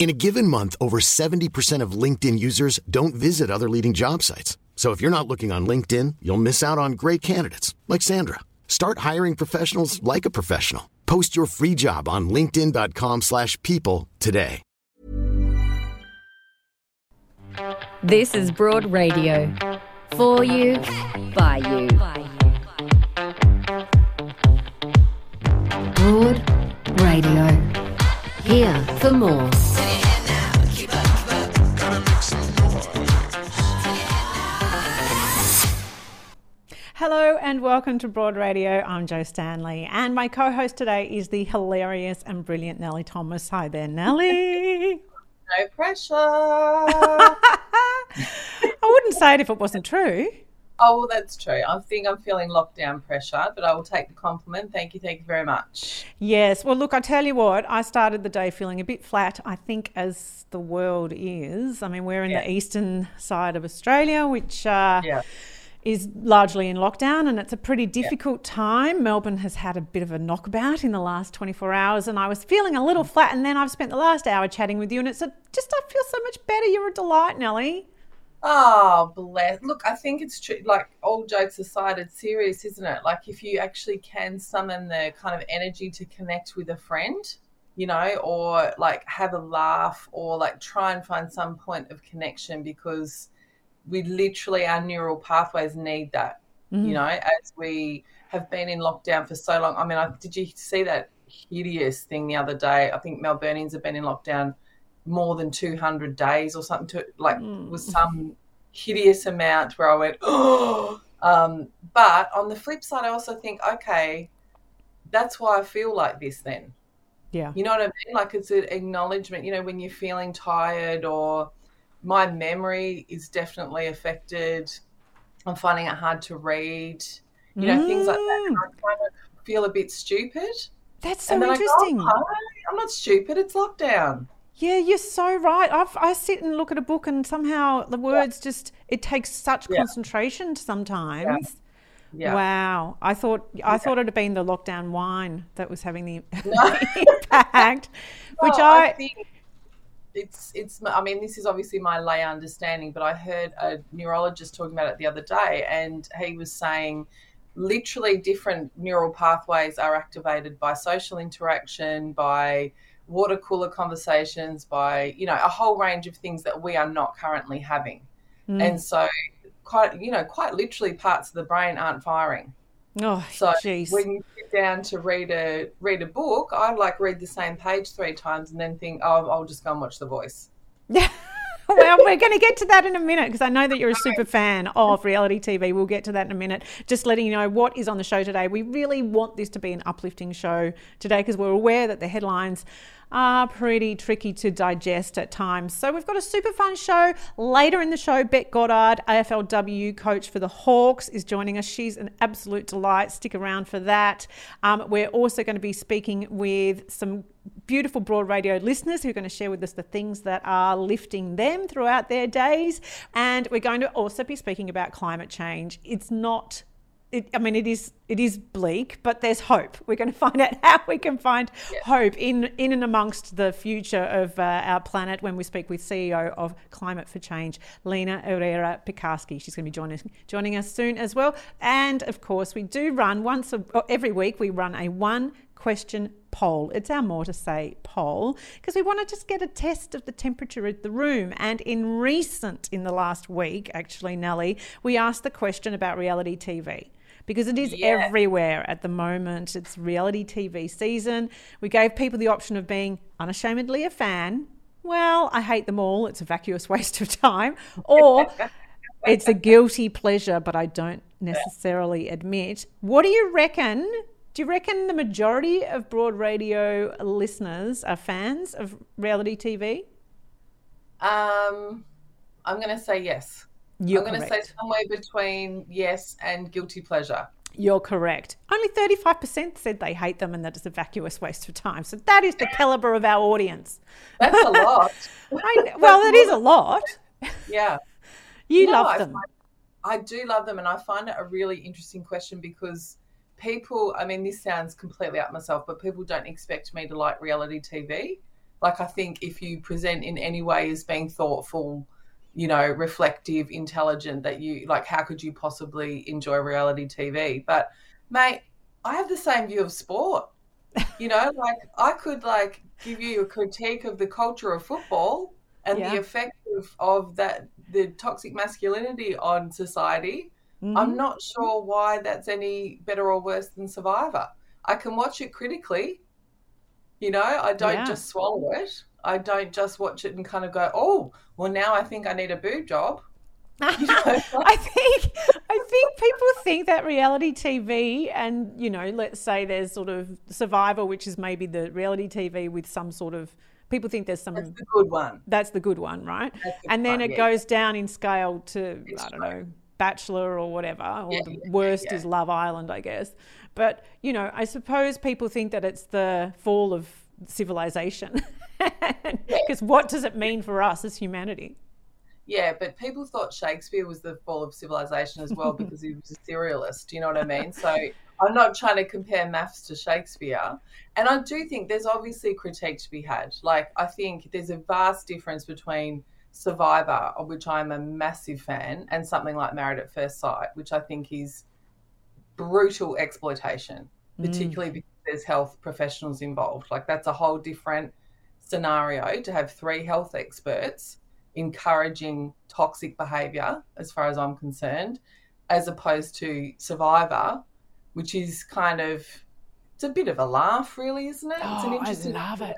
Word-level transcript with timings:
In 0.00 0.08
a 0.08 0.14
given 0.14 0.46
month, 0.46 0.76
over 0.80 0.98
70% 0.98 1.82
of 1.82 1.92
LinkedIn 1.92 2.38
users 2.38 2.80
don't 2.88 3.14
visit 3.14 3.50
other 3.50 3.68
leading 3.68 3.92
job 3.92 4.22
sites. 4.22 4.56
So 4.74 4.92
if 4.92 5.02
you're 5.02 5.10
not 5.10 5.28
looking 5.28 5.52
on 5.52 5.66
LinkedIn, 5.66 6.16
you'll 6.22 6.38
miss 6.38 6.62
out 6.62 6.78
on 6.78 6.92
great 6.92 7.20
candidates 7.20 7.74
like 7.86 8.00
Sandra. 8.00 8.40
Start 8.66 9.00
hiring 9.00 9.36
professionals 9.36 10.02
like 10.02 10.24
a 10.24 10.30
professional. 10.30 10.88
Post 11.04 11.36
your 11.36 11.44
free 11.44 11.74
job 11.74 12.08
on 12.08 12.30
linkedin.com/people 12.30 14.08
today. 14.20 14.62
This 18.02 18.34
is 18.34 18.50
Broad 18.50 18.90
Radio. 18.90 19.54
For 20.16 20.42
you, 20.42 20.78
by 21.34 21.58
you. 21.58 21.88
Broad 25.94 26.40
Radio. 27.02 27.69
Here 28.50 28.82
for 28.98 29.12
more. 29.12 29.48
Hello 36.96 37.36
and 37.40 37.60
welcome 37.60 38.00
to 38.00 38.08
Broad 38.08 38.36
Radio. 38.36 38.80
I'm 38.80 39.06
Joe 39.06 39.22
Stanley, 39.22 39.88
and 39.88 40.16
my 40.16 40.26
co 40.26 40.50
host 40.50 40.76
today 40.76 41.06
is 41.08 41.28
the 41.28 41.44
hilarious 41.44 42.24
and 42.26 42.44
brilliant 42.44 42.80
Nellie 42.80 43.04
Thomas. 43.04 43.48
Hi 43.50 43.68
there, 43.68 43.86
Nellie. 43.86 45.00
No 45.58 45.66
pressure. 45.68 46.14
I 46.16 47.36
wouldn't 48.82 49.14
say 49.14 49.34
it 49.34 49.40
if 49.40 49.48
it 49.48 49.60
wasn't 49.60 49.86
true. 49.86 50.26
Oh, 50.80 50.98
well, 50.98 51.08
that's 51.08 51.36
true. 51.36 51.62
I 51.68 51.78
think 51.80 52.06
I'm 52.08 52.18
feeling 52.18 52.48
lockdown 52.48 53.04
pressure, 53.06 53.44
but 53.54 53.64
I 53.64 53.74
will 53.74 53.82
take 53.84 54.08
the 54.08 54.14
compliment. 54.14 54.72
Thank 54.72 54.94
you. 54.94 55.00
Thank 55.00 55.20
you 55.20 55.26
very 55.26 55.44
much. 55.44 56.04
Yes, 56.18 56.64
well, 56.64 56.76
look, 56.76 56.94
I 56.94 57.00
tell 57.00 57.24
you 57.24 57.34
what, 57.34 57.64
I 57.68 57.82
started 57.82 58.22
the 58.22 58.28
day 58.28 58.50
feeling 58.50 58.80
a 58.80 58.84
bit 58.84 59.04
flat, 59.04 59.40
I 59.44 59.56
think, 59.56 59.92
as 59.94 60.46
the 60.50 60.58
world 60.60 61.12
is. 61.14 61.82
I 61.82 61.88
mean, 61.88 62.04
we're 62.04 62.24
in 62.24 62.30
Yeah. 62.30 62.42
the 62.42 62.50
eastern 62.50 63.08
side 63.16 63.56
of 63.56 63.64
Australia, 63.64 64.26
which 64.26 64.66
uh, 64.66 65.02
Yeah. 65.04 65.22
is 65.82 66.08
largely 66.14 66.68
in 66.68 66.76
lockdown, 66.76 67.28
and 67.28 67.38
it's 67.38 67.52
a 67.52 67.56
pretty 67.56 67.86
difficult 67.86 68.42
time. 68.44 69.02
Melbourne 69.02 69.38
has 69.38 69.56
had 69.56 69.76
a 69.76 69.80
bit 69.80 70.02
of 70.02 70.10
a 70.12 70.18
knockabout 70.18 70.84
in 70.84 70.92
the 70.92 71.00
last 71.00 71.32
24 71.34 71.72
hours, 71.72 72.08
and 72.08 72.18
I 72.18 72.26
was 72.26 72.44
feeling 72.44 72.76
a 72.76 72.84
little 72.84 73.04
flat, 73.04 73.32
and 73.34 73.44
then 73.44 73.56
I've 73.56 73.70
spent 73.70 73.90
the 73.90 73.96
last 73.96 74.26
hour 74.26 74.46
chatting 74.48 74.78
with 74.78 74.90
you, 74.92 74.98
and 74.98 75.08
it's 75.08 75.22
a, 75.22 75.32
just, 75.52 75.72
I 75.74 75.80
feel 75.90 76.02
so 76.08 76.18
much 76.24 76.38
better. 76.46 76.66
You're 76.66 76.88
a 76.88 76.92
delight, 76.92 77.38
Nellie. 77.38 77.86
Oh, 78.42 79.12
bless. 79.14 79.62
Look, 79.62 79.82
I 79.84 79.94
think 79.94 80.22
it's 80.22 80.40
true. 80.40 80.60
Like, 80.64 80.88
all 81.02 81.26
jokes 81.26 81.58
aside, 81.58 81.98
it's 81.98 82.18
serious, 82.18 82.64
isn't 82.64 82.84
it? 82.84 83.00
Like, 83.04 83.28
if 83.28 83.42
you 83.42 83.58
actually 83.58 83.98
can 83.98 84.38
summon 84.38 84.88
the 84.88 85.12
kind 85.20 85.34
of 85.34 85.46
energy 85.48 85.90
to 85.90 86.04
connect 86.06 86.56
with 86.56 86.70
a 86.70 86.76
friend, 86.76 87.22
you 87.76 87.86
know, 87.86 88.16
or 88.22 88.72
like 88.78 89.02
have 89.06 89.34
a 89.34 89.38
laugh 89.38 90.08
or 90.12 90.36
like 90.36 90.60
try 90.60 90.92
and 90.92 91.04
find 91.04 91.32
some 91.32 91.56
point 91.56 91.90
of 91.90 92.02
connection 92.02 92.62
because 92.62 93.28
we 93.88 94.02
literally, 94.02 94.66
our 94.66 94.80
neural 94.80 95.16
pathways 95.16 95.76
need 95.76 96.10
that, 96.12 96.40
you 96.70 96.78
mm-hmm. 96.78 96.92
know, 96.92 97.06
as 97.06 97.52
we 97.56 98.04
have 98.28 98.50
been 98.50 98.68
in 98.68 98.80
lockdown 98.80 99.26
for 99.26 99.34
so 99.34 99.60
long. 99.60 99.76
I 99.76 99.84
mean, 99.84 99.98
I, 99.98 100.10
did 100.20 100.36
you 100.36 100.46
see 100.54 100.82
that 100.84 101.10
hideous 101.26 102.04
thing 102.04 102.26
the 102.26 102.36
other 102.36 102.54
day? 102.54 102.90
I 102.90 102.98
think 102.98 103.22
Melburnians 103.22 103.72
have 103.72 103.82
been 103.82 103.96
in 103.96 104.04
lockdown 104.04 104.54
more 105.06 105.34
than 105.34 105.50
200 105.50 106.16
days 106.16 106.54
or 106.54 106.62
something 106.62 106.86
to 106.86 107.06
like 107.18 107.38
was 107.40 107.84
some 107.84 108.36
hideous 108.72 109.26
amount 109.26 109.78
where 109.78 109.90
I 109.90 109.96
went 109.96 110.16
oh 110.22 111.00
um 111.22 111.68
but 111.92 112.30
on 112.34 112.48
the 112.48 112.56
flip 112.56 112.82
side 112.82 113.04
I 113.04 113.08
also 113.08 113.34
think 113.34 113.60
okay 113.74 114.28
that's 115.10 115.40
why 115.40 115.58
I 115.58 115.64
feel 115.64 115.94
like 115.94 116.20
this 116.20 116.40
then. 116.40 116.72
Yeah. 117.32 117.52
you 117.54 117.64
know 117.64 117.70
what 117.70 117.80
I 117.80 117.84
mean? 117.84 118.14
Like 118.14 118.34
it's 118.34 118.50
an 118.50 118.64
acknowledgement 118.70 119.44
you 119.44 119.52
know 119.52 119.62
when 119.62 119.80
you're 119.80 119.90
feeling 119.90 120.32
tired 120.32 121.04
or 121.04 121.50
my 122.02 122.30
memory 122.30 123.06
is 123.08 123.28
definitely 123.28 123.86
affected. 123.86 124.70
I'm 125.46 125.56
finding 125.56 125.86
it 125.86 125.94
hard 125.94 126.22
to 126.22 126.36
read 126.36 127.04
you 127.56 127.66
know 127.66 127.86
things 127.86 128.06
like 128.06 128.16
that. 128.16 128.44
And 128.48 128.56
I 128.56 128.66
kind 128.66 128.98
of 129.06 129.44
feel 129.44 129.64
a 129.64 129.70
bit 129.70 129.90
stupid. 129.90 130.50
That's 131.00 131.24
so 131.24 131.34
interesting. 131.34 131.96
Go, 131.98 132.04
oh, 132.06 132.24
I'm 132.68 132.76
not 132.76 132.90
stupid. 132.90 133.38
It's 133.38 133.54
lockdown 133.54 134.26
Yeah, 134.60 134.76
you're 134.76 134.98
so 134.98 135.36
right. 135.36 135.72
I've, 135.72 135.96
I 135.96 136.12
sit 136.12 136.42
and 136.42 136.56
look 136.56 136.70
at 136.70 136.76
a 136.76 136.82
book, 136.82 137.06
and 137.06 137.26
somehow 137.26 137.86
the 137.88 137.96
words 137.96 138.38
just, 138.38 138.72
it 138.88 139.00
takes 139.00 139.30
such 139.30 139.66
Yeah. 139.70 139.78
concentration 139.78 140.54
sometimes. 140.54 141.56
yeah 142.12 142.34
Wow. 142.34 142.96
I 143.00 143.14
thought 143.14 143.48
I 143.64 143.78
thought 143.78 143.96
it 143.98 144.06
had 144.06 144.14
been 144.14 144.34
the 144.34 144.44
lockdown 144.44 144.90
wine 144.90 145.46
that 145.54 145.70
was 145.70 145.82
having 145.82 146.04
the 146.04 146.22
impact, 147.32 147.88
which 148.40 148.52
Well, 148.58 148.82
I, 148.82 148.92
think 148.92 149.26
it's 150.14 150.52
it's. 150.54 150.82
I 150.84 151.00
mean, 151.00 151.20
this 151.20 151.38
is 151.38 151.46
obviously 151.46 151.78
my 151.78 151.98
lay 152.00 152.22
understanding, 152.22 152.92
but 152.92 153.02
I 153.02 153.14
heard 153.14 153.52
a 153.58 153.78
neurologist 153.92 154.54
talking 154.54 154.72
about 154.72 154.88
it 154.88 154.98
the 154.98 155.06
other 155.06 155.22
day, 155.22 155.64
and 155.70 156.06
he 156.22 156.36
was 156.36 156.52
saying 156.52 157.06
literally 157.54 158.16
different 158.18 158.70
neural 158.76 159.10
pathways 159.12 159.78
are 159.78 159.94
activated 159.94 160.58
by 160.58 160.74
social 160.74 161.18
interaction, 161.18 162.12
by 162.12 162.72
water 163.10 163.36
cooler 163.36 163.68
conversations, 163.68 164.64
by 164.64 165.14
you 165.18 165.26
know 165.26 165.34
a 165.34 165.48
whole 165.48 165.76
range 165.76 166.06
of 166.06 166.16
things 166.16 166.42
that 166.44 166.60
we 166.62 166.76
are 166.76 166.88
not 166.88 167.16
currently 167.16 167.58
having, 167.58 168.00
Mm. 168.48 168.62
and 168.62 168.82
so 168.82 169.06
quite 169.64 170.00
you 170.00 170.10
know 170.10 170.24
quite 170.24 170.54
literally 170.54 170.94
parts 170.94 171.28
of 171.28 171.34
the 171.34 171.42
brain 171.44 171.76
aren't 171.78 172.02
firing. 172.02 172.52
oh, 173.02 173.24
So 173.32 173.52
jeez. 173.62 173.92
when 173.92 174.10
you 174.10 174.24
sit 174.36 174.50
down 174.52 174.82
to 174.82 174.98
read 174.98 175.30
a 175.30 175.68
read 175.80 176.02
a 176.02 176.06
book, 176.06 176.50
I 176.52 176.72
like 176.74 176.98
read 176.98 177.20
the 177.20 177.26
same 177.26 177.56
page 177.56 177.92
three 177.92 178.14
times 178.14 178.50
and 178.50 178.60
then 178.60 178.78
think, 178.78 179.02
oh, 179.04 179.28
I'll 179.28 179.44
just 179.44 179.62
go 179.64 179.72
and 179.72 179.80
watch 179.80 179.98
The 179.98 180.06
Voice. 180.06 180.48
Yeah. 180.88 181.08
well, 181.68 181.98
we're 182.00 182.16
going 182.16 182.32
to 182.32 182.38
get 182.40 182.56
to 182.56 182.64
that 182.64 182.84
in 182.84 182.96
a 182.96 182.98
minute 182.98 183.26
because 183.26 183.40
I 183.40 183.48
know 183.48 183.68
that 183.68 183.78
you're 183.78 183.90
a 183.90 183.94
super 183.94 184.24
fan 184.24 184.66
of 184.74 185.04
reality 185.04 185.38
TV. 185.38 185.72
We'll 185.72 185.86
get 185.86 186.02
to 186.04 186.12
that 186.12 186.26
in 186.26 186.32
a 186.32 186.34
minute. 186.34 186.64
Just 186.88 187.06
letting 187.06 187.26
you 187.26 187.30
know 187.30 187.48
what 187.48 187.76
is 187.76 187.86
on 187.86 187.96
the 187.96 188.02
show 188.02 188.24
today. 188.24 188.48
We 188.48 188.62
really 188.62 189.02
want 189.02 189.36
this 189.36 189.48
to 189.50 189.60
be 189.60 189.72
an 189.72 189.84
uplifting 189.86 190.32
show 190.32 190.72
today 190.98 191.20
because 191.20 191.36
we're 191.36 191.50
aware 191.50 191.86
that 191.86 192.00
the 192.00 192.08
headlines 192.08 192.64
are 193.12 193.48
pretty 193.48 193.94
tricky 193.94 194.32
to 194.34 194.50
digest 194.50 195.18
at 195.18 195.30
times. 195.30 195.74
So 195.74 195.92
we've 195.92 196.06
got 196.06 196.16
a 196.16 196.22
super 196.22 196.52
fun 196.52 196.76
show. 196.76 197.12
Later 197.36 197.80
in 197.80 197.90
the 197.90 197.96
show, 197.96 198.24
Bec 198.24 198.50
Goddard, 198.50 199.00
AFLW 199.08 199.96
coach 199.96 200.30
for 200.30 200.38
the 200.38 200.48
Hawks, 200.48 201.08
is 201.08 201.24
joining 201.24 201.58
us. 201.58 201.64
She's 201.64 201.96
an 201.96 202.10
absolute 202.20 202.66
delight. 202.66 203.12
Stick 203.12 203.34
around 203.34 203.68
for 203.68 203.80
that. 203.80 204.26
Um, 204.62 204.84
we're 204.88 205.08
also 205.08 205.42
going 205.42 205.56
to 205.56 205.60
be 205.60 205.72
speaking 205.72 206.26
with 206.30 206.90
some 206.90 207.24
beautiful 207.66 208.00
broad 208.00 208.28
radio 208.28 208.56
listeners 208.58 209.02
who 209.02 209.08
are 209.08 209.12
going 209.12 209.24
to 209.24 209.28
share 209.28 209.50
with 209.50 209.62
us 209.62 209.72
the 209.72 209.82
things 209.82 210.20
that 210.22 210.42
are 210.44 210.76
lifting 210.76 211.36
them 211.36 211.66
throughout 211.66 212.08
their 212.08 212.26
days. 212.26 212.80
And 213.14 213.48
we're 213.50 213.60
going 213.60 213.80
to 213.80 213.90
also 213.90 214.24
be 214.24 214.36
speaking 214.36 214.68
about 214.68 214.92
climate 214.92 215.30
change. 215.30 215.80
It's 215.84 216.10
not 216.10 216.64
it, 217.12 217.28
I 217.34 217.38
mean, 217.38 217.56
it 217.56 217.66
is 217.66 217.92
it 218.08 218.20
is 218.20 218.38
bleak, 218.38 218.98
but 219.02 219.20
there's 219.20 219.40
hope. 219.40 219.76
We're 219.86 219.96
going 219.96 220.12
to 220.12 220.18
find 220.18 220.40
out 220.40 220.54
how 220.62 220.80
we 220.86 220.98
can 220.98 221.18
find 221.18 221.50
hope 221.84 222.16
in 222.16 222.44
in 222.58 222.72
and 222.72 222.84
amongst 222.84 223.36
the 223.36 223.52
future 223.52 224.04
of 224.04 224.38
uh, 224.38 224.62
our 224.64 224.80
planet 224.80 225.22
when 225.22 225.36
we 225.36 225.44
speak 225.44 225.68
with 225.68 225.80
CEO 225.80 226.32
of 226.36 226.54
Climate 226.70 227.08
for 227.08 227.18
Change, 227.18 227.60
Lena 227.84 228.20
Herrera 228.20 228.80
Pikarski. 228.86 229.40
She's 229.40 229.54
going 229.54 229.64
to 229.64 229.70
be 229.70 229.74
joining 229.74 230.00
joining 230.26 230.56
us 230.56 230.70
soon 230.70 230.98
as 230.98 231.14
well. 231.14 231.34
And 231.60 232.02
of 232.04 232.20
course, 232.20 232.54
we 232.54 232.62
do 232.62 232.92
run 232.92 233.22
once 233.22 233.52
a, 233.52 233.64
every 233.88 234.12
week. 234.12 234.38
We 234.38 234.50
run 234.50 234.74
a 234.74 234.88
one 234.88 235.32
question 235.56 236.12
poll. 236.30 236.70
It's 236.74 236.90
our 236.90 237.02
more 237.02 237.24
to 237.24 237.32
say 237.32 237.76
poll 237.82 238.38
because 238.54 238.74
we 238.74 238.82
want 238.82 239.00
to 239.00 239.04
just 239.04 239.28
get 239.28 239.42
a 239.42 239.46
test 239.46 239.94
of 239.94 240.04
the 240.04 240.12
temperature 240.12 240.66
of 240.66 240.82
the 240.82 240.90
room. 240.90 241.34
And 241.36 241.60
in 241.62 241.98
recent, 241.98 242.68
in 242.72 242.84
the 242.84 242.92
last 242.92 243.28
week, 243.28 243.70
actually, 243.74 244.16
Nellie, 244.16 244.58
we 244.82 244.96
asked 244.96 245.22
the 245.22 245.30
question 245.30 245.74
about 245.74 245.98
reality 245.98 246.36
TV 246.36 246.88
because 247.30 247.46
it 247.46 247.56
is 247.60 247.72
Yeah. 247.72 248.04
everywhere 248.06 248.68
at 248.68 248.82
the 248.82 248.88
moment. 248.88 249.54
It's 249.54 249.78
reality 249.78 250.24
TV 250.24 250.66
season. 250.68 251.30
We 251.60 251.68
gave 251.68 251.94
people 251.94 252.18
the 252.18 252.26
option 252.26 252.56
of 252.56 252.66
being 252.66 252.98
unashamedly 253.20 253.84
a 253.84 253.90
fan. 253.90 254.48
Well, 254.82 255.30
I 255.32 255.40
hate 255.40 255.66
them 255.66 255.78
all. 255.78 256.08
It's 256.08 256.20
a 256.20 256.24
vacuous 256.24 256.68
waste 256.74 257.00
of 257.00 257.08
time. 257.08 257.54
Or 257.84 258.26
it's 259.06 259.28
a 259.28 259.32
guilty 259.34 259.88
pleasure, 259.88 260.40
but 260.40 260.56
I 260.56 260.66
don't 260.66 261.04
necessarily 261.20 262.08
admit. 262.08 262.66
What 262.80 263.02
do 263.02 263.10
you 263.10 263.30
reckon? 263.32 263.88
Do 264.34 264.42
you 264.42 264.46
reckon 264.48 264.88
the 264.88 264.94
majority 264.94 265.64
of 265.64 265.88
broad 265.88 266.14
radio 266.18 266.96
listeners 267.00 267.84
are 267.84 267.94
fans 267.94 268.54
of 268.54 268.74
reality 268.96 269.36
TV? 269.36 269.82
Um, 271.00 271.84
I'm 272.44 272.56
going 272.56 272.76
to 272.76 272.78
say 272.78 273.00
yes. 273.00 273.46
You're 273.80 274.02
I'm 274.06 274.08
going 274.14 274.20
to 274.20 274.28
say 274.28 274.42
somewhere 274.58 274.82
between 274.88 275.64
yes 275.68 276.16
and 276.22 276.52
guilty 276.52 276.80
pleasure. 276.80 277.26
You're 277.56 277.80
correct. 277.80 278.36
Only 278.52 278.68
35% 278.68 279.58
said 279.58 279.80
they 279.80 279.92
hate 279.94 280.18
them 280.20 280.34
and 280.34 280.44
that 280.44 280.56
it's 280.56 280.66
a 280.66 280.70
vacuous 280.70 281.20
waste 281.20 281.48
of 281.48 281.54
time. 281.54 281.82
So 281.82 281.96
that 281.96 282.22
is 282.22 282.36
the 282.36 282.46
caliber 282.46 282.94
of 282.94 283.04
our 283.04 283.20
audience. 283.22 283.80
That's 284.20 284.40
a 284.40 284.50
lot. 284.50 284.92
I, 285.32 285.72
well, 285.78 286.00
it 286.02 286.14
is 286.14 286.30
a 286.30 286.36
lot. 286.38 286.82
yeah. 287.48 287.78
You 288.48 288.66
No, 288.66 288.72
love 288.72 288.86
I 288.86 288.98
them. 288.98 289.12
find- 289.12 289.24
I 289.84 289.98
do 289.98 290.24
love 290.26 290.44
them, 290.44 290.58
and 290.58 290.66
I 290.68 290.76
find 290.76 291.08
it 291.08 291.14
a 291.16 291.24
really 291.24 291.56
interesting 291.56 292.02
question 292.04 292.40
because 292.40 292.96
people, 293.38 293.94
I 293.96 294.04
mean, 294.04 294.22
this 294.24 294.42
sounds 294.42 294.74
completely 294.74 295.18
up 295.20 295.32
myself, 295.32 295.64
but 295.66 295.80
people 295.80 296.02
don't 296.04 296.26
expect 296.26 296.74
me 296.74 296.86
to 296.88 296.98
like 296.98 297.20
reality 297.22 297.60
TV. 297.60 298.18
Like, 298.60 298.80
I 298.80 298.84
think 298.86 299.22
if 299.22 299.40
you 299.40 299.60
present 299.60 300.02
in 300.04 300.18
any 300.18 300.42
way 300.42 300.68
as 300.70 300.82
being 300.84 301.08
thoughtful, 301.08 301.86
you 302.34 302.48
know, 302.48 302.66
reflective, 302.68 303.50
intelligent, 303.50 304.22
that 304.24 304.40
you 304.40 304.66
like, 304.68 304.86
how 304.86 305.02
could 305.02 305.22
you 305.22 305.32
possibly 305.32 306.08
enjoy 306.08 306.36
reality 306.38 306.86
TV? 306.86 307.44
But, 307.46 307.70
mate, 308.10 308.42
I 308.84 308.94
have 308.96 309.08
the 309.08 309.16
same 309.16 309.48
view 309.48 309.62
of 309.62 309.72
sport. 309.72 310.26
You 310.98 311.08
know, 311.08 311.32
like, 311.36 311.56
I 311.78 311.92
could, 311.92 312.22
like, 312.24 312.64
give 312.82 313.00
you 313.00 313.22
a 313.22 313.26
critique 313.26 313.84
of 313.84 313.98
the 313.98 314.06
culture 314.06 314.52
of 314.52 314.64
football 314.64 315.34
and 315.64 315.78
Yeah. 315.78 315.86
the 315.86 315.96
effect 315.96 316.32
of, 316.58 316.74
of 316.78 317.16
that 317.16 317.48
the 317.70 317.88
toxic 317.92 318.34
masculinity 318.34 319.16
on 319.16 319.52
society 319.52 320.32
Mm-hmm. 320.62 320.74
i'm 320.74 320.96
not 320.96 321.20
sure 321.20 321.62
why 321.62 321.98
that's 322.00 322.28
any 322.28 322.80
better 322.84 323.12
or 323.12 323.20
worse 323.20 323.48
than 323.50 323.68
survivor 323.68 324.26
i 324.64 324.74
can 324.74 324.96
watch 324.96 325.20
it 325.20 325.32
critically 325.34 326.00
you 327.00 327.10
know 327.10 327.22
i 327.22 327.52
don't 327.52 327.84
Yeah. 327.84 327.86
just 327.86 328.06
swallow 328.08 328.50
it 328.52 328.70
i 329.04 329.18
don't 329.18 329.52
just 329.52 329.78
watch 329.78 330.04
it 330.04 330.14
and 330.14 330.24
kind 330.24 330.44
of 330.44 330.52
go 330.52 330.70
oh 330.74 331.12
well 331.36 331.50
now 331.50 331.74
i 331.74 331.82
think 331.82 332.06
i 332.06 332.12
need 332.12 332.30
a 332.30 332.36
boob 332.36 332.66
job 332.66 333.02
you 333.78 333.86
know, 333.86 334.02
I 334.06 334.56
think 334.56 335.12
I 335.50 335.58
think 335.68 335.98
people 335.98 336.28
think 336.42 336.66
that 336.66 336.86
reality 336.86 337.34
TV 337.34 338.10
and 338.14 338.58
you 338.58 338.70
know, 338.70 338.88
let's 338.88 339.20
say 339.20 339.44
there's 339.44 339.72
sort 339.72 339.90
of 339.90 340.18
Survivor, 340.30 340.84
which 340.86 341.06
is 341.06 341.18
maybe 341.18 341.44
the 341.44 341.70
reality 341.70 342.08
TV 342.08 342.48
with 342.48 342.66
some 342.66 342.90
sort 342.90 343.12
of 343.12 343.36
people 343.68 343.90
think 343.90 344.06
there's 344.06 344.22
some 344.22 344.34
that's 344.34 344.50
the 344.52 344.64
good 344.64 344.90
one 344.90 345.20
that's 345.26 345.50
the 345.50 345.60
good 345.60 345.78
one, 345.78 346.04
right? 346.06 346.32
The 346.42 346.54
And 346.68 346.86
then 346.86 347.00
one, 347.00 347.00
it 347.00 347.10
yeah. 347.10 347.16
goes 347.16 347.44
down 347.44 347.76
in 347.76 347.86
scale 347.86 348.40
to 348.46 348.82
It's 348.86 349.04
I 349.04 349.08
don't 349.10 349.20
true. 349.20 349.30
know, 349.30 349.46
Bachelor 349.78 350.38
or 350.38 350.52
whatever, 350.52 350.82
or 350.84 351.12
Yeah, 351.12 351.20
the 351.24 351.32
yeah, 351.32 351.50
worst 351.50 351.92
is 351.92 352.04
Love 352.04 352.30
Island, 352.30 352.70
I 352.70 352.80
guess. 352.80 353.14
But 353.54 353.84
you 354.02 354.12
know, 354.12 354.30
I 354.32 354.44
suppose 354.44 354.98
people 354.98 355.28
think 355.28 355.52
that 355.52 355.64
it's 355.64 355.84
the 355.84 356.32
fall 356.38 356.72
of 356.72 356.88
civilization. 357.26 358.22
Because 358.58 359.60
what 359.62 359.88
does 359.88 360.04
it 360.04 360.16
mean 360.16 360.42
for 360.42 360.62
us 360.62 360.84
as 360.84 360.96
humanity? 360.96 361.56
Yeah, 362.26 362.52
but 362.58 362.76
people 362.76 363.04
thought 363.04 363.32
Shakespeare 363.32 363.86
was 363.86 364.00
the 364.00 364.16
fall 364.24 364.42
of 364.44 364.54
civilization 364.54 365.22
as 365.22 365.32
well 365.34 365.52
because 365.52 365.80
he 365.80 365.94
was 365.94 366.10
a 366.12 366.30
serialist. 366.30 366.92
You 366.92 367.00
know 367.00 367.08
what 367.08 367.16
I 367.16 367.24
mean? 367.24 367.52
So 367.52 367.74
I'm 368.20 368.34
not 368.34 368.54
trying 368.54 368.76
to 368.76 368.84
compare 368.84 369.26
MAFS 369.26 369.66
to 369.66 369.74
Shakespeare. 369.74 370.58
And 370.96 371.08
I 371.08 371.22
do 371.22 371.46
think 371.46 371.68
there's 371.68 371.86
obviously 371.86 372.34
critique 372.34 372.78
to 372.78 372.90
be 372.90 373.02
had. 373.02 373.34
Like, 373.42 373.72
I 373.76 373.86
think 373.86 374.30
there's 374.30 374.50
a 374.50 374.58
vast 374.58 375.08
difference 375.08 375.44
between 375.44 376.04
Survivor, 376.32 377.12
of 377.16 377.26
which 377.26 377.48
I'm 377.48 377.72
a 377.72 377.78
massive 377.78 378.40
fan, 378.40 378.86
and 378.90 379.06
something 379.06 379.34
like 379.34 379.54
Married 379.54 379.80
at 379.80 379.92
First 379.92 380.20
Sight, 380.20 380.48
which 380.54 380.72
I 380.72 380.78
think 380.78 381.12
is 381.12 381.44
brutal 382.36 382.96
exploitation, 382.96 383.88
mm. 384.20 384.24
particularly 384.24 384.70
because 384.70 384.90
there's 385.10 385.24
health 385.24 385.58
professionals 385.60 386.22
involved. 386.22 386.66
Like, 386.70 386.86
that's 386.86 387.06
a 387.06 387.12
whole 387.12 387.38
different 387.38 387.92
scenario 388.38 389.20
to 389.20 389.32
have 389.32 389.52
three 389.52 389.84
health 389.84 390.14
experts 390.14 390.98
encouraging 391.34 392.32
toxic 392.48 392.96
behavior, 392.96 393.62
as 393.76 393.92
far 393.92 394.08
as 394.08 394.18
I'm 394.18 394.36
concerned, 394.36 395.00
as 395.48 395.68
opposed 395.68 396.14
to 396.16 396.52
Survivor, 396.58 397.42
which 397.94 398.14
is 398.14 398.44
kind 398.44 398.80
of 398.80 399.06
it's 399.74 399.84
a 399.84 399.88
bit 399.88 400.08
of 400.08 400.18
a 400.18 400.26
laugh, 400.26 400.76
really, 400.76 401.08
isn't 401.08 401.30
it? 401.30 401.38
it's 401.40 402.06
Oh, 402.06 402.10
I 402.10 402.10
love 402.10 402.42
it. 402.42 402.56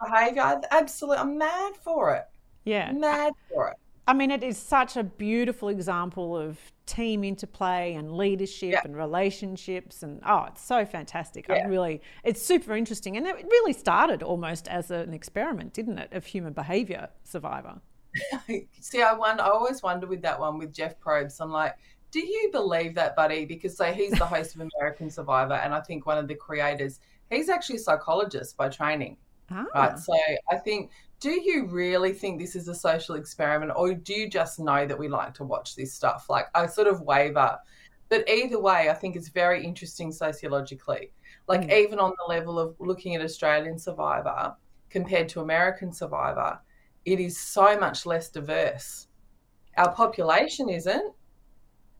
behavior. 0.00 0.42
I, 0.42 0.60
absolutely, 0.70 1.18
I'm 1.18 1.36
mad 1.36 1.72
for 1.82 2.14
it. 2.14 2.24
Yeah. 2.64 2.92
Mad 2.92 3.32
for 3.52 3.68
it. 3.70 3.76
I 4.06 4.12
mean, 4.14 4.30
it 4.30 4.44
is 4.44 4.58
such 4.58 4.96
a 4.96 5.02
beautiful 5.02 5.68
example 5.68 6.36
of 6.36 6.58
team 6.92 7.24
interplay 7.24 7.94
and 7.94 8.16
leadership 8.16 8.72
Yeah. 8.72 8.80
and 8.84 8.94
relationships, 8.96 10.02
and 10.02 10.20
oh, 10.26 10.44
it's 10.44 10.62
so 10.62 10.84
fantastic. 10.84 11.48
I 11.48 11.56
Yeah. 11.56 11.66
really, 11.68 12.02
it's 12.22 12.42
super 12.42 12.74
interesting, 12.76 13.16
and 13.16 13.26
it 13.26 13.36
really 13.50 13.72
started 13.72 14.22
almost 14.22 14.68
as 14.68 14.90
an 14.90 15.14
experiment, 15.14 15.72
didn't 15.72 15.98
it, 15.98 16.12
of 16.12 16.26
human 16.26 16.52
behaviour, 16.52 17.08
Survivor? 17.24 17.80
See, 18.80 19.00
I 19.02 19.14
wonder. 19.14 19.42
I 19.42 19.48
always 19.48 19.82
wonder 19.82 20.06
with 20.06 20.22
that 20.22 20.38
one 20.38 20.58
with 20.58 20.72
Jeff 20.74 20.98
Probst 21.00 21.40
I'm 21.40 21.50
like, 21.50 21.76
do 22.10 22.20
you 22.20 22.50
believe 22.52 22.94
that, 22.96 23.16
buddy? 23.16 23.46
Because 23.46 23.74
so 23.76 23.86
he's 23.90 24.12
the 24.12 24.26
host 24.26 24.54
of 24.54 24.60
American 24.78 25.08
Survivor, 25.08 25.54
and 25.54 25.72
I 25.74 25.80
think 25.80 26.04
one 26.06 26.18
of 26.18 26.28
the 26.28 26.34
creators. 26.34 27.00
He's 27.30 27.48
actually 27.48 27.76
a 27.76 27.80
psychologist 27.80 28.58
by 28.58 28.68
training. 28.68 29.16
Ah, 29.50 29.64
Right. 29.74 29.98
So 29.98 30.12
I 30.50 30.56
think, 30.56 30.90
do 31.22 31.30
you 31.30 31.66
really 31.66 32.12
think 32.12 32.40
this 32.40 32.56
is 32.56 32.66
a 32.66 32.74
social 32.74 33.14
experiment, 33.14 33.70
or 33.76 33.94
do 33.94 34.12
you 34.12 34.28
just 34.28 34.58
know 34.58 34.84
that 34.84 34.98
we 34.98 35.06
like 35.06 35.34
to 35.34 35.44
watch 35.44 35.76
this 35.76 35.94
stuff? 35.94 36.28
Like, 36.28 36.46
I 36.52 36.66
sort 36.66 36.88
of 36.88 37.02
waver. 37.02 37.56
But 38.08 38.28
either 38.28 38.60
way, 38.60 38.90
I 38.90 38.94
think 38.94 39.14
it's 39.14 39.28
very 39.28 39.64
interesting 39.64 40.10
sociologically. 40.10 41.12
Like, 41.46 41.70
even 41.72 42.00
on 42.00 42.12
the 42.18 42.28
level 42.28 42.58
of 42.58 42.74
looking 42.80 43.14
at 43.14 43.22
Australian 43.22 43.78
Survivor 43.78 44.56
compared 44.90 45.28
to 45.30 45.40
American 45.40 45.92
Survivor, 45.92 46.60
it 47.04 47.20
is 47.20 47.38
so 47.38 47.78
much 47.78 48.04
less 48.04 48.28
diverse. 48.28 49.06
Our 49.76 49.94
population 49.94 50.68
isn't, 50.68 51.14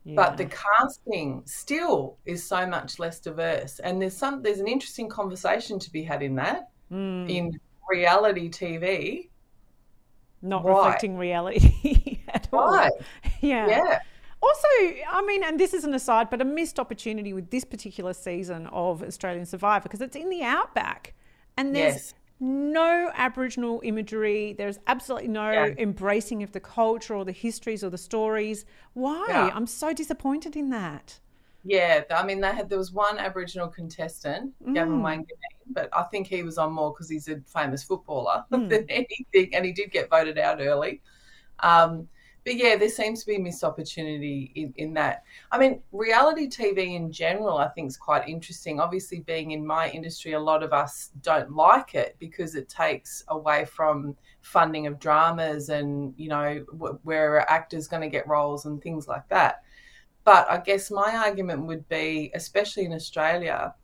but 0.05 0.37
the 0.37 0.47
casting 0.47 1.45
still 1.47 2.19
is 2.25 2.45
so 2.45 2.67
much 2.67 2.99
less 2.99 3.21
diverse. 3.21 3.79
And 3.79 4.03
there's 4.03 4.17
some 4.17 4.43
there's 4.43 4.59
an 4.59 4.67
interesting 4.67 5.09
conversation 5.09 5.79
to 5.79 5.93
be 5.93 6.03
had 6.03 6.25
in 6.25 6.35
that 6.37 6.73
Mm, 6.93 7.31
in 7.31 7.61
reality 7.91 8.49
TV. 8.51 9.29
not 10.41 10.65
why? 10.65 10.71
reflecting 10.87 11.17
reality 11.19 12.21
at 12.29 12.49
all. 12.53 12.73
Right. 12.73 12.93
Yeah. 13.41 13.67
Yeah. 13.67 13.99
Also, 14.41 14.69
I 15.11 15.23
mean, 15.27 15.43
and 15.45 15.59
this 15.59 15.73
is 15.75 15.85
an 15.85 15.95
aside, 15.95 16.31
but 16.31 16.41
a 16.41 16.45
missed 16.45 16.79
opportunity 16.81 17.33
with 17.33 17.51
this 17.51 17.65
particular 17.65 18.13
season 18.13 18.67
of 18.69 19.03
Australian 19.03 19.47
Survivor 19.47 19.83
because 19.85 20.01
it's 20.01 20.15
in 20.17 20.29
the 20.31 20.43
outback 20.43 21.15
and 21.57 21.75
there's 21.75 21.95
Yes. 21.95 22.15
no 22.41 23.11
Aboriginal 23.15 23.81
imagery. 23.85 24.53
There's 24.53 24.79
absolutely 24.89 25.29
no 25.29 25.51
Yeah. 25.51 25.75
embracing 25.79 26.43
of 26.43 26.53
the 26.53 26.61
culture 26.61 27.15
or 27.17 27.25
the 27.25 27.33
histories 27.33 27.83
or 27.85 27.91
the 27.91 27.99
stories. 27.99 28.65
Why? 28.95 29.25
Yeah. 29.29 29.51
I'm 29.55 29.67
so 29.67 29.93
disappointed 29.93 30.55
in 30.57 30.71
that. 30.71 31.19
Yeah. 31.65 32.03
I 32.11 32.25
mean, 32.25 32.41
they 32.41 32.53
had 32.53 32.69
there 32.69 32.79
was 32.79 32.93
one 32.93 33.19
Aboriginal 33.19 33.69
contestant, 33.69 34.55
Gavin 34.75 34.99
Mm. 34.99 35.03
But 35.73 35.89
I 35.93 36.03
think 36.05 36.27
he 36.27 36.43
was 36.43 36.59
on 36.59 36.73
more 36.73 36.93
because 36.93 37.09
he's 37.09 37.29
a 37.29 37.41
famous 37.47 37.83
footballer 37.83 38.45
Mm. 38.53 38.69
than 38.69 38.87
anything, 38.91 39.55
and 39.55 39.65
he 39.65 39.73
did 39.73 39.91
get 39.91 40.11
voted 40.11 40.39
out 40.39 40.61
early. 40.61 41.03
Um, 41.61 42.09
but 42.45 42.57
yeah, 42.57 42.75
there 42.75 42.89
seems 42.89 43.21
to 43.21 43.27
be 43.27 43.37
a 43.37 43.39
missed 43.39 43.63
opportunity 43.63 44.51
in, 44.57 44.75
in 44.77 44.95
that. 44.95 45.23
I 45.53 45.59
mean, 45.59 45.81
reality 45.93 46.49
TV 46.49 46.97
in 46.97 47.13
general, 47.13 47.59
I 47.59 47.69
think, 47.69 47.87
is 47.89 47.97
quite 47.97 48.29
interesting. 48.29 48.81
Obviously, 48.81 49.21
being 49.21 49.53
in 49.53 49.65
my 49.65 49.89
industry, 49.91 50.33
a 50.33 50.41
lot 50.41 50.65
of 50.65 50.73
us 50.73 51.11
don't 51.23 51.53
like 51.53 51.95
it 51.95 52.17
because 52.19 52.57
it 52.57 52.69
takes 52.69 53.23
away 53.29 53.65
from 53.65 54.17
funding 54.41 54.89
of 54.89 54.99
dramas 54.99 55.69
and, 55.69 56.15
you 56.17 56.29
know, 56.29 56.65
wh- 56.81 57.07
where 57.07 57.35
are 57.37 57.49
actors 57.49 57.87
going 57.87 58.03
to 58.03 58.09
get 58.09 58.27
roles 58.27 58.67
and 58.67 58.83
things 58.83 59.07
like 59.07 59.29
that. 59.29 59.63
But 60.25 60.51
I 60.51 60.59
guess 60.59 60.91
my 60.91 61.15
argument 61.15 61.67
would 61.67 61.89
be, 61.89 62.33
especially 62.35 62.85
in 62.87 62.93
Australia, 62.93 63.75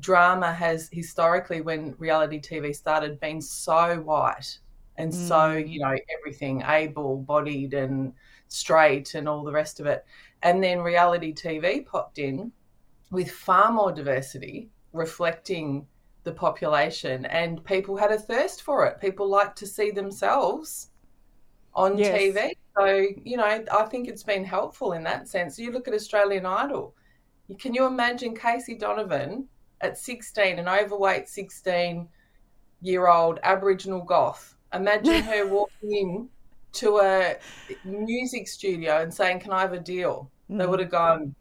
drama 0.00 0.52
has 0.52 0.88
historically, 0.92 1.60
when 1.60 1.94
reality 1.98 2.40
TV 2.40 2.74
started, 2.74 3.20
been 3.20 3.40
so 3.40 4.00
white 4.00 4.58
and 4.96 5.14
so, 5.14 5.60
hmm. 5.60 5.66
you 5.66 5.80
know, 5.80 5.96
everything 6.18 6.62
able 6.66 7.18
bodied 7.18 7.72
and 7.74 8.12
straight 8.48 9.14
and 9.14 9.28
all 9.28 9.44
the 9.44 9.52
rest 9.52 9.80
of 9.80 9.86
it. 9.86 10.04
And 10.42 10.62
then 10.62 10.80
reality 10.80 11.32
TV 11.32 11.86
popped 11.86 12.18
in 12.18 12.52
with 13.10 13.30
far 13.30 13.72
more 13.72 13.92
diversity, 13.92 14.70
reflecting 14.92 15.86
the 16.24 16.32
population, 16.32 17.24
and 17.26 17.64
people 17.64 17.96
had 17.96 18.10
a 18.10 18.18
thirst 18.18 18.62
for 18.62 18.86
it. 18.86 19.00
People 19.00 19.28
like 19.28 19.54
to 19.56 19.66
see 19.66 19.90
themselves 19.90 20.90
on 21.74 21.96
Yes. 21.96 22.18
TV. 22.18 22.52
So, 22.76 23.06
you 23.24 23.36
know, 23.36 23.64
I 23.72 23.84
think 23.84 24.08
it's 24.08 24.22
been 24.22 24.44
helpful 24.44 24.92
in 24.92 25.02
that 25.04 25.28
sense. 25.28 25.58
You 25.58 25.72
look 25.72 25.88
at 25.88 25.94
Australian 25.94 26.44
Idol. 26.44 26.94
Can 27.58 27.72
you 27.72 27.86
imagine 27.86 28.36
Casey 28.36 28.74
Donovan 28.74 29.48
at 29.80 29.98
16, 29.98 30.58
an 30.58 30.68
overweight 30.68 31.28
16 31.28 32.08
year 32.82 33.08
old 33.08 33.38
Aboriginal 33.42 34.02
goth? 34.02 34.56
Imagine 34.72 35.22
her 35.22 35.46
walking 35.52 35.92
in 35.92 36.28
to 36.72 36.98
a 36.98 37.36
music 37.84 38.48
studio 38.48 39.00
and 39.02 39.12
saying, 39.12 39.40
Can 39.40 39.52
I 39.52 39.60
have 39.60 39.72
a 39.72 39.80
deal? 39.80 40.30
They 40.48 40.64
mm. 40.64 40.68
would 40.68 40.80
have 40.80 40.90
gone, 40.90 41.34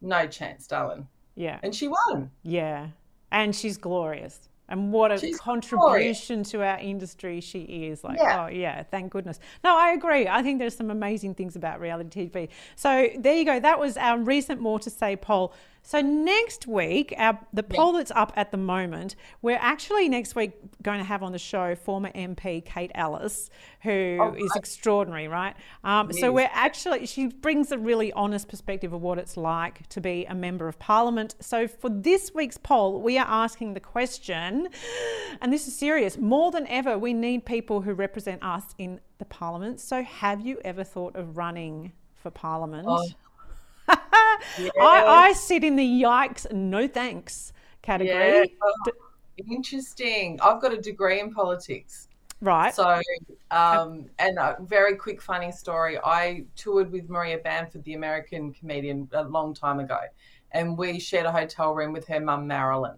No 0.00 0.26
chance, 0.26 0.66
darling. 0.66 1.08
Yeah. 1.34 1.58
And 1.62 1.74
she 1.74 1.88
won. 1.88 2.30
Yeah. 2.42 2.88
And 3.32 3.54
she's 3.54 3.76
glorious. 3.76 4.48
And 4.68 4.92
what 4.92 5.12
a 5.12 5.18
She's 5.18 5.38
contribution 5.38 6.42
to 6.44 6.62
our 6.62 6.78
industry 6.78 7.40
she 7.40 7.60
is. 7.60 8.02
Like, 8.02 8.18
Yeah. 8.18 8.44
oh, 8.44 8.48
yeah, 8.48 8.82
thank 8.84 9.12
goodness. 9.12 9.38
No, 9.62 9.76
I 9.76 9.90
agree. 9.90 10.26
I 10.26 10.42
think 10.42 10.58
there's 10.58 10.76
some 10.76 10.90
amazing 10.90 11.34
things 11.34 11.54
about 11.54 11.80
reality 11.80 12.30
TV. 12.30 12.48
So 12.74 13.10
there 13.18 13.34
you 13.34 13.44
go. 13.44 13.60
That 13.60 13.78
was 13.78 13.96
our 13.98 14.18
recent 14.18 14.60
More 14.60 14.78
to 14.78 14.88
Say 14.88 15.16
poll. 15.16 15.52
So 15.86 16.00
next 16.00 16.66
week, 16.66 17.12
our, 17.18 17.38
the 17.52 17.62
poll 17.62 17.92
that's 17.92 18.10
up 18.12 18.32
at 18.36 18.50
the 18.50 18.56
moment, 18.56 19.16
we're 19.42 19.58
actually 19.60 20.08
next 20.08 20.34
week 20.34 20.52
going 20.82 20.96
to 20.98 21.04
have 21.04 21.22
on 21.22 21.32
the 21.32 21.38
show 21.38 21.74
former 21.74 22.10
MP 22.12 22.64
Kate 22.64 22.90
Ellis, 22.94 23.50
who 23.82 24.34
is 24.38 24.50
extraordinary, 24.56 25.28
right? 25.28 25.54
Um, 25.84 26.10
so 26.10 26.32
we're 26.32 26.48
actually, 26.52 27.04
she 27.04 27.26
brings 27.26 27.70
a 27.70 27.76
really 27.76 28.14
honest 28.14 28.48
perspective 28.48 28.94
of 28.94 29.02
what 29.02 29.18
it's 29.18 29.36
like 29.36 29.86
to 29.90 30.00
be 30.00 30.24
a 30.24 30.34
member 30.34 30.68
of 30.68 30.78
parliament. 30.78 31.34
So 31.40 31.68
for 31.68 31.90
this 31.90 32.32
week's 32.34 32.56
poll, 32.56 33.02
we 33.02 33.18
are 33.18 33.26
asking 33.28 33.74
the 33.74 33.80
question, 33.80 34.68
and 35.42 35.52
this 35.52 35.68
is 35.68 35.76
serious, 35.76 36.16
more 36.16 36.50
than 36.50 36.66
ever, 36.68 36.96
we 36.96 37.12
need 37.12 37.44
people 37.44 37.82
who 37.82 37.92
represent 37.92 38.42
us 38.42 38.74
in 38.78 39.00
the 39.18 39.26
parliament. 39.26 39.80
So 39.80 40.02
have 40.02 40.40
you 40.40 40.58
ever 40.64 40.82
thought 40.82 41.14
of 41.14 41.36
running 41.36 41.92
for 42.14 42.30
parliament? 42.30 42.86
Oh, 42.88 43.06
I, 44.80 45.04
I 45.04 45.32
sit 45.32 45.64
in 45.64 45.76
the 45.76 46.02
yikes, 46.02 46.50
no 46.52 46.88
thanks 46.88 47.52
category. 47.82 48.38
Yeah. 48.38 48.44
Oh, 48.62 48.92
interesting. 49.50 50.40
I've 50.42 50.60
got 50.60 50.72
a 50.72 50.78
degree 50.78 51.20
in 51.20 51.32
politics. 51.32 52.08
Right. 52.40 52.74
So, 52.74 53.00
um, 53.50 54.06
and 54.18 54.38
a 54.38 54.56
very 54.60 54.96
quick 54.96 55.22
funny 55.22 55.50
story. 55.50 55.98
I 56.04 56.44
toured 56.56 56.90
with 56.92 57.08
Maria 57.08 57.38
Bamford, 57.38 57.84
the 57.84 57.94
American 57.94 58.52
comedian, 58.52 59.08
a 59.12 59.24
long 59.24 59.54
time 59.54 59.80
ago, 59.80 60.00
and 60.52 60.76
we 60.76 61.00
shared 61.00 61.26
a 61.26 61.32
hotel 61.32 61.74
room 61.74 61.92
with 61.92 62.06
her 62.08 62.20
mum, 62.20 62.46
Marilyn. 62.46 62.96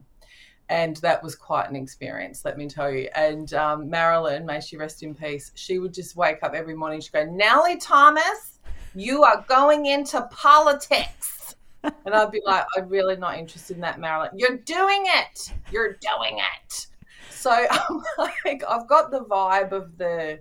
And 0.68 0.96
that 0.96 1.22
was 1.22 1.36
quite 1.36 1.70
an 1.70 1.76
experience, 1.76 2.44
let 2.44 2.58
me 2.58 2.66
tell 2.66 2.90
you. 2.90 3.08
And 3.14 3.54
um, 3.54 3.88
Marilyn, 3.88 4.44
may 4.44 4.60
she 4.60 4.76
rest 4.76 5.04
in 5.04 5.14
peace, 5.14 5.52
she 5.54 5.78
would 5.78 5.94
just 5.94 6.16
wake 6.16 6.42
up 6.42 6.54
every 6.54 6.74
morning. 6.74 7.00
She'd 7.00 7.12
go, 7.12 7.24
Nellie 7.24 7.76
Thomas, 7.76 8.55
you 8.96 9.22
are 9.22 9.44
going 9.46 9.86
into 9.86 10.22
politics. 10.30 11.54
And 11.84 12.14
I'd 12.14 12.32
be 12.32 12.42
like, 12.44 12.64
I'm 12.76 12.88
really 12.88 13.16
not 13.16 13.38
interested 13.38 13.76
in 13.76 13.82
that, 13.82 14.00
Marilyn. 14.00 14.30
You're 14.34 14.56
doing 14.56 15.04
it. 15.06 15.52
You're 15.70 15.92
doing 15.92 16.40
it. 16.58 16.86
So 17.30 17.50
I'm 17.70 18.02
like, 18.18 18.64
I've 18.68 18.88
got 18.88 19.10
the 19.10 19.20
vibe 19.20 19.72
of 19.72 19.96
the 19.96 20.40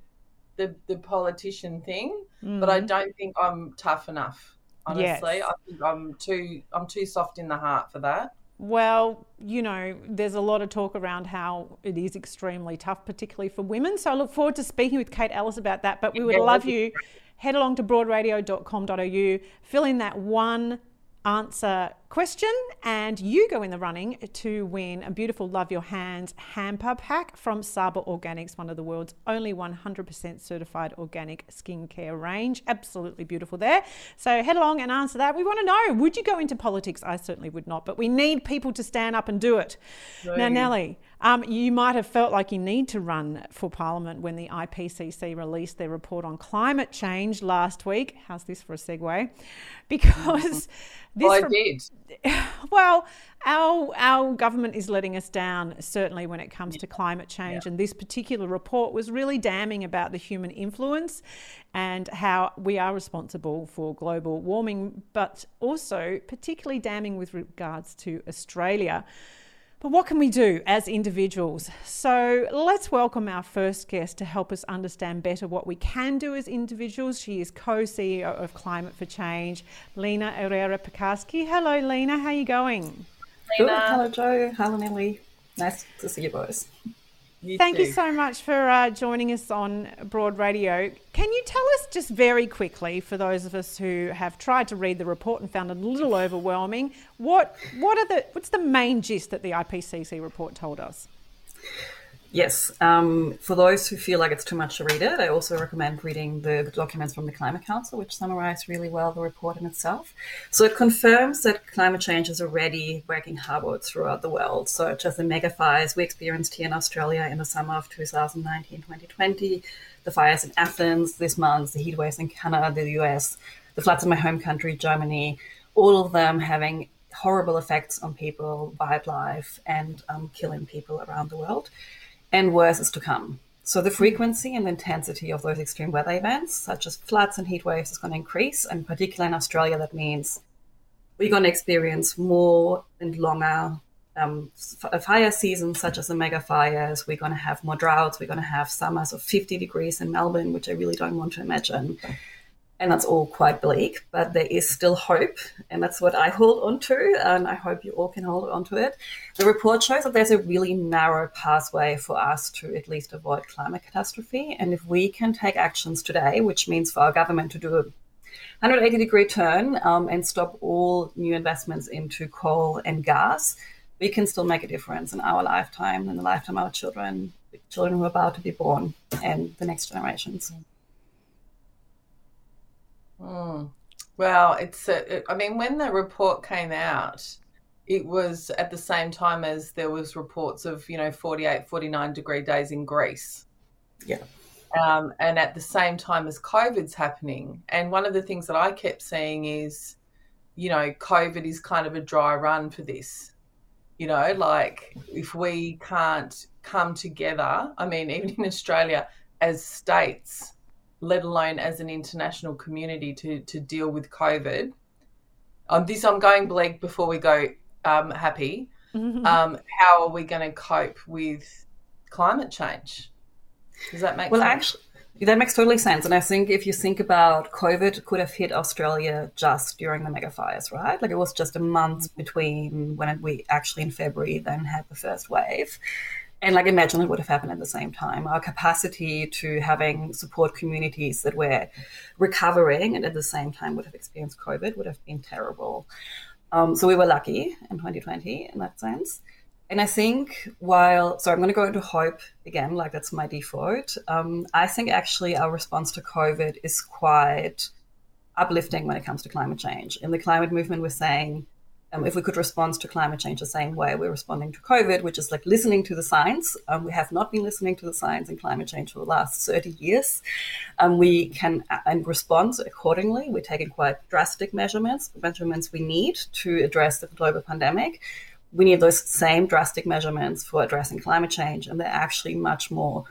the, 0.58 0.74
the 0.88 0.98
politician 0.98 1.82
thing, 1.82 2.24
but 2.42 2.70
I 2.70 2.80
mm. 2.80 2.88
don't 2.88 3.14
think 3.18 3.36
I'm 3.40 3.74
tough 3.78 4.08
enough. 4.08 4.56
Honestly, 4.88 5.38
Yes. 5.38 5.44
I 5.46 5.52
think 5.68 5.84
I'm 5.84 6.14
too 6.14 6.62
I'm 6.72 6.88
too 6.88 7.06
soft 7.06 7.38
in 7.40 7.48
the 7.50 7.58
heart 7.58 7.92
for 7.92 8.00
that. 8.00 8.32
Well, 8.58 9.28
you 9.38 9.62
know, 9.62 9.98
there's 10.08 10.36
a 10.36 10.40
lot 10.40 10.62
of 10.62 10.70
talk 10.70 10.96
around 10.96 11.28
how 11.28 11.78
it 11.84 11.98
is 11.98 12.16
extremely 12.16 12.78
tough, 12.78 13.06
particularly 13.06 13.50
for 13.50 13.64
women. 13.64 13.98
So 13.98 14.12
I 14.12 14.14
look 14.14 14.32
forward 14.32 14.56
to 14.56 14.64
speaking 14.64 14.98
with 14.98 15.12
Kate 15.12 15.32
Ellis 15.34 15.58
about 15.58 15.84
that. 15.84 16.00
But 16.00 16.14
we 16.14 16.24
would 16.24 16.36
Yeah, 16.36 16.42
love 16.42 16.66
you. 16.66 16.92
Head 17.46 17.54
along 17.54 17.76
to 17.76 17.84
broadradio.com.au, 17.84 19.40
fill 19.62 19.84
in 19.84 20.00
that 20.00 20.18
one 20.18 20.80
answer 21.24 21.92
question, 22.16 22.54
and 22.84 23.20
you 23.20 23.46
go 23.50 23.62
in 23.62 23.70
the 23.70 23.78
running 23.78 24.18
to 24.32 24.66
win 24.68 25.04
a 25.04 25.12
beautiful 25.12 25.50
Love 25.50 25.70
Your 25.70 25.82
Hands 25.82 26.34
hamper 26.38 26.96
pack 26.96 27.36
from 27.36 27.62
Saba 27.62 28.02
Organics, 28.04 28.58
one 28.58 28.70
of 28.70 28.78
the 28.78 28.84
world's 28.84 29.14
only 29.28 29.54
100% 29.54 30.40
certified 30.40 30.94
organic 30.98 31.46
skincare 31.48 32.18
range. 32.18 32.64
Absolutely 32.68 33.26
beautiful 33.26 33.58
there. 33.58 33.84
So 34.16 34.42
head 34.44 34.56
along 34.56 34.80
and 34.80 34.94
answer 34.94 35.18
that. 35.18 35.36
We 35.36 35.44
want 35.44 35.60
to 35.60 35.66
know 35.66 36.00
would 36.02 36.16
you 36.16 36.24
go 36.24 36.40
into 36.40 36.56
politics? 36.56 37.04
I 37.04 37.18
certainly 37.18 37.50
would 37.50 37.68
not, 37.68 37.86
but 37.86 37.98
we 37.98 38.08
need 38.08 38.46
people 38.46 38.72
to 38.72 38.82
stand 38.82 39.18
up 39.18 39.28
and 39.28 39.42
do 39.42 39.58
it. 39.58 39.76
Now, 40.38 40.48
Nellie, 40.48 40.98
um, 41.20 41.44
you 41.44 41.70
might 41.74 41.96
have 41.96 42.08
felt 42.08 42.32
like 42.32 42.54
you 42.54 42.60
need 42.60 42.88
to 42.90 43.02
run 43.02 43.46
for 43.52 43.70
Parliament 43.70 44.22
when 44.22 44.38
the 44.38 44.48
IPCC 44.48 45.36
released 45.36 45.78
their 45.78 45.90
report 45.90 46.24
on 46.24 46.38
climate 46.38 46.94
change 46.94 47.42
last 47.42 47.86
week. 47.86 48.16
How's 48.28 48.46
this 48.46 48.62
for 48.62 48.74
a 48.74 48.78
segue? 48.78 49.32
Because 49.88 50.68
this 51.16 51.30
Well, 51.30 51.32
I 51.32 51.48
re- 51.48 51.50
did. 51.50 51.84
well, 52.72 53.06
our 53.46 53.92
our 53.96 54.34
government 54.34 54.76
is 54.76 54.90
letting 54.90 55.16
us 55.16 55.30
down 55.30 55.76
certainly 55.80 56.28
when 56.28 56.40
it 56.40 56.50
comes 56.50 56.78
to 56.78 56.88
climate 56.88 57.30
change, 57.30 57.66
and 57.66 57.78
this 57.78 57.94
particular 57.94 58.48
report 58.48 58.94
was 58.94 59.12
really 59.12 59.38
damning 59.38 59.84
about 59.84 60.12
the 60.12 60.18
human 60.18 60.52
influence 60.52 61.22
and 61.74 62.08
how 62.10 62.54
we 62.58 62.78
are 62.80 62.94
responsible 62.94 63.66
for 63.68 63.94
global 63.96 64.40
warming, 64.40 65.04
but 65.14 65.46
also 65.60 66.20
particularly 66.28 66.80
damning 66.80 67.18
with 67.18 67.34
regards 67.34 67.96
to 67.96 68.22
Australia. 68.28 69.04
But 69.86 69.92
what 69.92 70.08
can 70.08 70.18
we 70.18 70.32
do 70.32 70.62
as 70.66 70.88
individuals? 70.88 71.70
So 71.84 72.48
let's 72.52 72.92
welcome 72.92 73.28
our 73.28 73.44
first 73.44 73.88
guest 73.88 74.18
to 74.18 74.26
help 74.26 74.52
us 74.52 74.64
understand 74.64 75.22
better 75.22 75.48
what 75.48 75.68
we 75.68 75.76
can 75.76 76.18
do 76.18 76.34
as 76.34 76.48
individuals. 76.48 77.20
She 77.22 77.40
is 77.40 77.52
co-CEO 77.52 78.34
of 78.34 78.56
Climate 78.56 78.96
for 78.96 79.06
Change, 79.06 79.64
Lena 79.96 80.32
Herrera 80.32 80.80
Pekarski. 80.80 81.46
Hello, 81.46 81.78
Lena. 81.88 82.18
How 82.18 82.30
are 82.30 82.34
you 82.34 82.46
going? 82.46 83.06
Good. 83.60 83.70
Hello, 83.70 84.10
Joe. 84.10 84.52
Hello, 84.58 84.76
Nellie. 84.76 85.22
Nice 85.56 85.86
to 86.00 86.10
see 86.10 86.24
you 86.24 86.32
boys. 86.32 86.68
You 87.46 87.60
Thank 87.60 87.78
you 87.78 87.86
so 87.86 88.12
much 88.12 88.42
for 88.42 88.68
uh, 88.68 88.90
joining 88.90 89.32
us 89.32 89.52
on 89.52 89.88
Broad 90.06 90.40
Radio. 90.40 90.90
Can 91.14 91.32
you 91.32 91.44
tell 91.46 91.62
us 91.76 91.88
just 91.92 92.10
very 92.10 92.48
quickly, 92.48 93.00
for 93.00 93.18
those 93.18 93.46
of 93.46 93.54
us 93.54 93.78
who 93.78 94.08
have 94.08 94.40
tried 94.40 94.68
to 94.70 94.76
read 94.76 94.98
the 94.98 95.06
report 95.06 95.42
and 95.42 95.52
found 95.52 95.70
it 95.70 95.78
a 95.78 95.80
little 95.80 96.16
overwhelming, 96.26 96.92
what 97.18 97.56
what 97.78 98.00
are 98.00 98.08
the 98.08 98.26
what's 98.32 98.50
the 98.50 98.58
main 98.58 99.04
gist 99.04 99.30
that 99.30 99.44
the 99.44 99.52
IPCC 99.52 100.20
report 100.24 100.56
told 100.56 100.80
us? 100.80 101.08
Yes, 102.32 102.72
um, 102.82 103.38
for 103.40 103.56
those 103.56 103.88
who 103.88 103.96
feel 103.96 104.20
like 104.20 104.32
it's 104.32 104.44
too 104.44 104.58
much 104.58 104.78
to 104.78 104.84
read 104.84 105.02
it, 105.02 105.20
I 105.20 105.30
also 105.30 105.58
recommend 105.58 106.04
reading 106.04 106.42
the, 106.42 106.70
documents 106.74 107.14
from 107.14 107.26
the 107.26 107.32
Climate 107.32 107.66
Council, 107.66 107.98
which 107.98 108.16
summarize 108.16 108.68
really 108.68 108.90
well 108.90 109.14
the 109.14 109.22
report 109.22 109.56
in 109.58 109.66
itself. 109.66 110.14
So 110.52 110.66
it 110.66 110.76
confirms 110.76 111.44
that 111.44 111.66
climate 111.68 112.02
change 112.02 112.28
is 112.28 112.42
already 112.42 113.04
wreaking 113.08 113.38
havoc 113.38 113.84
throughout 113.84 114.22
the 114.22 114.30
world, 114.30 114.68
such 114.68 115.06
as 115.06 115.16
the 115.16 115.24
mega 115.24 115.50
fires 115.50 115.96
we 115.96 116.04
experienced 116.04 116.56
here 116.56 116.66
in 116.66 116.74
Australia 116.74 117.28
in 117.32 117.38
the 117.38 117.46
summer 117.46 117.76
of 117.76 117.88
2019 117.90 118.80
2020, 118.80 119.64
the 120.04 120.12
fires 120.12 120.44
in 120.44 120.52
Athens 120.58 121.16
this 121.16 121.38
month, 121.38 121.74
the 121.74 121.82
heat 121.82 121.98
waves 121.98 122.20
in 122.20 122.28
Canada, 122.28 122.70
the 122.74 122.92
US, 123.00 123.38
the 123.76 123.82
floods 123.82 124.04
in 124.04 124.10
my 124.10 124.16
home 124.16 124.40
country, 124.40 124.76
Germany, 124.76 125.38
all 125.74 126.02
of 126.04 126.12
them 126.12 126.40
having 126.40 126.90
horrible 127.14 127.58
effects 127.58 128.00
on 128.00 128.14
people, 128.14 128.74
wildlife, 128.80 129.60
and 129.66 130.04
um, 130.10 130.30
killing 130.34 130.66
people 130.66 131.02
around 131.08 131.30
the 131.30 131.38
world 131.38 131.70
and 132.36 132.54
worse 132.54 132.80
is 132.80 132.92
to 132.92 133.00
come. 133.00 133.40
So 133.64 133.82
the 133.82 133.90
frequency 133.90 134.56
and 134.56 134.68
intensity 134.68 135.32
of 135.32 135.42
those 135.42 135.58
extreme 135.58 135.92
weather 135.92 136.12
events, 136.12 136.54
such 136.54 136.86
as 136.86 136.98
floods 136.98 137.40
and 137.40 137.48
heat 137.48 137.66
waves, 137.66 137.92
is 137.92 137.98
going 137.98 138.12
to 138.12 138.18
increase. 138.18 138.64
And 138.64 138.86
particularly 138.86 139.30
in 139.30 139.34
Australia, 139.34 139.78
that 139.80 139.94
means 139.94 140.42
we're 141.18 141.32
going 141.32 141.44
to 141.44 141.50
experience 141.50 142.18
more 142.18 142.84
and 143.00 143.18
longer 143.18 143.80
um, 144.16 144.52
f- 144.56 145.04
fire 145.04 145.32
seasons, 145.32 145.80
such 145.80 145.98
as 145.98 146.08
the 146.08 146.16
mega 146.16 146.40
fires. 146.40 147.08
We're 147.08 147.18
going 147.18 147.32
to 147.32 147.38
have 147.38 147.64
more 147.64 147.76
droughts. 147.76 148.20
We're 148.20 148.28
going 148.28 148.38
to 148.38 148.44
have 148.44 148.70
summers 148.70 149.14
of 149.14 149.22
50 149.24 149.58
degrees 149.58 150.00
in 150.00 150.12
Melbourne, 150.12 150.54
which 150.54 150.70
I 150.70 150.74
really 150.74 150.96
don't 150.96 151.18
want 151.18 151.34
to 151.34 151.42
imagine. 151.42 151.98
And 152.80 152.92
that's 152.92 153.06
all 153.06 153.26
quite 153.26 153.62
bleak, 153.62 154.06
but 154.12 154.34
there 154.34 154.48
is 154.48 154.70
still 154.70 154.96
hope. 154.96 155.38
And 155.70 155.82
that's 155.82 156.02
what 156.02 156.14
I 156.14 156.28
hold 156.30 156.64
on 156.64 156.80
to. 156.82 157.16
And 157.24 157.48
I 157.48 157.56
hope 157.56 157.86
you 157.86 157.92
all 157.94 158.10
can 158.10 158.26
hold 158.26 158.50
on 158.50 158.66
to 158.66 158.76
it. 158.76 158.98
The 159.38 159.46
report 159.46 159.82
shows 159.82 160.04
that 160.04 160.12
there's 160.12 160.32
a 160.32 160.38
really 160.38 160.74
narrow 160.74 161.30
pathway 161.30 161.96
for 161.96 162.20
us 162.20 162.50
to 162.52 162.76
at 162.76 162.90
least 162.90 163.14
avoid 163.14 163.48
climate 163.48 163.84
catastrophe. 163.84 164.58
And 164.60 164.74
if 164.74 164.86
we 164.86 165.08
can 165.08 165.32
take 165.32 165.56
actions 165.56 166.04
today, 166.04 166.42
which 166.42 166.68
means 166.68 166.92
for 166.92 167.00
our 167.00 167.14
government 167.14 167.54
to 167.54 167.60
do 167.60 167.76
a 167.76 167.84
180 168.60 168.98
degree 168.98 169.26
turn 169.26 169.80
um, 169.84 170.10
and 170.10 170.26
stop 170.26 170.58
all 170.62 171.14
new 171.16 171.34
investments 171.34 171.88
into 171.88 172.28
coal 172.28 172.82
and 172.84 173.06
gas, 173.06 173.56
we 174.00 174.10
can 174.10 174.28
still 174.28 174.44
make 174.44 174.64
a 174.64 174.68
difference 174.68 175.14
in 175.14 175.22
our 175.22 175.44
lifetime 175.44 176.10
and 176.10 176.20
the 176.20 176.24
lifetime 176.24 176.58
of 176.58 176.66
our 176.66 176.72
children, 176.72 177.32
the 177.52 177.60
children 177.70 177.98
who 177.98 178.04
are 178.04 178.08
about 178.08 178.36
to 178.36 178.42
be 178.42 178.52
born, 178.52 178.94
and 179.24 179.56
the 179.60 179.66
next 179.66 179.88
generations. 179.88 180.52
Well, 184.18 184.54
it's. 184.54 184.88
A, 184.88 185.30
I 185.30 185.36
mean, 185.36 185.58
when 185.58 185.78
the 185.78 185.92
report 185.92 186.46
came 186.46 186.72
out, 186.72 187.26
it 187.88 188.06
was 188.06 188.50
at 188.52 188.72
the 188.72 188.78
same 188.78 189.12
time 189.12 189.44
as 189.44 189.72
there 189.72 189.90
was 189.90 190.16
reports 190.16 190.66
of 190.66 190.88
you 190.90 190.98
know 190.98 191.12
48 191.12 191.68
49 191.68 192.14
degree 192.14 192.42
days 192.42 192.72
in 192.72 192.86
greece. 192.86 193.46
Yeah. 194.06 194.20
Um, 194.82 195.14
and 195.20 195.40
at 195.40 195.56
the 195.56 195.62
same 195.62 195.96
time 195.96 196.28
as 196.28 196.38
covid's 196.38 196.94
happening 196.94 197.64
and 197.70 197.90
one 197.90 198.06
of 198.06 198.14
the 198.14 198.22
things 198.22 198.46
that 198.48 198.58
i 198.58 198.74
kept 198.74 199.02
seeing 199.02 199.46
is 199.46 199.96
you 200.56 200.68
know 200.70 200.92
covid 201.00 201.46
is 201.46 201.62
kind 201.62 201.88
of 201.88 201.96
a 201.96 202.02
dry 202.02 202.36
run 202.36 202.70
for 202.70 202.82
this. 202.82 203.32
You 203.98 204.08
know 204.08 204.34
like 204.36 204.98
if 205.08 205.34
we 205.34 205.80
can't 205.82 206.48
come 206.62 206.94
together 206.94 207.72
i 207.78 207.86
mean 207.86 208.12
even 208.12 208.32
in 208.32 208.46
australia 208.46 209.08
as 209.40 209.64
states 209.64 210.55
let 211.06 211.24
alone 211.24 211.60
as 211.60 211.80
an 211.80 211.90
international 211.90 212.56
community 212.56 213.14
to 213.14 213.40
to 213.42 213.60
deal 213.60 213.90
with 213.90 214.10
covid 214.10 214.74
On 215.70 215.86
this 215.86 216.04
i'm 216.04 216.20
going 216.20 216.48
bleak 216.48 216.82
before 216.82 217.08
we 217.08 217.18
go 217.18 217.48
um, 217.86 218.12
happy, 218.12 218.68
mm-hmm. 218.94 219.26
um, 219.26 219.58
how 219.80 220.04
are 220.04 220.10
we 220.10 220.24
going 220.24 220.42
to 220.42 220.52
cope 220.52 220.98
with 221.08 221.66
climate 222.10 222.52
change? 222.52 223.12
Does 223.92 224.02
that 224.02 224.18
make 224.18 224.32
well, 224.32 224.42
sense? 224.42 224.78
actually, 225.16 225.26
that 225.26 225.38
makes 225.38 225.54
totally 225.54 225.78
sense. 225.78 226.06
And 226.06 226.14
I 226.14 226.20
think 226.20 226.50
if 226.50 226.66
you 226.66 226.74
think 226.74 227.00
about 227.00 227.52
COVID 227.52 228.04
could 228.06 228.20
have 228.20 228.32
hit 228.32 228.52
Australia 228.52 229.32
just 229.36 229.78
during 229.78 230.04
the 230.04 230.10
mega 230.10 230.32
fires, 230.32 230.72
right? 230.72 231.02
Like 231.02 231.12
it 231.12 231.18
was 231.18 231.32
just 231.32 231.56
a 231.56 231.60
month 231.60 232.14
between 232.16 232.96
when 232.96 233.22
we 233.22 233.46
actually 233.50 233.84
in 233.84 233.92
February 233.92 234.40
then 234.40 234.66
had 234.66 234.86
the 234.90 234.96
first 234.96 235.30
wave. 235.30 235.80
And 236.46 236.54
like 236.54 236.68
imagine 236.68 237.02
it 237.02 237.10
would 237.10 237.18
have 237.18 237.28
happened 237.28 237.52
at 237.52 237.58
the 237.58 237.66
same 237.66 237.92
time. 237.92 238.28
Our 238.28 238.40
capacity 238.40 239.26
to 239.26 239.60
having 239.62 240.14
support 240.14 240.54
communities 240.54 241.24
that 241.24 241.34
were 241.34 241.68
recovering 242.20 242.96
and 242.96 243.04
at 243.04 243.16
the 243.16 243.24
same 243.24 243.52
time 243.52 243.76
would 243.76 243.86
have 243.86 243.96
experienced 243.96 244.38
COVID 244.40 244.78
would 244.78 244.86
have 244.86 245.04
been 245.06 245.24
terrible. 245.24 245.88
Um, 246.52 246.76
so 246.76 246.88
we 246.88 246.94
were 246.96 247.08
lucky 247.08 247.58
in 247.72 247.78
2020 247.78 248.52
in 248.54 248.60
that 248.60 248.80
sense. 248.80 249.22
And 249.72 249.82
I 249.82 249.88
think 249.88 250.48
while, 250.60 251.18
so 251.18 251.32
I'm 251.32 251.40
going 251.40 251.50
to 251.50 251.56
go 251.56 251.64
into 251.64 251.80
hope 251.80 252.20
again, 252.46 252.76
like 252.76 252.92
that's 252.92 253.12
my 253.12 253.26
default. 253.26 253.98
Um, 254.08 254.46
I 254.54 254.68
think 254.68 254.92
actually 254.92 255.36
our 255.36 255.50
response 255.50 255.92
to 255.94 256.02
COVID 256.02 256.58
is 256.64 256.80
quite 256.80 257.70
uplifting 258.38 258.86
when 258.86 258.98
it 258.98 259.04
comes 259.04 259.24
to 259.24 259.30
climate 259.30 259.58
change. 259.58 259.98
In 259.98 260.12
the 260.12 260.20
climate 260.20 260.52
movement, 260.52 260.84
we're 260.84 260.90
saying 260.90 261.48
um, 261.96 262.06
if 262.06 262.16
we 262.16 262.22
could 262.22 262.38
respond 262.38 262.74
to 262.80 262.88
climate 262.88 263.20
change 263.20 263.40
the 263.40 263.46
same 263.46 263.76
way 263.76 263.96
we're 263.96 264.12
responding 264.12 264.52
to 264.52 264.60
COVID, 264.60 265.02
which 265.02 265.18
is 265.18 265.32
like 265.32 265.46
listening 265.46 265.84
to 265.84 265.96
the 265.96 266.04
science. 266.04 266.58
Um, 266.68 266.84
we 266.84 266.92
have 266.92 267.12
not 267.12 267.32
been 267.32 267.44
listening 267.44 267.76
to 267.78 267.86
the 267.86 267.94
science 267.94 268.30
in 268.30 268.38
climate 268.38 268.68
change 268.68 268.94
for 268.94 269.00
the 269.00 269.06
last 269.06 269.46
30 269.46 269.72
years. 269.72 270.22
Um, 270.80 270.98
we 270.98 271.30
can 271.30 271.64
uh, 271.70 271.80
and 271.86 272.06
respond 272.06 272.54
accordingly. 272.66 273.30
We're 273.30 273.42
taking 273.42 273.70
quite 273.70 273.98
drastic 274.10 274.54
measurements, 274.54 275.12
measurements 275.22 275.72
we 275.72 275.80
need 275.80 276.20
to 276.44 276.64
address 276.64 277.00
the 277.00 277.08
global 277.08 277.42
pandemic. 277.42 278.02
We 278.52 278.66
need 278.66 278.80
those 278.80 279.00
same 279.00 279.48
drastic 279.48 279.86
measurements 279.86 280.44
for 280.44 280.64
addressing 280.64 281.00
climate 281.00 281.32
change, 281.32 281.68
and 281.68 281.80
they're 281.80 281.88
actually 281.88 282.36
much 282.36 282.72
more 282.72 283.06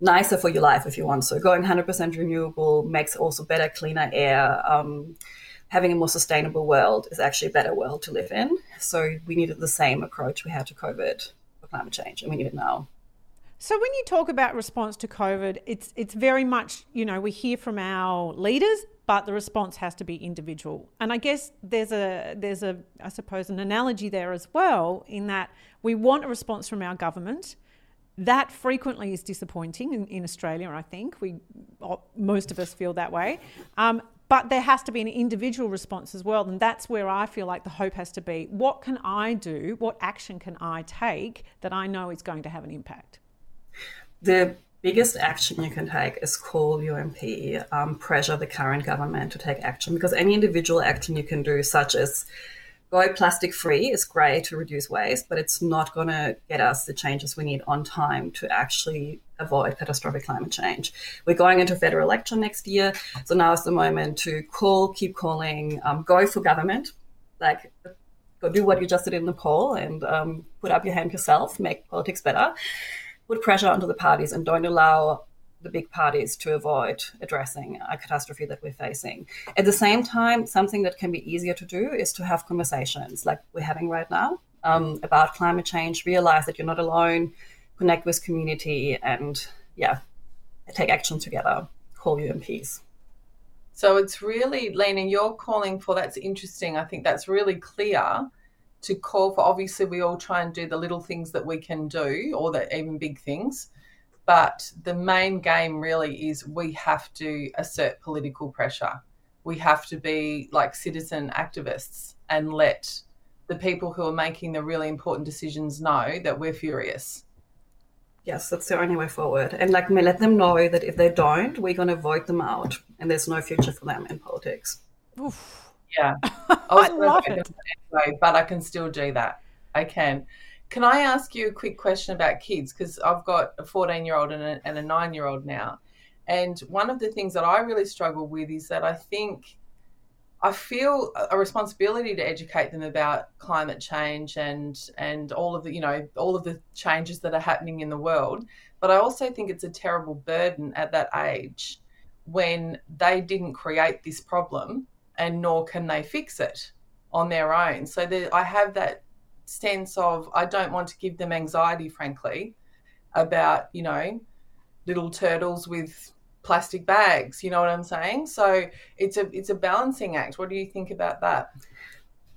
nicer 0.00 0.36
for 0.38 0.48
your 0.48 0.62
life 0.62 0.86
if 0.86 0.96
you 0.96 1.04
want. 1.04 1.24
So 1.24 1.38
going 1.38 1.62
100% 1.62 2.16
renewable 2.16 2.84
makes 2.84 3.16
also 3.16 3.44
better, 3.44 3.68
cleaner 3.68 4.08
air. 4.12 4.62
Um, 4.70 5.16
having 5.68 5.92
a 5.92 5.94
more 5.94 6.08
sustainable 6.08 6.66
world 6.66 7.08
is 7.10 7.20
actually 7.20 7.48
a 7.48 7.52
better 7.52 7.74
world 7.74 8.02
to 8.02 8.12
live 8.12 8.32
in. 8.32 8.58
So 8.78 9.18
we 9.26 9.36
needed 9.36 9.60
the 9.60 9.68
same 9.68 10.02
approach 10.02 10.44
we 10.44 10.50
had 10.50 10.66
to 10.68 10.74
COVID 10.74 11.32
for 11.60 11.66
climate 11.66 11.92
change, 11.92 12.22
and 12.22 12.30
we 12.30 12.36
need 12.36 12.46
it 12.46 12.54
now. 12.54 12.88
So 13.58 13.74
when 13.74 13.92
you 13.94 14.04
talk 14.06 14.28
about 14.28 14.54
response 14.54 14.96
to 14.98 15.08
COVID, 15.08 15.58
it's 15.66 15.92
it's 15.96 16.14
very 16.14 16.44
much 16.44 16.84
you 16.92 17.04
know 17.04 17.20
we 17.20 17.30
hear 17.30 17.56
from 17.56 17.78
our 17.78 18.32
leaders, 18.32 18.86
but 19.06 19.26
the 19.26 19.32
response 19.32 19.76
has 19.76 19.94
to 19.96 20.04
be 20.04 20.16
individual. 20.16 20.88
And 21.00 21.12
I 21.12 21.16
guess 21.16 21.52
there's 21.62 21.92
a 21.92 22.34
there's 22.36 22.62
a 22.62 22.76
I 23.02 23.08
suppose 23.08 23.50
an 23.50 23.58
analogy 23.58 24.08
there 24.08 24.32
as 24.32 24.46
well 24.52 25.04
in 25.08 25.26
that 25.26 25.50
we 25.82 25.94
want 25.94 26.24
a 26.24 26.28
response 26.28 26.68
from 26.68 26.82
our 26.82 26.94
government. 26.94 27.56
That 28.16 28.50
frequently 28.50 29.12
is 29.12 29.22
disappointing 29.22 29.92
in, 29.92 30.06
in 30.06 30.24
Australia. 30.24 30.70
I 30.70 30.82
think 30.82 31.20
we 31.20 31.36
most 32.16 32.50
of 32.50 32.58
us 32.58 32.74
feel 32.74 32.92
that 32.94 33.10
way. 33.10 33.40
Um, 33.76 34.02
but 34.28 34.50
there 34.50 34.60
has 34.60 34.82
to 34.84 34.92
be 34.92 35.00
an 35.00 35.08
individual 35.08 35.68
response 35.68 36.14
as 36.14 36.22
well. 36.22 36.46
And 36.48 36.60
that's 36.60 36.88
where 36.88 37.08
I 37.08 37.26
feel 37.26 37.46
like 37.46 37.64
the 37.64 37.70
hope 37.70 37.94
has 37.94 38.12
to 38.12 38.20
be 38.20 38.46
what 38.50 38.82
can 38.82 38.98
I 38.98 39.34
do? 39.34 39.76
What 39.78 39.96
action 40.00 40.38
can 40.38 40.56
I 40.60 40.82
take 40.82 41.44
that 41.62 41.72
I 41.72 41.86
know 41.86 42.10
is 42.10 42.22
going 42.22 42.42
to 42.42 42.48
have 42.48 42.64
an 42.64 42.70
impact? 42.70 43.18
The 44.20 44.56
biggest 44.82 45.16
action 45.16 45.62
you 45.62 45.70
can 45.70 45.88
take 45.88 46.18
is 46.22 46.36
call 46.36 46.82
your 46.82 47.02
MP, 47.02 47.64
um, 47.72 47.96
pressure 47.96 48.36
the 48.36 48.46
current 48.46 48.84
government 48.84 49.32
to 49.32 49.38
take 49.38 49.58
action 49.60 49.94
because 49.94 50.12
any 50.12 50.34
individual 50.34 50.80
action 50.80 51.16
you 51.16 51.22
can 51.22 51.42
do, 51.42 51.62
such 51.62 51.94
as 51.94 52.26
go 52.90 53.12
plastic 53.12 53.52
free 53.52 53.90
is 53.90 54.04
great 54.04 54.44
to 54.44 54.56
reduce 54.56 54.88
waste, 54.88 55.28
but 55.28 55.38
it's 55.38 55.60
not 55.60 55.92
going 55.94 56.08
to 56.08 56.36
get 56.48 56.60
us 56.60 56.84
the 56.84 56.94
changes 56.94 57.36
we 57.36 57.44
need 57.44 57.62
on 57.66 57.84
time 57.84 58.30
to 58.32 58.50
actually 58.50 59.20
avoid 59.38 59.78
catastrophic 59.78 60.24
climate 60.24 60.50
change. 60.50 60.92
We're 61.26 61.34
going 61.34 61.60
into 61.60 61.76
federal 61.76 62.04
election 62.08 62.40
next 62.40 62.66
year, 62.66 62.92
so 63.24 63.34
now 63.34 63.52
is 63.52 63.64
the 63.64 63.70
moment 63.70 64.16
to 64.18 64.42
call, 64.42 64.88
keep 64.88 65.14
calling, 65.14 65.80
um, 65.84 66.02
go 66.02 66.26
for 66.26 66.40
government, 66.40 66.92
like 67.40 67.70
go 68.40 68.48
do 68.48 68.64
what 68.64 68.80
you 68.80 68.86
just 68.86 69.04
did 69.04 69.14
in 69.14 69.26
Nepal 69.26 69.74
and 69.74 70.02
um, 70.04 70.46
put 70.60 70.70
up 70.70 70.84
your 70.84 70.94
hand 70.94 71.12
yourself, 71.12 71.60
make 71.60 71.88
politics 71.88 72.22
better, 72.22 72.54
put 73.26 73.42
pressure 73.42 73.68
onto 73.68 73.86
the 73.86 73.94
parties, 73.94 74.32
and 74.32 74.46
don't 74.46 74.64
allow 74.64 75.24
the 75.62 75.70
big 75.70 75.90
parties 75.90 76.36
to 76.36 76.54
avoid 76.54 77.02
addressing 77.20 77.80
a 77.90 77.96
catastrophe 77.96 78.46
that 78.46 78.62
we're 78.62 78.72
facing. 78.72 79.26
At 79.56 79.64
the 79.64 79.72
same 79.72 80.02
time, 80.02 80.46
something 80.46 80.82
that 80.82 80.98
can 80.98 81.10
be 81.10 81.30
easier 81.30 81.54
to 81.54 81.64
do 81.64 81.90
is 81.92 82.12
to 82.14 82.24
have 82.24 82.46
conversations 82.46 83.26
like 83.26 83.40
we're 83.52 83.62
having 83.62 83.88
right 83.88 84.10
now 84.10 84.40
um, 84.64 85.00
about 85.02 85.34
climate 85.34 85.64
change, 85.64 86.06
realize 86.06 86.46
that 86.46 86.58
you're 86.58 86.66
not 86.66 86.78
alone, 86.78 87.32
connect 87.76 88.06
with 88.06 88.22
community, 88.22 88.98
and 89.02 89.46
yeah, 89.76 89.98
take 90.74 90.90
action 90.90 91.18
together, 91.18 91.66
call 91.96 92.20
your 92.20 92.34
MPs. 92.34 92.80
So 93.72 93.96
it's 93.96 94.22
really, 94.22 94.74
Lena, 94.74 95.02
you're 95.02 95.34
calling 95.34 95.78
for 95.78 95.94
that's 95.94 96.16
interesting. 96.16 96.76
I 96.76 96.84
think 96.84 97.04
that's 97.04 97.28
really 97.28 97.54
clear 97.54 98.28
to 98.82 98.94
call 98.94 99.32
for. 99.34 99.40
Obviously, 99.42 99.86
we 99.86 100.00
all 100.00 100.16
try 100.16 100.42
and 100.42 100.52
do 100.52 100.66
the 100.68 100.76
little 100.76 101.00
things 101.00 101.30
that 101.32 101.46
we 101.46 101.58
can 101.58 101.86
do, 101.88 102.34
or 102.36 102.50
the 102.50 102.76
even 102.76 102.98
big 102.98 103.20
things 103.20 103.70
but 104.28 104.70
the 104.82 104.92
main 104.92 105.40
game 105.40 105.80
really 105.80 106.28
is 106.28 106.46
we 106.46 106.72
have 106.72 107.10
to 107.14 107.50
assert 107.56 107.98
political 108.02 108.50
pressure. 108.50 109.00
We 109.44 109.56
have 109.56 109.86
to 109.86 109.96
be 109.96 110.50
like 110.52 110.74
citizen 110.74 111.32
activists 111.34 112.16
and 112.28 112.52
let 112.52 113.00
the 113.46 113.54
people 113.54 113.90
who 113.90 114.02
are 114.02 114.12
making 114.12 114.52
the 114.52 114.62
really 114.62 114.88
important 114.88 115.24
decisions 115.24 115.80
know 115.80 116.18
that 116.24 116.38
we're 116.38 116.52
furious. 116.52 117.24
Yes, 118.26 118.50
that's 118.50 118.68
the 118.68 118.78
only 118.78 118.96
way 118.96 119.08
forward. 119.08 119.54
And 119.54 119.70
like 119.70 119.88
me, 119.88 120.02
let 120.02 120.18
them 120.18 120.36
know 120.36 120.68
that 120.68 120.84
if 120.84 120.94
they 120.94 121.08
don't, 121.08 121.58
we're 121.58 121.72
going 121.72 121.88
to 121.88 121.96
vote 121.96 122.26
them 122.26 122.42
out 122.42 122.76
and 122.98 123.10
there's 123.10 123.28
no 123.28 123.40
future 123.40 123.72
for 123.72 123.86
them 123.86 124.06
in 124.10 124.18
politics. 124.18 124.80
Oof. 125.18 125.72
Yeah. 125.96 126.16
I 126.68 126.88
love 126.88 127.24
it. 127.28 127.50
Anyway, 127.94 128.18
but 128.20 128.36
I 128.36 128.42
can 128.42 128.60
still 128.60 128.90
do 128.90 129.10
that. 129.12 129.40
I 129.74 129.84
can. 129.84 130.26
Can 130.70 130.84
I 130.84 131.00
ask 131.00 131.34
you 131.34 131.48
a 131.48 131.52
quick 131.52 131.78
question 131.78 132.14
about 132.14 132.40
kids? 132.40 132.72
Because 132.72 132.98
I've 132.98 133.24
got 133.24 133.52
a 133.58 133.64
14 133.64 134.04
year 134.04 134.16
old 134.16 134.32
and 134.32 134.60
a, 134.64 134.82
nine 134.82 135.14
year 135.14 135.26
old 135.26 135.46
now. 135.46 135.78
And 136.26 136.58
one 136.60 136.90
of 136.90 136.98
the 136.98 137.08
things 137.08 137.32
that 137.34 137.44
I 137.44 137.60
really 137.60 137.86
struggle 137.86 138.26
with 138.26 138.50
is 138.50 138.68
that 138.68 138.84
I 138.84 138.92
think 138.92 139.56
I 140.42 140.52
feel 140.52 141.10
a 141.30 141.38
responsibility 141.38 142.14
to 142.14 142.22
educate 142.22 142.70
them 142.70 142.82
about 142.82 143.36
climate 143.38 143.80
change 143.80 144.36
and 144.36 144.78
and 144.96 145.32
all 145.32 145.56
of 145.56 145.64
the 145.64 145.74
you 145.74 145.80
know 145.80 146.06
all 146.16 146.36
of 146.36 146.44
the 146.44 146.60
changes 146.74 147.18
that 147.20 147.34
are 147.34 147.40
happening 147.40 147.80
in 147.80 147.88
the 147.88 147.96
world. 147.96 148.44
But 148.80 148.90
I 148.90 148.96
also 148.98 149.30
think 149.30 149.50
it's 149.50 149.64
a 149.64 149.70
terrible 149.70 150.14
burden 150.14 150.72
at 150.74 150.92
that 150.92 151.08
age 151.16 151.80
when 152.24 152.78
they 152.98 153.22
didn't 153.22 153.54
create 153.54 154.02
this 154.02 154.20
problem 154.20 154.86
and 155.16 155.40
nor 155.40 155.64
can 155.64 155.86
they 155.86 156.02
fix 156.02 156.40
it 156.40 156.72
on 157.10 157.28
their 157.30 157.54
own. 157.54 157.86
So 157.86 158.06
I 158.32 158.42
have 158.42 158.74
that 158.74 159.02
sense 159.48 159.96
of 159.96 160.28
I 160.34 160.44
don't 160.44 160.72
want 160.72 160.88
to 160.88 160.98
give 160.98 161.16
them 161.16 161.32
anxiety, 161.32 161.88
frankly, 161.88 162.54
about, 163.14 163.68
you 163.72 163.82
know, 163.82 164.20
little 164.86 165.10
turtles 165.10 165.66
with 165.66 166.12
plastic 166.42 166.86
bags. 166.86 167.42
You 167.42 167.50
know 167.50 167.60
what 167.60 167.68
I'm 167.68 167.84
saying? 167.84 168.26
So 168.26 168.64
it's 168.96 169.16
a 169.16 169.28
it's 169.32 169.50
a 169.50 169.54
balancing 169.54 170.16
act. 170.16 170.38
What 170.38 170.48
do 170.48 170.56
you 170.56 170.66
think 170.66 170.90
about 170.90 171.20
that? 171.20 171.50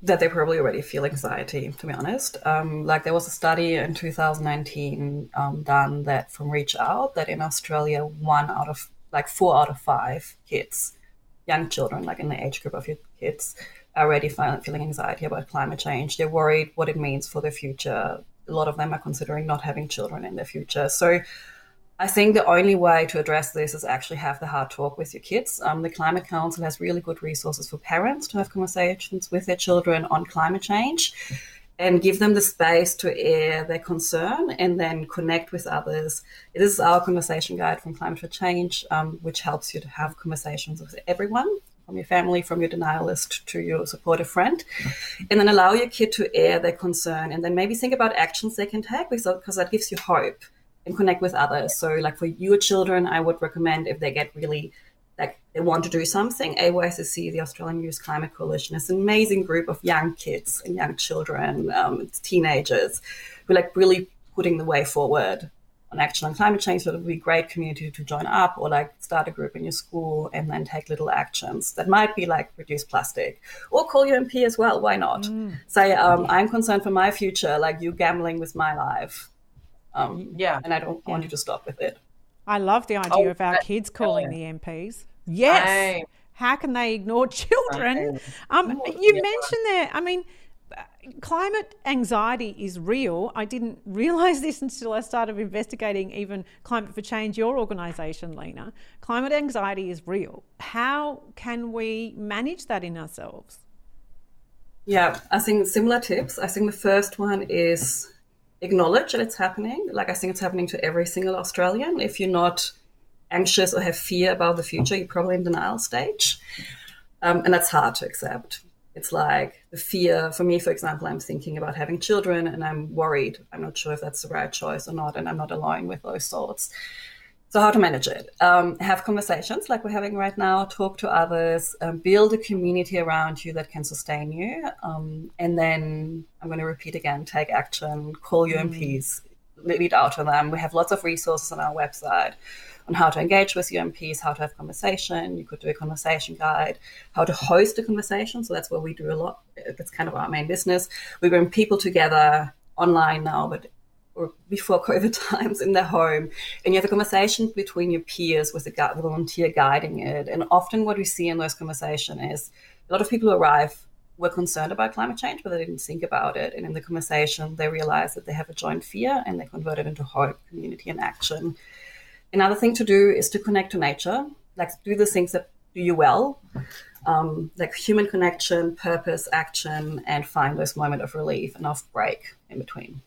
That 0.03 0.19
they 0.19 0.27
probably 0.27 0.57
already 0.57 0.81
feel 0.81 1.05
anxiety, 1.05 1.71
to 1.77 1.87
be 1.87 1.93
honest. 1.93 2.37
Um, 2.43 2.85
like 2.85 3.03
there 3.03 3.13
was 3.13 3.27
a 3.27 3.29
study 3.29 3.75
in 3.75 3.93
2019 3.93 5.29
um, 5.35 5.61
done 5.61 6.03
that 6.03 6.31
from 6.31 6.49
Reach 6.49 6.75
Out 6.75 7.13
that 7.15 7.29
in 7.29 7.39
Australia, 7.41 8.05
one 8.05 8.49
out 8.49 8.67
of 8.67 8.89
like 9.11 9.27
four 9.27 9.55
out 9.55 9.69
of 9.69 9.79
five 9.79 10.37
kids, 10.49 10.97
young 11.47 11.69
children, 11.69 12.03
like 12.03 12.19
in 12.19 12.29
the 12.29 12.43
age 12.43 12.63
group 12.63 12.73
of 12.73 12.87
your 12.87 12.97
kids, 13.19 13.55
already 13.95 14.29
feeling 14.29 14.81
anxiety 14.81 15.25
about 15.25 15.49
climate 15.49 15.79
change. 15.79 16.17
They're 16.17 16.29
worried 16.29 16.71
what 16.75 16.89
it 16.89 16.97
means 16.97 17.27
for 17.27 17.41
their 17.41 17.51
future. 17.51 18.23
A 18.47 18.51
lot 18.51 18.67
of 18.67 18.77
them 18.77 18.93
are 18.93 18.99
considering 18.99 19.45
not 19.45 19.61
having 19.61 19.87
children 19.87 20.25
in 20.25 20.35
their 20.35 20.45
future. 20.45 20.89
So 20.89 21.19
I 21.99 22.07
think 22.07 22.33
the 22.33 22.45
only 22.45 22.75
way 22.75 23.05
to 23.07 23.19
address 23.19 23.51
this 23.51 23.75
is 23.75 23.83
actually 23.83 24.17
have 24.17 24.39
the 24.39 24.47
hard 24.47 24.71
talk 24.71 24.97
with 24.97 25.13
your 25.13 25.21
kids. 25.21 25.61
Um, 25.61 25.83
the 25.83 25.89
Climate 25.89 26.27
Council 26.27 26.63
has 26.63 26.79
really 26.79 27.01
good 27.01 27.21
resources 27.21 27.69
for 27.69 27.77
parents 27.77 28.27
to 28.29 28.37
have 28.39 28.49
conversations 28.49 29.29
with 29.29 29.45
their 29.45 29.55
children 29.55 30.05
on 30.05 30.25
climate 30.25 30.63
change. 30.63 31.13
and 31.79 32.01
give 32.01 32.19
them 32.19 32.35
the 32.35 32.41
space 32.41 32.93
to 32.93 33.17
air 33.17 33.63
their 33.63 33.79
concern 33.79 34.51
and 34.51 34.79
then 34.79 35.07
connect 35.07 35.51
with 35.51 35.65
others. 35.65 36.21
This 36.53 36.73
is 36.73 36.79
our 36.79 37.03
conversation 37.03 37.57
guide 37.57 37.81
from 37.81 37.95
Climate 37.95 38.19
for 38.19 38.27
Change, 38.27 38.85
um, 38.91 39.17
which 39.23 39.41
helps 39.41 39.73
you 39.73 39.81
to 39.81 39.87
have 39.87 40.15
conversations 40.17 40.79
with 40.79 40.95
everyone 41.07 41.47
from 41.91 41.97
your 41.97 42.05
family, 42.05 42.41
from 42.41 42.61
your 42.61 42.69
denialist 42.69 43.43
to 43.47 43.59
your 43.59 43.85
supportive 43.85 44.29
friend, 44.29 44.63
and 45.29 45.37
then 45.37 45.49
allow 45.49 45.73
your 45.73 45.89
kid 45.89 46.13
to 46.13 46.33
air 46.33 46.57
their 46.57 46.71
concern 46.71 47.33
and 47.33 47.43
then 47.43 47.53
maybe 47.53 47.75
think 47.75 47.93
about 47.93 48.15
actions 48.15 48.55
they 48.55 48.65
can 48.65 48.81
take 48.81 49.09
because 49.09 49.57
that 49.57 49.71
gives 49.71 49.91
you 49.91 49.97
hope 49.97 50.41
and 50.85 50.95
connect 50.95 51.21
with 51.21 51.33
others. 51.33 51.77
So, 51.77 51.95
like 51.95 52.17
for 52.17 52.27
your 52.27 52.57
children, 52.57 53.07
I 53.07 53.19
would 53.19 53.41
recommend 53.41 53.87
if 53.87 53.99
they 53.99 54.11
get 54.11 54.33
really 54.33 54.71
like 55.19 55.37
they 55.53 55.59
want 55.59 55.83
to 55.83 55.89
do 55.89 56.05
something, 56.05 56.55
AYCC, 56.55 57.33
the 57.33 57.41
Australian 57.41 57.83
Youth 57.83 58.01
Climate 58.01 58.33
Coalition, 58.33 58.77
is 58.77 58.89
an 58.89 58.95
amazing 58.95 59.43
group 59.43 59.67
of 59.67 59.77
young 59.83 60.15
kids 60.15 60.61
and 60.65 60.75
young 60.75 60.95
children, 60.95 61.69
um, 61.73 62.09
teenagers, 62.23 63.01
who 63.45 63.53
like 63.53 63.75
really 63.75 64.07
putting 64.33 64.57
the 64.57 64.63
way 64.63 64.85
forward 64.85 65.51
on 65.91 65.99
action 65.99 66.27
on 66.27 66.33
climate 66.33 66.61
change. 66.61 66.83
So 66.83 66.91
it 66.91 66.97
would 66.97 67.07
be 67.07 67.13
a 67.13 67.17
great 67.17 67.49
community 67.49 67.91
to 67.91 68.03
join 68.03 68.25
up 68.25 68.55
or 68.57 68.69
like 68.69 68.93
start 68.99 69.27
a 69.27 69.31
group 69.31 69.55
in 69.55 69.63
your 69.63 69.71
school 69.71 70.29
and 70.33 70.49
then 70.49 70.63
take 70.63 70.89
little 70.89 71.09
actions 71.09 71.73
that 71.73 71.87
might 71.87 72.15
be 72.15 72.25
like 72.25 72.51
reduce 72.57 72.83
plastic 72.83 73.41
or 73.71 73.85
call 73.85 74.05
your 74.05 74.19
MP 74.21 74.45
as 74.45 74.57
well. 74.57 74.79
Why 74.79 74.95
not? 74.95 75.23
Mm. 75.23 75.55
Say, 75.67 75.93
um, 75.93 76.25
I'm 76.29 76.47
concerned 76.47 76.83
for 76.83 76.91
my 76.91 77.11
future, 77.11 77.57
like 77.59 77.81
you 77.81 77.91
gambling 77.91 78.39
with 78.39 78.55
my 78.55 78.73
life. 78.75 79.29
Um, 79.93 80.33
yeah. 80.37 80.59
And 80.63 80.73
I 80.73 80.79
don't 80.79 81.05
want 81.05 81.23
you 81.23 81.29
to 81.29 81.37
stop 81.37 81.65
with 81.65 81.81
it. 81.81 81.97
I 82.47 82.57
love 82.57 82.87
the 82.87 82.97
idea 82.97 83.27
oh, 83.27 83.29
of 83.29 83.41
our 83.41 83.57
kids 83.57 83.89
calling 83.89 84.31
yeah. 84.31 84.51
the 84.53 84.59
MPs. 84.59 85.05
Yes. 85.25 86.03
How 86.33 86.55
can 86.55 86.73
they 86.73 86.95
ignore 86.95 87.27
children? 87.43 88.19
Um, 88.49 88.81
you 88.87 89.13
yeah. 89.13 89.21
mentioned 89.21 89.65
there, 89.65 89.89
I 89.93 90.01
mean, 90.01 90.23
climate 91.21 91.75
anxiety 91.85 92.55
is 92.57 92.79
real. 92.79 93.31
I 93.35 93.45
didn't 93.45 93.79
realize 93.85 94.41
this 94.41 94.61
until 94.61 94.93
I 94.93 95.01
started 95.01 95.37
investigating 95.39 96.11
even 96.11 96.45
Climate 96.63 96.93
for 96.93 97.01
Change, 97.01 97.37
your 97.37 97.57
organization, 97.57 98.35
Lena. 98.35 98.73
Climate 99.01 99.31
anxiety 99.31 99.89
is 99.89 100.01
real. 100.05 100.43
How 100.59 101.21
can 101.35 101.71
we 101.71 102.13
manage 102.17 102.67
that 102.67 102.83
in 102.83 102.97
ourselves? 102.97 103.59
Yeah, 104.85 105.19
I 105.29 105.39
think 105.39 105.67
similar 105.67 105.99
tips. 105.99 106.39
I 106.39 106.47
think 106.47 106.65
the 106.71 106.77
first 106.77 107.19
one 107.19 107.43
is 107.43 108.11
acknowledge 108.61 109.11
that 109.11 109.21
it's 109.21 109.35
happening. 109.35 109.87
Like 109.91 110.09
I 110.09 110.13
think 110.13 110.31
it's 110.31 110.39
happening 110.39 110.67
to 110.67 110.83
every 110.83 111.05
single 111.05 111.35
Australian. 111.35 111.99
If 111.99 112.19
you're 112.19 112.29
not 112.29 112.71
anxious 113.29 113.73
or 113.73 113.81
have 113.81 113.97
fear 113.97 114.31
about 114.31 114.57
the 114.57 114.63
future, 114.63 114.95
you're 114.95 115.07
probably 115.07 115.35
in 115.35 115.43
denial 115.43 115.79
stage. 115.79 116.39
Um, 117.21 117.43
and 117.45 117.53
that's 117.53 117.69
hard 117.69 117.95
to 117.95 118.05
accept. 118.05 118.61
It's 118.93 119.11
like 119.11 119.63
the 119.71 119.77
fear, 119.77 120.31
for 120.31 120.43
me, 120.43 120.59
for 120.59 120.69
example, 120.69 121.07
I'm 121.07 121.19
thinking 121.19 121.57
about 121.57 121.75
having 121.75 121.99
children 121.99 122.47
and 122.47 122.63
I'm 122.63 122.93
worried. 122.93 123.37
I'm 123.53 123.61
not 123.61 123.77
sure 123.77 123.93
if 123.93 124.01
that's 124.01 124.21
the 124.21 124.27
right 124.27 124.51
choice 124.51 124.87
or 124.87 124.93
not, 124.93 125.15
and 125.15 125.29
I'm 125.29 125.37
not 125.37 125.51
alone 125.51 125.87
with 125.87 126.01
those 126.01 126.27
thoughts. 126.27 126.69
So, 127.49 127.59
how 127.59 127.71
to 127.71 127.79
manage 127.79 128.07
it? 128.07 128.29
Um, 128.39 128.79
have 128.79 129.03
conversations 129.03 129.67
like 129.67 129.83
we're 129.83 129.91
having 129.91 130.15
right 130.15 130.37
now, 130.37 130.65
talk 130.65 130.97
to 130.99 131.09
others, 131.09 131.75
um, 131.81 131.97
build 131.97 132.33
a 132.33 132.37
community 132.37 132.97
around 132.97 133.43
you 133.43 133.51
that 133.53 133.69
can 133.69 133.83
sustain 133.83 134.31
you. 134.31 134.69
Um, 134.83 135.31
and 135.37 135.59
then 135.59 136.23
I'm 136.41 136.47
going 136.47 136.59
to 136.59 136.65
repeat 136.65 136.95
again 136.95 137.25
take 137.25 137.49
action, 137.49 138.13
call 138.15 138.47
your 138.47 138.59
mm. 138.59 138.73
MPs, 138.73 139.21
lead 139.63 139.93
out 139.93 140.13
to 140.13 140.23
them. 140.23 140.49
We 140.49 140.59
have 140.59 140.73
lots 140.73 140.93
of 140.93 141.03
resources 141.03 141.51
on 141.51 141.59
our 141.59 141.73
website 141.75 142.35
on 142.91 142.95
how 142.95 143.09
to 143.09 143.21
engage 143.21 143.55
with 143.55 143.71
your 143.71 143.85
MPs, 143.85 144.19
how 144.19 144.33
to 144.33 144.41
have 144.41 144.57
conversation. 144.57 145.37
You 145.37 145.45
could 145.45 145.59
do 145.59 145.69
a 145.69 145.73
conversation 145.73 146.35
guide, 146.35 146.77
how 147.13 147.23
to 147.23 147.31
host 147.31 147.79
a 147.79 147.83
conversation. 147.83 148.43
So 148.43 148.53
that's 148.53 148.69
what 148.69 148.83
we 148.83 148.93
do 148.93 149.09
a 149.09 149.15
lot. 149.15 149.39
That's 149.77 149.89
kind 149.89 150.09
of 150.09 150.15
our 150.15 150.27
main 150.27 150.45
business. 150.45 150.89
We 151.21 151.29
bring 151.29 151.49
people 151.49 151.77
together 151.77 152.53
online 152.75 153.23
now, 153.23 153.47
but 153.47 153.67
or 154.13 154.33
before 154.49 154.83
COVID 154.89 155.17
times 155.29 155.61
in 155.61 155.71
their 155.71 155.85
home, 155.85 156.29
and 156.65 156.73
you 156.73 156.75
have 156.79 156.85
a 156.85 156.89
conversation 156.89 157.53
between 157.55 157.91
your 157.91 158.01
peers 158.01 158.51
with 158.53 158.67
a 158.67 158.71
volunteer 159.01 159.49
guiding 159.49 159.99
it. 159.99 160.27
And 160.27 160.43
often, 160.51 160.83
what 160.83 160.97
we 160.97 161.05
see 161.05 161.29
in 161.29 161.37
those 161.37 161.53
conversations 161.53 162.21
is 162.33 162.51
a 162.89 162.91
lot 162.91 163.01
of 163.01 163.09
people 163.09 163.29
who 163.29 163.35
arrive 163.37 163.85
were 164.17 164.29
concerned 164.29 164.73
about 164.73 164.93
climate 164.93 165.17
change, 165.17 165.41
but 165.43 165.49
they 165.51 165.57
didn't 165.57 165.79
think 165.79 166.03
about 166.03 166.35
it. 166.35 166.53
And 166.53 166.65
in 166.65 166.73
the 166.73 166.81
conversation, 166.81 167.55
they 167.55 167.69
realize 167.69 168.13
that 168.15 168.25
they 168.25 168.33
have 168.33 168.49
a 168.49 168.53
joint 168.53 168.83
fear, 168.83 169.23
and 169.25 169.39
they 169.39 169.45
convert 169.45 169.79
it 169.79 169.87
into 169.87 170.03
hope, 170.03 170.39
community, 170.49 170.89
and 170.89 170.99
action. 170.99 171.55
Another 172.33 172.55
thing 172.55 172.73
to 172.75 172.83
do 172.83 173.09
is 173.09 173.29
to 173.29 173.39
connect 173.39 173.71
to 173.73 173.77
nature, 173.77 174.25
like 174.55 174.69
do 174.83 174.95
the 174.95 175.05
things 175.05 175.31
that 175.33 175.49
do 175.73 175.81
you 175.81 175.95
well, 175.95 176.39
um, 177.05 177.51
like 177.57 177.73
human 177.73 178.07
connection, 178.07 178.75
purpose, 178.75 179.27
action, 179.31 180.01
and 180.05 180.25
find 180.25 180.57
those 180.57 180.75
moment 180.75 181.01
of 181.01 181.15
relief 181.15 181.55
and 181.55 181.65
off 181.65 181.91
break 181.91 182.35
in 182.49 182.59
between. 182.59 183.01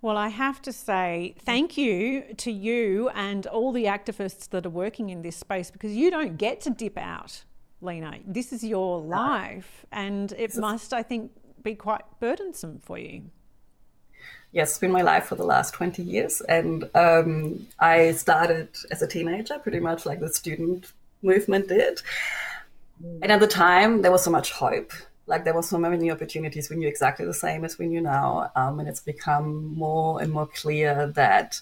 Well, 0.00 0.16
I 0.16 0.28
have 0.28 0.60
to 0.62 0.72
say 0.72 1.36
thank 1.44 1.76
you 1.76 2.34
to 2.38 2.50
you 2.50 3.08
and 3.10 3.46
all 3.46 3.72
the 3.72 3.84
activists 3.84 4.48
that 4.50 4.66
are 4.66 4.70
working 4.70 5.10
in 5.10 5.22
this 5.22 5.36
space 5.36 5.70
because 5.70 5.94
you 5.94 6.10
don't 6.10 6.36
get 6.36 6.60
to 6.62 6.70
dip 6.70 6.98
out, 6.98 7.44
Lena. 7.80 8.18
This 8.26 8.52
is 8.52 8.64
your 8.64 9.00
life, 9.00 9.86
and 9.92 10.32
it 10.32 10.56
must, 10.56 10.92
I 10.92 11.02
think, 11.02 11.30
be 11.62 11.76
quite 11.76 12.02
burdensome 12.18 12.80
for 12.80 12.98
you 12.98 13.30
yes, 14.52 14.70
it's 14.70 14.78
been 14.78 14.92
my 14.92 15.02
life 15.02 15.24
for 15.24 15.34
the 15.34 15.44
last 15.44 15.74
20 15.74 16.02
years. 16.02 16.40
And 16.42 16.88
um, 16.94 17.66
I 17.78 18.12
started 18.12 18.68
as 18.90 19.02
a 19.02 19.06
teenager, 19.06 19.58
pretty 19.58 19.80
much 19.80 20.06
like 20.06 20.20
the 20.20 20.32
student 20.32 20.92
movement 21.22 21.68
did. 21.68 22.02
And 23.22 23.32
at 23.32 23.40
the 23.40 23.46
time, 23.46 24.02
there 24.02 24.12
was 24.12 24.22
so 24.22 24.30
much 24.30 24.52
hope. 24.52 24.92
Like 25.26 25.44
there 25.44 25.54
were 25.54 25.62
so 25.62 25.78
many 25.78 26.10
opportunities. 26.10 26.68
We 26.68 26.76
knew 26.76 26.88
exactly 26.88 27.24
the 27.24 27.34
same 27.34 27.64
as 27.64 27.78
we 27.78 27.86
knew 27.86 28.00
now. 28.00 28.50
Um, 28.54 28.78
and 28.78 28.88
it's 28.88 29.00
become 29.00 29.74
more 29.74 30.20
and 30.20 30.32
more 30.32 30.46
clear 30.46 31.06
that 31.08 31.60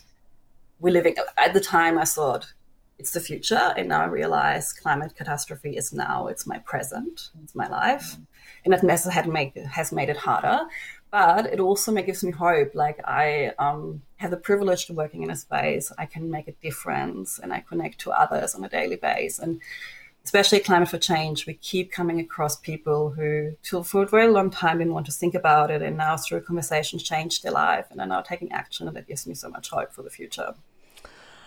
we're 0.80 0.92
living. 0.92 1.14
At 1.38 1.54
the 1.54 1.60
time, 1.60 1.98
I 1.98 2.04
thought 2.04 2.52
it's 2.98 3.12
the 3.12 3.20
future. 3.20 3.72
And 3.76 3.88
now 3.88 4.02
I 4.02 4.06
realize 4.06 4.72
climate 4.72 5.14
catastrophe 5.14 5.76
is 5.76 5.92
now. 5.92 6.26
It's 6.26 6.46
my 6.46 6.58
present. 6.58 7.30
It's 7.42 7.54
my 7.54 7.68
life. 7.68 8.16
And 8.64 8.74
that 8.74 9.04
had 9.12 9.28
made, 9.28 9.52
has 9.56 9.92
made 9.92 10.10
it 10.10 10.18
harder 10.18 10.66
but 11.10 11.46
it 11.46 11.60
also 11.60 11.92
gives 11.92 12.22
me 12.22 12.32
hope. 12.32 12.74
Like 12.74 13.00
I 13.04 13.52
um, 13.58 14.02
have 14.16 14.30
the 14.30 14.36
privilege 14.36 14.86
to 14.86 14.92
working 14.92 15.22
in 15.22 15.30
a 15.30 15.36
space, 15.36 15.92
I 15.98 16.06
can 16.06 16.30
make 16.30 16.48
a 16.48 16.52
difference 16.52 17.38
and 17.38 17.52
I 17.52 17.60
connect 17.60 17.98
to 18.00 18.12
others 18.12 18.54
on 18.54 18.64
a 18.64 18.68
daily 18.68 18.96
basis. 18.96 19.38
And 19.38 19.60
especially 20.24 20.60
climate 20.60 20.88
for 20.88 20.98
change, 20.98 21.46
we 21.46 21.54
keep 21.54 21.90
coming 21.90 22.20
across 22.20 22.56
people 22.56 23.10
who, 23.10 23.52
for 23.82 24.02
a 24.02 24.06
very 24.06 24.28
long 24.28 24.50
time, 24.50 24.78
didn't 24.78 24.94
want 24.94 25.06
to 25.06 25.12
think 25.12 25.34
about 25.34 25.70
it, 25.70 25.82
and 25.82 25.96
now 25.96 26.16
through 26.16 26.42
conversations 26.42 27.02
changed 27.02 27.42
their 27.42 27.52
life 27.52 27.86
and 27.90 28.00
are 28.00 28.06
now 28.06 28.20
taking 28.20 28.52
action, 28.52 28.86
and 28.86 28.96
that 28.96 29.08
gives 29.08 29.26
me 29.26 29.34
so 29.34 29.48
much 29.48 29.70
hope 29.70 29.92
for 29.92 30.02
the 30.02 30.10
future. 30.10 30.54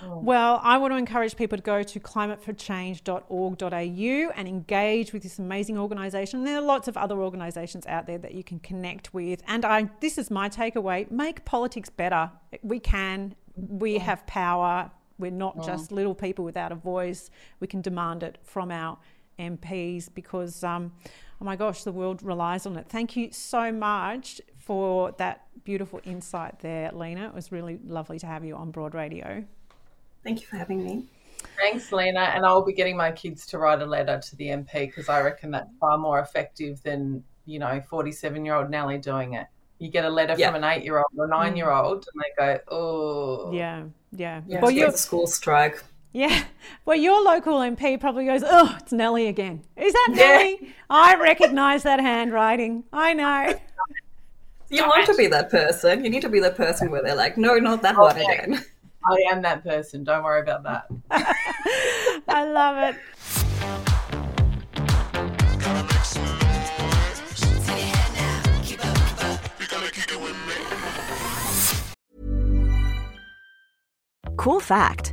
Oh. 0.05 0.19
Well, 0.19 0.59
I 0.63 0.77
want 0.77 0.93
to 0.93 0.97
encourage 0.97 1.35
people 1.35 1.57
to 1.57 1.63
go 1.63 1.83
to 1.83 1.99
climateforchange.org.au 1.99 4.31
and 4.35 4.47
engage 4.47 5.13
with 5.13 5.23
this 5.23 5.39
amazing 5.39 5.77
organisation. 5.77 6.43
There 6.43 6.57
are 6.57 6.61
lots 6.61 6.87
of 6.87 6.97
other 6.97 7.21
organisations 7.21 7.85
out 7.87 8.07
there 8.07 8.17
that 8.17 8.33
you 8.33 8.43
can 8.43 8.59
connect 8.59 9.13
with. 9.13 9.41
And 9.47 9.65
I, 9.65 9.89
this 10.01 10.17
is 10.17 10.29
my 10.29 10.49
takeaway 10.49 11.09
make 11.11 11.45
politics 11.45 11.89
better. 11.89 12.31
We 12.61 12.79
can, 12.79 13.35
we 13.55 13.95
mm. 13.95 14.01
have 14.01 14.25
power. 14.27 14.91
We're 15.17 15.31
not 15.31 15.57
mm. 15.57 15.65
just 15.65 15.91
little 15.91 16.15
people 16.15 16.43
without 16.43 16.71
a 16.71 16.75
voice. 16.75 17.29
We 17.59 17.67
can 17.67 17.81
demand 17.81 18.23
it 18.23 18.37
from 18.43 18.71
our 18.71 18.97
MPs 19.39 20.13
because, 20.13 20.63
um, 20.63 20.91
oh 21.41 21.45
my 21.45 21.55
gosh, 21.55 21.83
the 21.83 21.91
world 21.91 22.21
relies 22.23 22.65
on 22.65 22.77
it. 22.77 22.87
Thank 22.89 23.15
you 23.15 23.29
so 23.31 23.71
much 23.71 24.41
for 24.57 25.11
that 25.13 25.47
beautiful 25.63 26.01
insight 26.03 26.59
there, 26.59 26.91
Lena. 26.91 27.27
It 27.27 27.33
was 27.33 27.51
really 27.51 27.79
lovely 27.85 28.19
to 28.19 28.27
have 28.27 28.43
you 28.43 28.55
on 28.55 28.71
Broad 28.71 28.93
Radio. 28.93 29.45
Thank 30.23 30.41
you 30.41 30.47
for 30.47 30.57
having 30.57 30.83
me. 30.83 31.05
Thanks, 31.57 31.91
Lena. 31.91 32.19
And 32.19 32.45
I'll 32.45 32.63
be 32.63 32.73
getting 32.73 32.97
my 32.97 33.11
kids 33.11 33.45
to 33.47 33.57
write 33.57 33.81
a 33.81 33.85
letter 33.85 34.19
to 34.19 34.35
the 34.35 34.47
MP 34.47 34.87
because 34.87 35.09
I 35.09 35.21
reckon 35.21 35.51
that's 35.51 35.69
far 35.79 35.97
more 35.97 36.19
effective 36.19 36.81
than, 36.83 37.23
you 37.45 37.59
know, 37.59 37.81
47 37.89 38.45
year 38.45 38.55
old 38.55 38.69
Nellie 38.69 38.97
doing 38.97 39.33
it. 39.33 39.47
You 39.79 39.89
get 39.89 40.05
a 40.05 40.09
letter 40.09 40.35
from 40.35 40.55
an 40.55 40.63
eight 40.63 40.83
year 40.83 40.97
old 40.97 41.07
or 41.17 41.27
mm. 41.27 41.31
nine 41.31 41.57
year 41.57 41.69
old 41.69 42.05
and 42.13 42.23
they 42.23 42.57
go, 42.57 42.59
oh. 42.69 43.51
Yeah, 43.51 43.83
yeah. 44.11 44.41
yeah 44.47 44.61
well, 44.61 44.71
you're 44.71 44.91
the 44.91 44.97
school 44.97 45.27
strike. 45.27 45.83
Yeah. 46.13 46.43
Well, 46.85 46.95
your 46.95 47.21
local 47.23 47.55
MP 47.59 47.99
probably 47.99 48.25
goes, 48.25 48.43
oh, 48.45 48.77
it's 48.79 48.93
Nellie 48.93 49.27
again. 49.27 49.63
Is 49.75 49.93
that 49.93 50.09
Nellie? 50.11 50.59
Yeah. 50.61 50.69
I 50.89 51.15
recognise 51.15 51.83
that 51.83 51.99
handwriting. 51.99 52.83
I 52.93 53.13
know. 53.13 53.59
You 54.69 54.87
want 54.87 55.05
to 55.05 55.13
be 55.13 55.27
that 55.27 55.51
person. 55.51 56.03
You 56.03 56.09
need 56.09 56.23
to 56.23 56.29
be 56.29 56.39
the 56.39 56.49
person 56.49 56.89
where 56.89 57.03
they're 57.03 57.13
like, 57.13 57.37
no, 57.37 57.59
not 57.59 57.83
that 57.83 57.95
okay. 57.95 58.01
one 58.01 58.17
again. 58.17 58.65
I 59.05 59.15
am 59.31 59.41
that 59.41 59.63
person. 59.63 60.03
Don't 60.03 60.23
worry 60.23 60.41
about 60.41 60.63
that. 60.63 60.87
I 62.27 62.45
love 62.45 62.77
it. 62.77 62.95
Cool 74.37 74.59
fact 74.59 75.12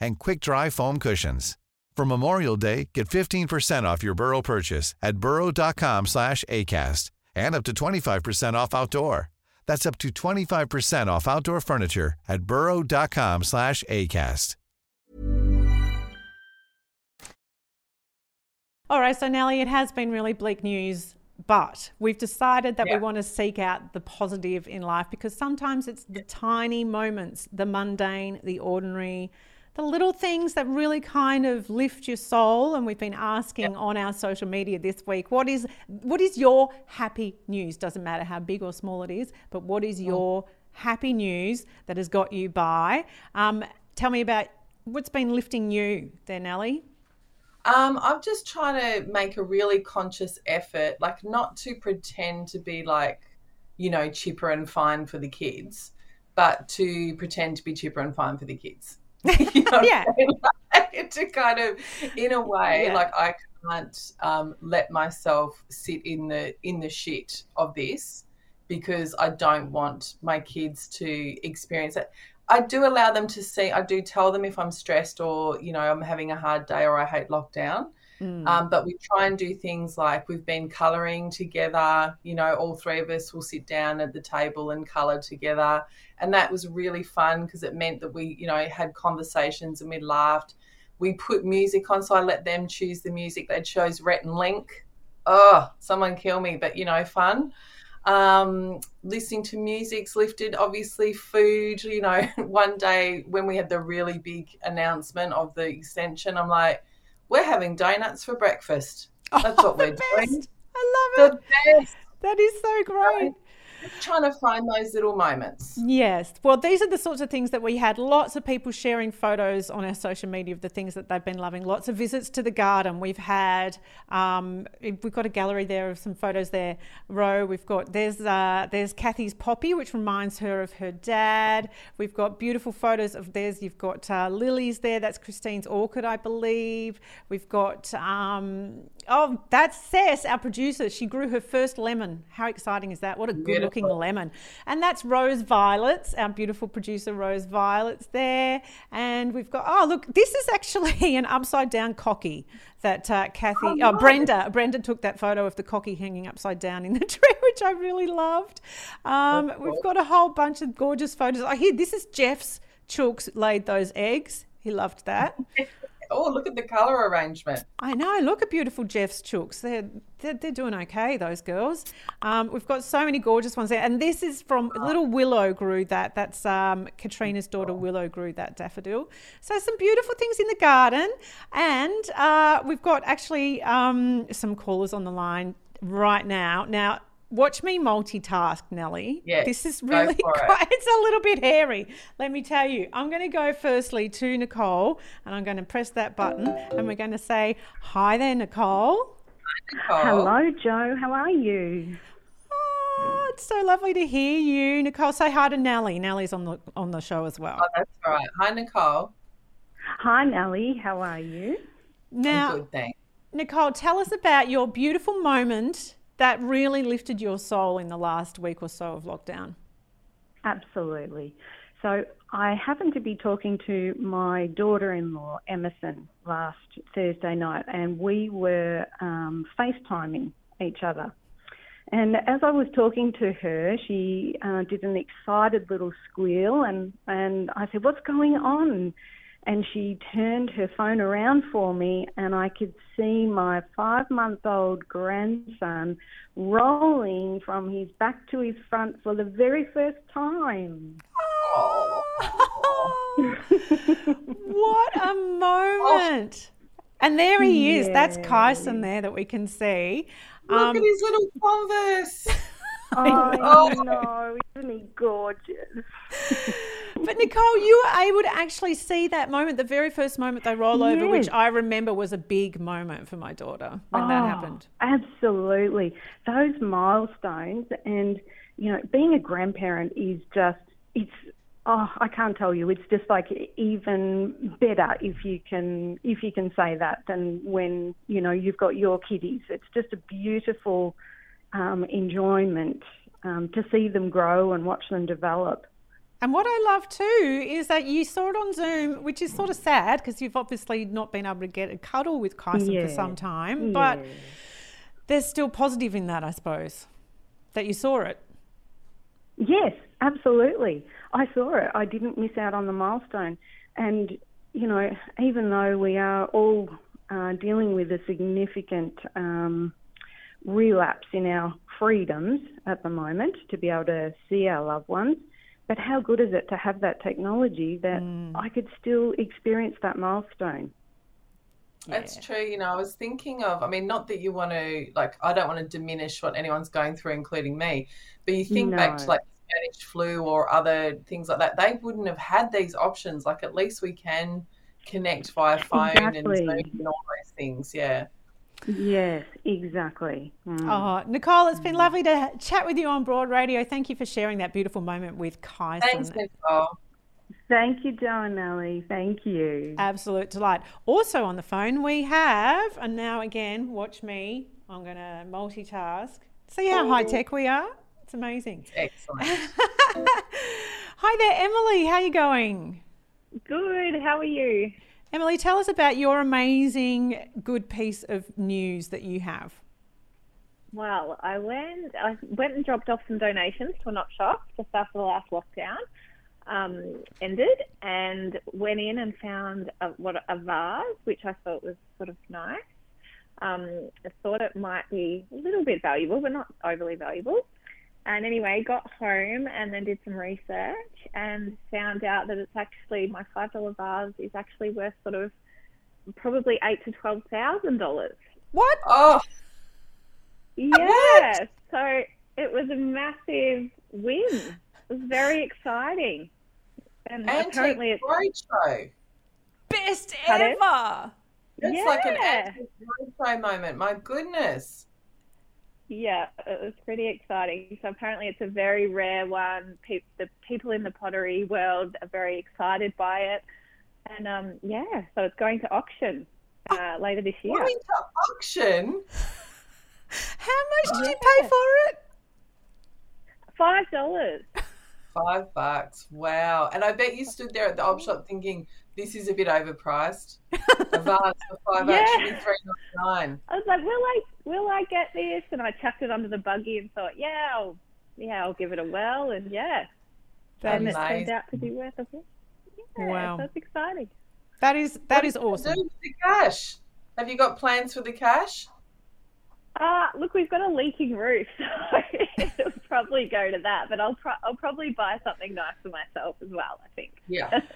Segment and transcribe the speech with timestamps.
[0.00, 1.56] and quick-dry foam cushions.
[1.96, 7.64] For Memorial Day, get 15% off your Burrow purchase at burrow.com slash ACAST and up
[7.64, 9.30] to 25% off outdoor.
[9.66, 14.54] That's up to 25% off outdoor furniture at burrow.com slash ACAST.
[18.90, 21.14] All right, so Nellie, it has been really bleak news,
[21.46, 22.94] but we've decided that Yeah.
[22.96, 27.48] we want to seek out the positive in life because sometimes it's the tiny moments,
[27.52, 29.30] the mundane, the ordinary,
[29.78, 32.74] the little things that really kind of lift your soul.
[32.74, 36.70] And we've been asking on our social media this week, what is what is your
[36.86, 37.76] happy news?
[37.76, 41.96] Doesn't matter how big or small it is, but what is your happy news that
[41.96, 43.04] has got you by?
[43.36, 43.64] Um,
[43.94, 44.48] tell me about
[44.82, 46.82] what's been lifting you there, Nellie.
[47.64, 52.58] Um, I'm just trying to make a really conscious effort, like not to pretend to
[52.58, 53.20] be like,
[53.76, 55.92] you know, chipper and fine for the kids,
[56.34, 58.98] but to pretend to be chipper and fine for the kids.
[59.54, 60.04] You know Yeah.
[60.72, 61.78] Like, to kind of,
[62.16, 62.94] in a way, Yeah.
[62.94, 63.34] like I
[63.68, 68.24] can't um, let myself sit in the in the shit of this
[68.68, 72.10] because I don't want my kids to experience it.
[72.48, 73.72] I do allow them to see.
[73.72, 76.84] I do tell them if I'm stressed or you know I'm having a hard day
[76.84, 77.88] or I hate lockdown.
[78.20, 82.16] Um, but we try and do things like we've been colouring together.
[82.22, 85.84] You know, all three of us will sit down at the table and colour together,
[86.18, 89.90] and that was really fun because it meant that we, you know, had conversations and
[89.90, 90.54] we laughed.
[90.98, 93.48] We put music on, so I let them choose the music.
[93.48, 94.84] They chose Rhett and Link.
[95.26, 97.52] Oh, someone kill me, but you know, fun
[98.08, 100.54] um, listening to music's lifted.
[100.54, 101.84] Obviously, food.
[101.84, 106.48] You know, one day when we had the really big announcement of the extension, I'm
[106.48, 106.82] like,
[107.28, 109.08] we're having donuts for breakfast.
[109.32, 110.44] Oh, That's what the we're doing.
[110.76, 111.80] I love The it.
[111.80, 111.96] best.
[112.20, 113.32] That is so great.
[114.00, 115.78] Trying to find those little moments.
[115.84, 116.34] Yes.
[116.42, 119.70] Well, these are the sorts of things that we had lots of people sharing photos
[119.70, 121.64] on our social media of the things that they've been loving.
[121.64, 123.00] Lots of visits to the garden.
[123.00, 126.76] We've had, um, we've got a gallery there of some photos there.
[127.08, 127.46] Row.
[127.46, 131.70] We've got there's uh, there's Kathy's poppy, which reminds her of her dad.
[131.98, 135.00] We've got beautiful photos of there's you've got uh, lilies there.
[135.00, 137.00] That's Christine's orchid, I believe.
[137.28, 140.90] We've got um, oh that's Cess, our producer.
[140.90, 142.24] She grew her first lemon.
[142.28, 143.18] How exciting is that?
[143.18, 144.30] What a good looking lemon.
[144.66, 148.62] And that's Rose Violets, our beautiful producer Rose Violets there.
[148.90, 152.46] And we've got, oh, look, this is actually an upside down cocky
[152.80, 156.84] that uh, Kathy, oh, Brenda, Brenda took that photo of the cocky hanging upside down
[156.84, 158.60] in the tree, which I really loved.
[159.04, 161.42] Um, we've got a whole bunch of gorgeous photos.
[161.42, 164.46] Oh, hear this is Jeff's chooks laid those eggs.
[164.60, 165.38] He loved that.
[166.10, 167.64] Oh, look at the color arrangement.
[167.78, 168.18] I know.
[168.22, 169.60] Look at beautiful Jeff's chooks.
[169.60, 171.84] They're, they're, they're doing okay, those girls.
[172.22, 173.82] Um, we've got so many gorgeous ones there.
[173.82, 176.14] And this is from little Willow grew that.
[176.14, 179.10] That's um, Katrina's daughter Willow grew that daffodil.
[179.40, 181.10] So some beautiful things in the garden.
[181.52, 186.64] And uh, we've got actually um, some callers on the line right now.
[186.68, 189.22] Now, watch me multitask, Nellie.
[189.24, 190.42] Yes, This is really for it.
[190.46, 191.86] quite, it's a little bit hairy.
[192.18, 192.88] Let me tell you.
[192.92, 196.86] I'm going to go firstly to Nicole and I'm going to press that button and
[196.86, 199.16] we're going to say, Hi there, Nicole.
[199.72, 200.02] Nicole.
[200.04, 200.96] Hello, Joe.
[200.98, 201.96] How are you?
[203.00, 204.82] Oh, it's so lovely to hear you.
[204.82, 205.98] Nicole, say hi to Nellie.
[205.98, 207.58] Nellie's on the on the show as well.
[207.62, 208.26] Oh, that's all right.
[208.40, 209.12] Hi, Nicole.
[210.00, 210.74] Hi, Nellie.
[210.82, 211.58] How are you?
[212.10, 212.98] Now, Good, thanks.
[213.32, 218.38] Nicole, tell us about your beautiful moment that really lifted your soul in the last
[218.38, 219.54] week or so of lockdown.
[220.44, 221.34] Absolutely.
[221.82, 226.58] So, I happened to be talking to my daughter in law, Emerson, last
[226.94, 231.10] Thursday night, and we were um, FaceTiming each other.
[231.90, 236.92] And as I was talking to her, she uh, did an excited little squeal, and,
[237.06, 238.92] and I said, What's going on?
[239.46, 244.44] And she turned her phone around for me, and I could see my five month
[244.44, 245.96] old grandson
[246.36, 250.98] rolling from his back to his front for the very first time.
[254.44, 256.50] what a moment!
[257.00, 257.86] And there he is.
[257.88, 258.26] That's Yes.
[258.26, 260.08] Kyson there that we can see.
[260.48, 262.28] Look Um, at his little Converse.
[262.96, 265.84] Oh, no, isn't he gorgeous?
[267.04, 270.54] But Nicole, you were able to actually see that moment, the very first moment they
[270.54, 274.26] roll over, which I remember was a big moment for my daughter when that Oh,
[274.26, 274.66] happened.
[274.80, 275.94] Absolutely.
[276.26, 278.20] Those milestones and,
[278.56, 280.58] you know, being a grandparent is just,
[280.94, 281.10] it's,
[281.66, 282.70] oh, I can't tell you.
[282.70, 287.94] It's just like even better if you can, if you can say that than when,
[288.06, 289.42] you know, you've got your kiddies.
[289.48, 290.96] It's just a beautiful
[291.52, 292.82] um, enjoyment
[293.22, 295.66] um, to see them grow and watch them develop.
[296.20, 299.50] And what I love too is that you saw it on Zoom, which is sort
[299.50, 302.86] of sad because you've obviously not been able to get a cuddle with Kyson Yeah.
[302.86, 303.72] for some time.
[303.72, 304.04] But
[305.06, 306.88] there's still positive in that, I suppose,
[307.52, 308.18] that you saw it.
[309.36, 310.84] Yes, absolutely.
[311.12, 311.70] I saw it.
[311.74, 313.38] I didn't miss out on the milestone.
[313.76, 314.18] And,
[314.52, 316.68] you know, even though we are all
[317.10, 319.72] uh, dealing with a significant um,
[320.44, 325.16] relapse in our freedoms at the moment to be able to see our loved ones,
[325.68, 328.32] but how good is it to have that technology that mm.
[328.34, 330.72] I could still experience that milestone?
[331.86, 332.40] That's true.
[332.40, 335.32] You know, I was thinking of, I mean, not that you want to, like, I
[335.32, 337.86] don't want to diminish what anyone's going through, including me,
[338.24, 342.06] but you think back to like Spanish flu or other things like that, they wouldn't
[342.06, 343.24] have had these options.
[343.26, 344.44] Like, at least we can
[344.86, 346.36] connect via phone Exactly.
[346.36, 347.74] Zoom and all those things.
[347.74, 348.06] Yeah.
[348.66, 350.32] Yes, exactly.
[350.46, 350.68] Mm.
[350.68, 353.64] Oh, Nicole, it's been lovely to chat with you on Broad Radio.
[353.64, 355.88] Thank you for sharing that beautiful moment with Kyson.
[355.88, 356.78] Thanks, Nicole.
[357.48, 358.84] Thank you, Joe and Ellie.
[358.88, 359.74] Thank you.
[359.78, 360.60] Absolute delight.
[360.84, 364.48] Also on the phone, we have, and now again, watch me.
[364.68, 366.18] I'm going to multitask.
[366.48, 367.68] See how high tech we are?
[368.02, 368.66] It's amazing.
[368.74, 369.22] Excellent.
[370.96, 371.86] Hi there, Emily.
[371.86, 372.82] How are you going?
[373.44, 374.00] Good.
[374.02, 374.72] How are you?
[375.12, 379.54] Emily, tell us about your amazing good piece of news that you have.
[380.72, 381.94] Well, I went.
[381.94, 385.30] I went and dropped off some donations to a not shop just after the last
[385.30, 385.78] lockdown
[386.46, 391.76] um, ended, and went in and found a, what a vase, which I thought was
[391.96, 392.58] sort of nice.
[393.40, 397.46] Um, I thought it might be a little bit valuable, but not overly valuable.
[398.08, 400.74] And anyway, got home and then did some research
[401.12, 405.30] and found out that it's actually my five dollar vase is actually worth sort of
[406.16, 408.16] probably eight to twelve thousand dollars.
[408.52, 408.78] What?
[408.86, 409.20] Oh,
[410.56, 411.44] Yeah.
[411.70, 412.02] So
[412.38, 414.26] it was a massive win.
[414.30, 414.54] It
[414.88, 416.30] was very exciting.
[417.08, 418.90] And apparently antique it's roadshow.
[419.68, 420.56] Best Pardon?
[420.62, 421.12] ever.
[421.58, 422.44] It's like an Yeah.
[422.46, 422.70] antique
[423.20, 423.76] roadshow moment.
[423.76, 424.86] My goodness.
[425.88, 427.78] Yeah, it was pretty exciting.
[427.82, 429.78] So apparently it's a very rare one.
[429.82, 433.44] Pe- the people in the pottery world are very excited by it.
[434.16, 436.26] And um, yeah, so it's going to auction
[436.70, 437.56] uh, later this year.
[437.56, 439.02] Going to auction.
[440.38, 441.98] How much did you pay for it?
[443.56, 444.42] Five dollars.
[445.14, 446.06] Five bucks.
[446.10, 446.70] Wow.
[446.72, 448.66] And I bet you stood there at the op shop thinking,
[448.98, 450.38] this is a bit overpriced.
[450.92, 452.40] A vase for five bucks should be Yeah.
[452.40, 452.96] three ninety
[453.30, 453.40] nine.
[453.48, 455.42] I was like, will I will I get this?
[455.52, 457.76] And I chucked it under the buggy and thought, yeah, I'll,
[458.16, 459.30] yeah, I'll give it a whirl.
[459.30, 459.84] And yeah,
[460.62, 462.24] That and is, it turned out to be worth a bit.
[462.98, 463.36] Yeah, Wow.
[463.36, 464.08] that's exciting.
[464.60, 465.74] that is that is What awesome.
[465.74, 466.76] do with the cash.
[467.16, 468.66] Have you got plans for the cash?
[469.80, 471.46] Uh, look, we've got a leaking roof,
[471.90, 471.98] so
[472.38, 473.86] it'll probably go to that.
[473.88, 476.80] But I'll pro- I'll probably buy something nice for myself as well.
[476.84, 477.12] I think.
[477.28, 477.60] Yeah.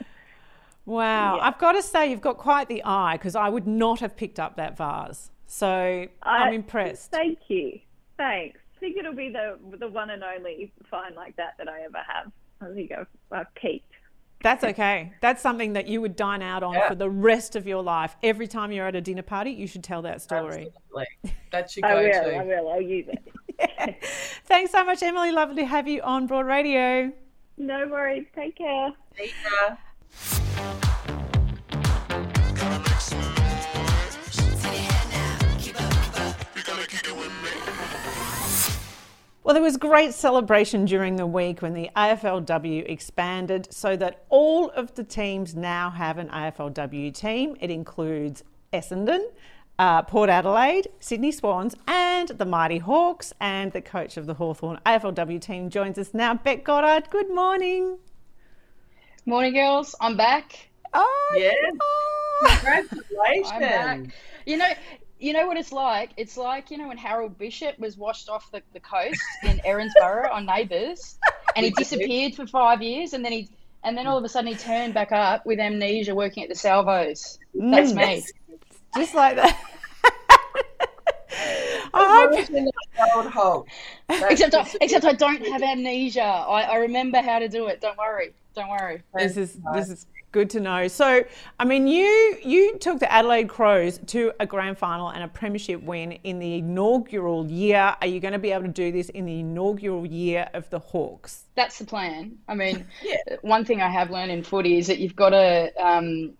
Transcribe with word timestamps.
Wow. 0.85 1.39
I've 1.41 1.59
got 1.59 1.73
to 1.73 1.83
say, 1.83 2.11
you've 2.11 2.21
got 2.21 2.39
quite 2.39 2.69
the 2.69 2.83
eye 2.85 3.17
because 3.17 3.37
I 3.37 3.49
would 3.49 3.67
not 3.67 4.01
have 4.01 4.17
picked 4.17 4.41
up 4.41 4.57
that 4.57 4.77
vase. 4.77 5.31
So 5.47 5.69
I- 5.69 6.09
I'm 6.23 6.55
impressed. 6.55 7.11
Thank 7.11 7.39
you. 7.49 7.79
Thanks. 8.17 8.59
I 8.77 8.81
think 8.81 8.97
it'll 8.97 9.15
be 9.15 9.29
the 9.29 9.59
the 9.79 9.87
one 9.89 10.11
and 10.11 10.25
only 10.25 10.73
find 10.91 11.15
like 11.15 11.37
that 11.37 11.55
that 11.59 11.69
I 11.69 11.83
ever 11.83 11.99
have. 12.07 12.33
I 12.61 12.75
think 12.75 12.91
I've, 12.91 13.07
I've 13.31 13.55
peaked. 13.55 13.87
That's 14.43 14.65
okay. 14.65 15.13
That's 15.21 15.41
something 15.41 15.75
that 15.75 15.87
you 15.87 16.01
would 16.01 16.17
dine 16.17 16.43
out 16.43 16.65
on 16.65 16.75
Yeah. 16.75 16.89
for 16.89 16.97
the 16.97 17.09
rest 17.09 17.55
of 17.55 17.65
your 17.65 17.81
life. 17.83 18.17
Every 18.25 18.49
time 18.49 18.73
you're 18.73 18.89
at 18.89 18.97
a 18.97 19.01
dinner 19.01 19.23
party, 19.23 19.51
you 19.53 19.69
should 19.69 19.85
tell 19.85 20.03
that 20.03 20.21
story. 20.21 20.73
Absolutely. 20.97 21.37
That's 21.53 21.77
your 21.77 21.87
I 21.87 21.91
go 21.95 22.03
will. 22.03 22.31
to. 22.31 22.37
I 22.37 22.45
will. 22.45 22.69
I'll 22.73 22.81
use 22.83 23.07
it. 23.09 24.05
Thanks 24.47 24.73
so 24.73 24.83
much, 24.85 25.01
Emily. 25.01 25.31
Lovely 25.31 25.57
to 25.63 25.67
have 25.67 25.87
you 25.87 26.01
on 26.03 26.27
Broad 26.27 26.47
Radio. 26.47 27.13
No 27.57 27.87
worries. 27.87 28.27
Take 28.35 28.57
care. 28.57 28.91
See 29.17 29.31
ya. 29.45 29.77
Well, 39.45 39.55
there 39.55 39.63
was 39.63 39.77
great 39.77 40.15
celebration 40.15 40.85
during 40.85 41.17
the 41.17 41.27
week 41.27 41.63
when 41.63 41.75
the 41.75 41.91
AFLW 41.97 42.89
expanded 42.89 43.69
so 43.71 43.97
that 43.97 44.25
all 44.29 44.71
of 44.71 44.95
the 44.95 45.05
teams 45.05 45.55
now 45.55 45.91
have 45.91 46.17
an 46.19 46.29
AFLW 46.29 47.13
team. 47.13 47.57
It 47.61 47.69
includes 47.69 48.45
Essendon, 48.73 49.27
uh, 49.79 50.03
Port 50.03 50.31
Adelaide, 50.31 50.89
Sydney 51.01 51.33
Swans, 51.33 51.75
and 51.87 52.29
the 52.29 52.47
Mighty 52.47 52.79
Hawks. 52.79 53.35
And 53.41 53.73
the 53.73 53.83
coach 53.83 54.17
of 54.17 54.27
the 54.27 54.35
Hawthorn 54.35 54.81
AFLW 54.87 55.41
team 55.41 55.69
joins 55.69 55.99
us 55.99 56.15
now, 56.15 56.35
Bec 56.35 56.65
Goddard. 56.65 57.11
Good 57.11 57.29
morning. 57.29 57.99
Morning, 59.27 59.53
girls. 59.53 59.95
I'm 60.01 60.17
back. 60.17 60.72
Oh, 60.95 61.35
Yeah. 61.37 61.53
oh. 61.81 62.59
Congratulations. 62.61 64.13
You 64.47 64.57
know, 64.57 64.69
you 65.19 65.33
know 65.33 65.47
what 65.47 65.57
it's 65.57 65.73
like. 65.73 66.11
It's 66.17 66.37
like 66.37 66.71
you 66.71 66.79
know 66.79 66.89
when 66.89 66.99
Harold 66.99 67.39
Bishop 67.39 67.79
was 67.79 67.97
washed 67.97 68.29
off 68.29 68.51
the, 68.51 68.63
the 68.73 68.81
coast 68.81 69.21
in 69.45 69.61
Erinsborough 69.65 70.33
on 70.33 70.45
Neighbours, 70.47 71.17
and 71.55 71.65
he 71.65 71.71
disappeared 71.77 72.35
for 72.35 72.47
five 72.47 72.83
years, 72.83 73.13
and 73.13 73.25
then 73.25 73.33
he 73.33 73.49
and 73.85 73.97
then 73.97 74.07
all 74.07 74.19
of 74.19 74.25
a 74.25 74.29
sudden 74.29 74.49
he 74.49 74.57
turned 74.57 74.95
back 74.95 75.13
up 75.13 75.47
with 75.47 75.61
amnesia, 75.61 76.15
working 76.15 76.43
at 76.43 76.49
the 76.49 76.55
salvos. 76.55 77.39
That's 77.55 77.93
mm. 77.93 77.97
me. 77.97 78.25
Just 78.97 79.15
like 79.15 79.37
that. 79.37 79.59
I 81.95 82.29
hope. 82.31 82.33
Imagine 82.33 82.71
old 83.15 83.27
Hulk. 83.27 83.69
That's 84.09 84.33
Except, 84.33 84.55
I, 84.55 84.63
just- 84.63 84.77
except 84.81 85.05
I 85.05 85.13
don't 85.13 85.47
have 85.47 85.63
amnesia. 85.63 86.23
I, 86.23 86.63
I 86.63 86.77
remember 86.77 87.21
how 87.21 87.39
to 87.39 87.49
do 87.49 87.67
it. 87.67 87.81
Don't 87.81 87.99
worry. 87.99 88.33
Don't 88.55 88.69
worry. 88.69 89.03
This 89.15 89.37
is 89.37 89.59
this 89.73 89.89
is 89.89 90.07
good 90.33 90.51
to 90.51 90.61
know. 90.61 90.89
So, 90.89 91.25
I 91.61 91.65
mean, 91.65 91.87
you 91.87 92.39
you 92.43 92.79
took 92.79 92.99
the 92.99 93.13
Adelaide 93.13 93.49
Crows 93.49 93.99
to 94.09 94.33
a 94.41 94.47
grand 94.47 94.79
final 94.79 95.09
and 95.11 95.23
a 95.23 95.29
premiership 95.29 95.83
win 95.83 96.13
in 96.25 96.39
the 96.39 96.55
inaugural 96.55 97.47
year. 97.47 97.95
Are 98.01 98.07
you 98.07 98.19
going 98.19 98.33
to 98.33 98.39
be 98.39 98.51
able 98.51 98.65
to 98.65 98.69
do 98.69 98.91
this 98.91 99.11
in 99.11 99.27
the 99.27 99.41
inaugural 99.41 100.07
year 100.07 100.49
of 100.55 100.69
the 100.71 100.79
Hawks? 100.79 101.45
That's 101.55 101.79
the 101.79 101.85
plan. 101.85 102.39
I 102.49 102.55
mean, 102.55 102.87
one 103.43 103.65
thing 103.65 103.81
I 103.81 103.89
have 103.89 104.11
learned 104.11 104.33
in 104.33 104.43
footy 104.43 104.79
is 104.79 104.89
that 104.89 104.99
you've 104.99 105.17
got 105.17 105.31
to. 105.31 105.71
Um, 105.79 106.33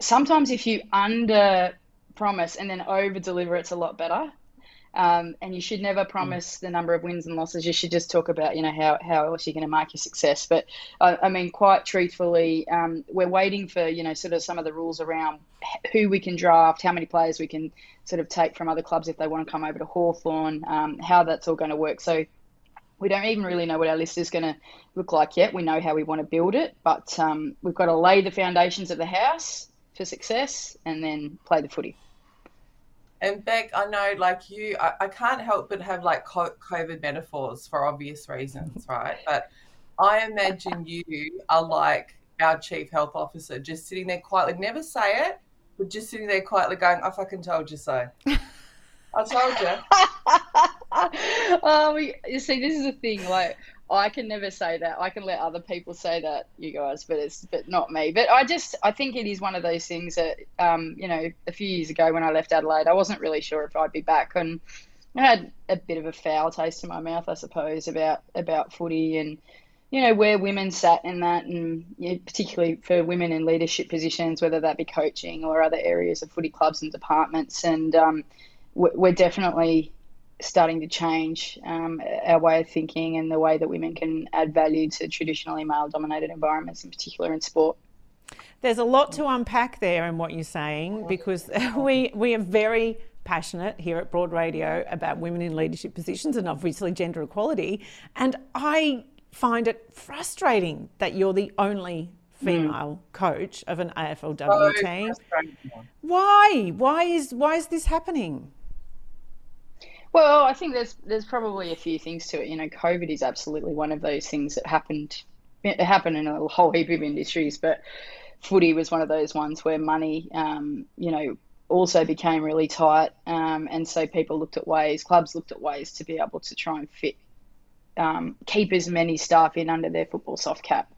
sometimes 0.00 0.50
if 0.50 0.66
you 0.66 0.82
under 0.92 1.72
promise 2.14 2.56
and 2.56 2.68
then 2.68 2.80
over 2.82 3.20
deliver, 3.20 3.56
it's 3.56 3.70
a 3.70 3.76
lot 3.76 3.98
better. 3.98 4.32
Um, 4.96 5.36
and 5.42 5.54
you 5.54 5.60
should 5.60 5.82
never 5.82 6.06
promise 6.06 6.56
the 6.56 6.70
number 6.70 6.94
of 6.94 7.02
wins 7.02 7.26
and 7.26 7.36
losses. 7.36 7.66
You 7.66 7.74
should 7.74 7.90
just 7.90 8.10
talk 8.10 8.30
about, 8.30 8.56
you 8.56 8.62
know, 8.62 8.72
how, 8.72 8.98
how 9.00 9.26
else 9.26 9.46
you're 9.46 9.52
going 9.52 9.62
to 9.62 9.68
mark 9.68 9.92
your 9.92 9.98
success. 9.98 10.46
But 10.46 10.64
I, 11.00 11.18
I 11.24 11.28
mean, 11.28 11.50
quite 11.50 11.84
truthfully, 11.84 12.66
um, 12.68 13.04
we're 13.08 13.28
waiting 13.28 13.68
for, 13.68 13.86
you 13.86 14.02
know, 14.02 14.14
sort 14.14 14.32
of 14.32 14.42
some 14.42 14.58
of 14.58 14.64
the 14.64 14.72
rules 14.72 15.00
around 15.00 15.40
who 15.92 16.08
we 16.08 16.18
can 16.18 16.34
draft, 16.34 16.80
how 16.80 16.92
many 16.92 17.04
players 17.04 17.38
we 17.38 17.46
can 17.46 17.72
sort 18.06 18.20
of 18.20 18.28
take 18.30 18.56
from 18.56 18.68
other 18.70 18.82
clubs 18.82 19.08
if 19.08 19.18
they 19.18 19.26
want 19.26 19.46
to 19.46 19.50
come 19.50 19.64
over 19.64 19.78
to 19.78 19.84
Hawthorn, 19.84 20.64
um, 20.66 20.98
how 20.98 21.24
that's 21.24 21.46
all 21.46 21.56
going 21.56 21.70
to 21.70 21.76
work. 21.76 22.00
So 22.00 22.24
we 22.98 23.08
don't 23.10 23.24
even 23.24 23.44
really 23.44 23.66
know 23.66 23.78
what 23.78 23.88
our 23.88 23.96
list 23.96 24.16
is 24.16 24.30
going 24.30 24.44
to 24.44 24.56
look 24.94 25.12
like 25.12 25.36
yet. 25.36 25.52
We 25.52 25.62
know 25.62 25.80
how 25.80 25.94
we 25.94 26.04
want 26.04 26.20
to 26.20 26.26
build 26.26 26.54
it, 26.54 26.74
but 26.82 27.18
um, 27.18 27.54
we've 27.60 27.74
got 27.74 27.86
to 27.86 27.96
lay 27.96 28.22
the 28.22 28.30
foundations 28.30 28.90
of 28.90 28.96
the 28.96 29.04
house 29.06 29.68
for 29.94 30.06
success 30.06 30.76
and 30.86 31.04
then 31.04 31.38
play 31.44 31.60
the 31.60 31.68
footy. 31.68 31.96
And 33.22 33.44
Bec, 33.44 33.70
I 33.74 33.86
know, 33.86 34.12
like 34.18 34.50
you, 34.50 34.76
I, 34.78 34.92
I 35.00 35.08
can't 35.08 35.40
help 35.40 35.70
but 35.70 35.80
have 35.80 36.04
like 36.04 36.26
co- 36.26 36.54
COVID 36.60 37.00
metaphors 37.00 37.66
for 37.66 37.86
obvious 37.86 38.28
reasons, 38.28 38.84
right? 38.88 39.16
But 39.24 39.50
I 39.98 40.26
imagine 40.26 40.86
you 40.86 41.40
are 41.48 41.62
like 41.62 42.14
our 42.40 42.58
chief 42.58 42.90
health 42.90 43.12
officer, 43.14 43.58
just 43.58 43.88
sitting 43.88 44.06
there 44.06 44.20
quietly, 44.20 44.54
never 44.58 44.82
say 44.82 45.28
it, 45.28 45.40
but 45.78 45.88
just 45.88 46.10
sitting 46.10 46.26
there 46.26 46.42
quietly 46.42 46.76
going, 46.76 47.00
I 47.02 47.10
fucking 47.10 47.40
told 47.42 47.70
you 47.70 47.78
so. 47.78 48.06
I 48.26 49.24
told 49.24 49.58
you. 49.60 51.58
oh, 51.62 51.92
we, 51.94 52.14
you 52.26 52.38
see, 52.38 52.60
this 52.60 52.74
is 52.74 52.84
the 52.84 52.92
thing. 52.92 53.26
Like, 53.28 53.56
I 53.90 54.08
can 54.08 54.28
never 54.28 54.50
say 54.50 54.78
that. 54.78 55.00
I 55.00 55.10
can 55.10 55.24
let 55.24 55.38
other 55.38 55.60
people 55.60 55.94
say 55.94 56.20
that, 56.22 56.48
you 56.58 56.72
guys, 56.72 57.04
but 57.04 57.18
it's 57.18 57.44
but 57.44 57.68
not 57.68 57.90
me. 57.90 58.12
But 58.12 58.28
I 58.30 58.44
just, 58.44 58.74
I 58.82 58.92
think 58.92 59.14
it 59.16 59.26
is 59.26 59.40
one 59.40 59.54
of 59.54 59.62
those 59.62 59.86
things 59.86 60.16
that, 60.16 60.38
um, 60.58 60.96
you 60.98 61.08
know, 61.08 61.30
a 61.46 61.52
few 61.52 61.68
years 61.68 61.90
ago 61.90 62.12
when 62.12 62.24
I 62.24 62.30
left 62.32 62.52
Adelaide, 62.52 62.88
I 62.88 62.94
wasn't 62.94 63.20
really 63.20 63.40
sure 63.42 63.64
if 63.64 63.76
I'd 63.76 63.92
be 63.92 64.00
back, 64.00 64.32
and 64.34 64.60
I 65.16 65.22
had 65.22 65.52
a 65.68 65.76
bit 65.76 65.98
of 65.98 66.06
a 66.06 66.12
foul 66.12 66.50
taste 66.50 66.82
in 66.84 66.88
my 66.90 67.00
mouth, 67.00 67.28
I 67.28 67.34
suppose, 67.34 67.88
about 67.88 68.22
about 68.34 68.72
footy 68.72 69.18
and. 69.18 69.38
You 69.92 70.02
know 70.02 70.14
where 70.14 70.36
women 70.38 70.72
sat 70.72 71.04
in 71.04 71.20
that, 71.20 71.46
and 71.46 71.86
you 71.98 72.12
know, 72.12 72.18
particularly 72.26 72.76
for 72.82 73.04
women 73.04 73.32
in 73.32 73.46
leadership 73.46 73.88
positions, 73.88 74.42
whether 74.42 74.60
that 74.60 74.76
be 74.76 74.84
coaching 74.84 75.44
or 75.44 75.62
other 75.62 75.78
areas 75.80 76.22
of 76.22 76.32
footy 76.32 76.50
clubs 76.50 76.82
and 76.82 76.92
departments, 76.92 77.64
and 77.64 77.94
um, 77.94 78.24
we- 78.74 78.90
we're 78.94 79.12
definitely 79.12 79.92
starting 80.40 80.80
to 80.80 80.86
change 80.86 81.58
um, 81.64 82.00
our 82.26 82.38
way 82.38 82.60
of 82.60 82.68
thinking 82.68 83.16
and 83.16 83.30
the 83.30 83.38
way 83.38 83.56
that 83.58 83.68
women 83.68 83.94
can 83.94 84.28
add 84.32 84.52
value 84.52 84.88
to 84.90 85.08
traditionally 85.08 85.64
male 85.64 85.88
dominated 85.88 86.30
environments, 86.30 86.84
in 86.84 86.90
particular 86.90 87.32
in 87.32 87.40
sport. 87.40 87.76
There's 88.60 88.78
a 88.78 88.84
lot 88.84 89.12
to 89.12 89.26
unpack 89.26 89.80
there 89.80 90.06
in 90.06 90.18
what 90.18 90.32
you're 90.32 90.44
saying 90.44 91.06
because 91.06 91.48
we 91.76 92.10
we 92.14 92.34
are 92.34 92.40
very 92.40 92.98
passionate 93.24 93.78
here 93.78 93.98
at 93.98 94.10
Broad 94.10 94.32
Radio 94.32 94.84
about 94.88 95.18
women 95.18 95.42
in 95.42 95.56
leadership 95.56 95.94
positions 95.94 96.36
and 96.36 96.48
obviously 96.48 96.92
gender 96.92 97.22
equality. 97.22 97.84
And 98.14 98.36
I 98.54 99.04
find 99.32 99.68
it 99.68 99.88
frustrating 99.92 100.88
that 100.98 101.14
you're 101.14 101.34
the 101.34 101.52
only 101.58 102.10
female 102.32 103.02
coach 103.12 103.64
of 103.66 103.78
an 103.78 103.92
AFLW 103.96 104.74
So 104.74 104.86
team. 104.86 105.12
Why? 106.02 106.72
Why 106.76 107.02
is 107.02 107.32
why 107.34 107.56
is 107.56 107.66
this 107.66 107.86
happening? 107.86 108.52
Well, 110.16 110.44
I 110.44 110.54
think 110.54 110.72
there's 110.72 110.94
there's 111.04 111.26
probably 111.26 111.72
a 111.72 111.76
few 111.76 111.98
things 111.98 112.28
to 112.28 112.40
it. 112.40 112.48
You 112.48 112.56
know, 112.56 112.70
COVID 112.70 113.10
is 113.10 113.22
absolutely 113.22 113.74
one 113.74 113.92
of 113.92 114.00
those 114.00 114.26
things 114.26 114.54
that 114.54 114.66
happened. 114.66 115.22
It 115.62 115.78
happened 115.78 116.16
in 116.16 116.26
a 116.26 116.48
whole 116.48 116.72
heap 116.72 116.88
of 116.88 117.02
industries, 117.02 117.58
but 117.58 117.82
footy 118.40 118.72
was 118.72 118.90
one 118.90 119.02
of 119.02 119.08
those 119.08 119.34
ones 119.34 119.62
where 119.62 119.76
money, 119.78 120.30
um, 120.32 120.86
you 120.96 121.10
know, 121.10 121.36
also 121.68 122.06
became 122.06 122.42
really 122.42 122.66
tight, 122.66 123.10
um, 123.26 123.68
and 123.70 123.86
so 123.86 124.06
people 124.06 124.38
looked 124.38 124.56
at 124.56 124.66
ways, 124.66 125.04
clubs 125.04 125.34
looked 125.34 125.52
at 125.52 125.60
ways 125.60 125.92
to 125.92 126.04
be 126.04 126.18
able 126.18 126.40
to 126.40 126.54
try 126.54 126.78
and 126.78 126.88
fit, 126.88 127.16
um, 127.98 128.36
keep 128.46 128.72
as 128.72 128.88
many 128.88 129.18
staff 129.18 129.58
in 129.58 129.68
under 129.68 129.90
their 129.90 130.06
football 130.06 130.38
soft 130.38 130.62
cap, 130.62 130.90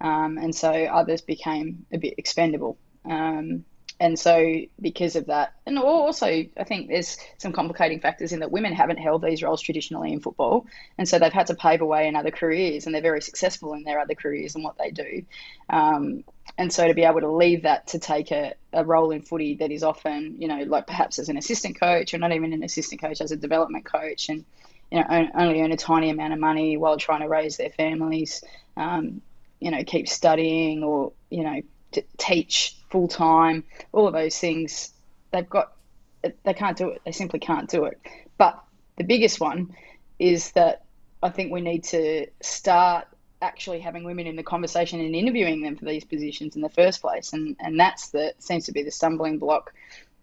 um, 0.00 0.36
and 0.36 0.52
so 0.52 0.72
others 0.72 1.20
became 1.20 1.86
a 1.92 1.98
bit 1.98 2.14
expendable. 2.18 2.76
Um, 3.08 3.64
and 4.00 4.18
so, 4.18 4.62
because 4.80 5.14
of 5.14 5.26
that, 5.26 5.54
and 5.66 5.78
also, 5.78 6.26
I 6.26 6.64
think 6.64 6.88
there's 6.88 7.16
some 7.38 7.52
complicating 7.52 8.00
factors 8.00 8.32
in 8.32 8.40
that 8.40 8.50
women 8.50 8.72
haven't 8.72 8.98
held 8.98 9.22
these 9.22 9.42
roles 9.42 9.62
traditionally 9.62 10.12
in 10.12 10.20
football. 10.20 10.66
And 10.98 11.08
so 11.08 11.18
they've 11.18 11.32
had 11.32 11.46
to 11.46 11.54
pave 11.54 11.80
a 11.80 11.86
way 11.86 12.08
in 12.08 12.16
other 12.16 12.32
careers, 12.32 12.86
and 12.86 12.94
they're 12.94 13.02
very 13.02 13.22
successful 13.22 13.72
in 13.74 13.84
their 13.84 14.00
other 14.00 14.14
careers 14.14 14.56
and 14.56 14.64
what 14.64 14.78
they 14.78 14.90
do. 14.90 15.22
Um, 15.70 16.24
and 16.58 16.72
so, 16.72 16.88
to 16.88 16.94
be 16.94 17.04
able 17.04 17.20
to 17.20 17.30
leave 17.30 17.62
that 17.62 17.86
to 17.88 18.00
take 18.00 18.32
a, 18.32 18.54
a 18.72 18.84
role 18.84 19.12
in 19.12 19.22
footy 19.22 19.54
that 19.56 19.70
is 19.70 19.84
often, 19.84 20.36
you 20.40 20.48
know, 20.48 20.64
like 20.64 20.86
perhaps 20.88 21.20
as 21.20 21.28
an 21.28 21.36
assistant 21.36 21.78
coach, 21.78 22.14
or 22.14 22.18
not 22.18 22.32
even 22.32 22.52
an 22.52 22.64
assistant 22.64 23.00
coach, 23.00 23.20
as 23.20 23.30
a 23.30 23.36
development 23.36 23.84
coach, 23.84 24.28
and 24.28 24.44
you 24.90 24.98
know, 24.98 25.06
on- 25.08 25.30
only 25.34 25.60
earn 25.60 25.72
a 25.72 25.76
tiny 25.76 26.10
amount 26.10 26.32
of 26.32 26.38
money 26.38 26.76
while 26.76 26.96
trying 26.96 27.20
to 27.20 27.28
raise 27.28 27.56
their 27.56 27.70
families, 27.70 28.42
um, 28.76 29.22
you 29.60 29.70
know, 29.70 29.82
keep 29.84 30.08
studying 30.08 30.82
or, 30.82 31.12
you 31.30 31.42
know, 31.42 31.62
teach 32.18 32.76
full 32.94 33.08
time, 33.08 33.64
all 33.90 34.06
of 34.06 34.14
those 34.14 34.38
things, 34.38 34.92
they've 35.32 35.50
got, 35.50 35.72
they 36.22 36.54
can't 36.54 36.76
do 36.78 36.90
it. 36.90 37.02
They 37.04 37.10
simply 37.10 37.40
can't 37.40 37.68
do 37.68 37.86
it. 37.86 38.00
But 38.38 38.62
the 38.98 39.02
biggest 39.02 39.40
one 39.40 39.74
is 40.20 40.52
that 40.52 40.84
I 41.20 41.30
think 41.30 41.50
we 41.50 41.60
need 41.60 41.82
to 41.84 42.28
start 42.40 43.08
actually 43.42 43.80
having 43.80 44.04
women 44.04 44.28
in 44.28 44.36
the 44.36 44.44
conversation 44.44 45.00
and 45.00 45.12
interviewing 45.12 45.60
them 45.60 45.74
for 45.74 45.86
these 45.86 46.04
positions 46.04 46.54
in 46.54 46.62
the 46.62 46.68
first 46.68 47.00
place. 47.00 47.32
And, 47.32 47.56
and 47.58 47.80
that's 47.80 48.10
the, 48.10 48.32
seems 48.38 48.66
to 48.66 48.72
be 48.72 48.84
the 48.84 48.92
stumbling 48.92 49.38
block. 49.40 49.74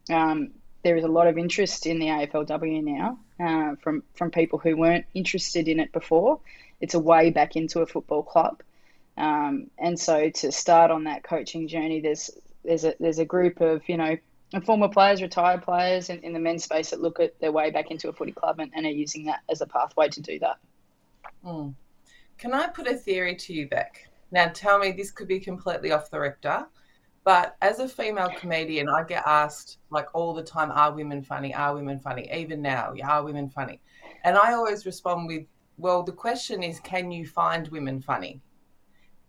Um, 0.10 0.52
there 0.82 0.96
is 0.96 1.04
a 1.04 1.10
lot 1.10 1.28
of 1.28 1.38
interest 1.38 1.86
in 1.86 2.00
the 2.00 2.06
AFLW 2.06 2.84
now 2.86 3.20
uh, 3.38 3.76
from 3.84 4.02
from 4.16 4.32
people 4.32 4.60
who 4.60 4.78
weren't 4.78 5.06
interested 5.14 5.68
in 5.68 5.82
it 5.82 5.92
before. 5.92 6.40
It's 6.80 6.94
a 6.94 7.00
way 7.00 7.32
back 7.32 7.58
into 7.58 7.82
a 7.82 7.86
football 7.86 8.24
club, 8.24 8.64
um, 9.16 9.70
and 9.78 10.00
so 10.00 10.32
to 10.32 10.52
start 10.52 10.90
on 10.90 11.04
that 11.04 11.24
coaching 11.24 11.68
journey, 11.68 12.00
there's 12.00 12.32
there's 12.64 12.86
a 12.86 12.94
there's 13.00 13.20
a 13.20 13.26
group 13.26 13.62
of 13.62 13.88
you 13.88 13.98
know 13.98 14.18
former 14.66 14.90
players, 14.90 15.22
retired 15.22 15.62
players 15.62 16.10
in, 16.10 16.20
in 16.20 16.34
the 16.34 16.40
men's 16.40 16.64
space 16.66 16.90
that 16.90 17.02
look 17.02 17.20
at 17.20 17.40
their 17.40 17.52
way 17.52 17.72
back 17.72 17.90
into 17.90 18.10
a 18.10 18.14
footy 18.14 18.34
club 18.34 18.60
and, 18.60 18.72
and 18.76 18.86
are 18.86 18.90
using 18.90 19.26
that 19.26 19.40
as 19.50 19.62
a 19.62 19.66
pathway 19.66 20.10
to 20.10 20.22
do 20.22 20.38
that. 20.40 20.58
Mm. 21.46 21.74
Can 22.38 22.54
I 22.54 22.68
put 22.68 22.88
a 22.88 22.96
theory 22.96 23.36
to 23.36 23.54
you, 23.54 23.70
Bec? 23.70 24.10
Now, 24.32 24.50
tell 24.54 24.80
me 24.80 24.92
this 24.92 25.12
could 25.12 25.28
be 25.28 25.40
completely 25.40 25.92
off 25.92 26.10
the 26.10 26.20
rector, 26.20 26.66
but 27.24 27.56
as 27.62 27.80
a 27.80 27.88
female 27.88 28.30
comedian, 28.38 28.90
I 28.90 29.04
get 29.04 29.24
asked 29.26 29.78
like 29.90 30.08
all 30.14 30.34
the 30.34 30.44
time, 30.44 30.72
"Are 30.72 30.92
women 30.92 31.22
funny? 31.22 31.54
Are 31.54 31.74
women 31.74 32.00
funny?" 32.00 32.30
Even 32.34 32.62
now, 32.62 32.94
are 33.04 33.24
women 33.24 33.50
funny? 33.50 33.80
And 34.24 34.38
I 34.38 34.54
always 34.54 34.86
respond 34.86 35.28
with, 35.28 35.46
"Well, 35.78 36.04
the 36.04 36.12
question 36.12 36.64
is, 36.64 36.80
can 36.80 37.12
you 37.12 37.26
find 37.26 37.68
women 37.70 38.02
funny?" 38.02 38.42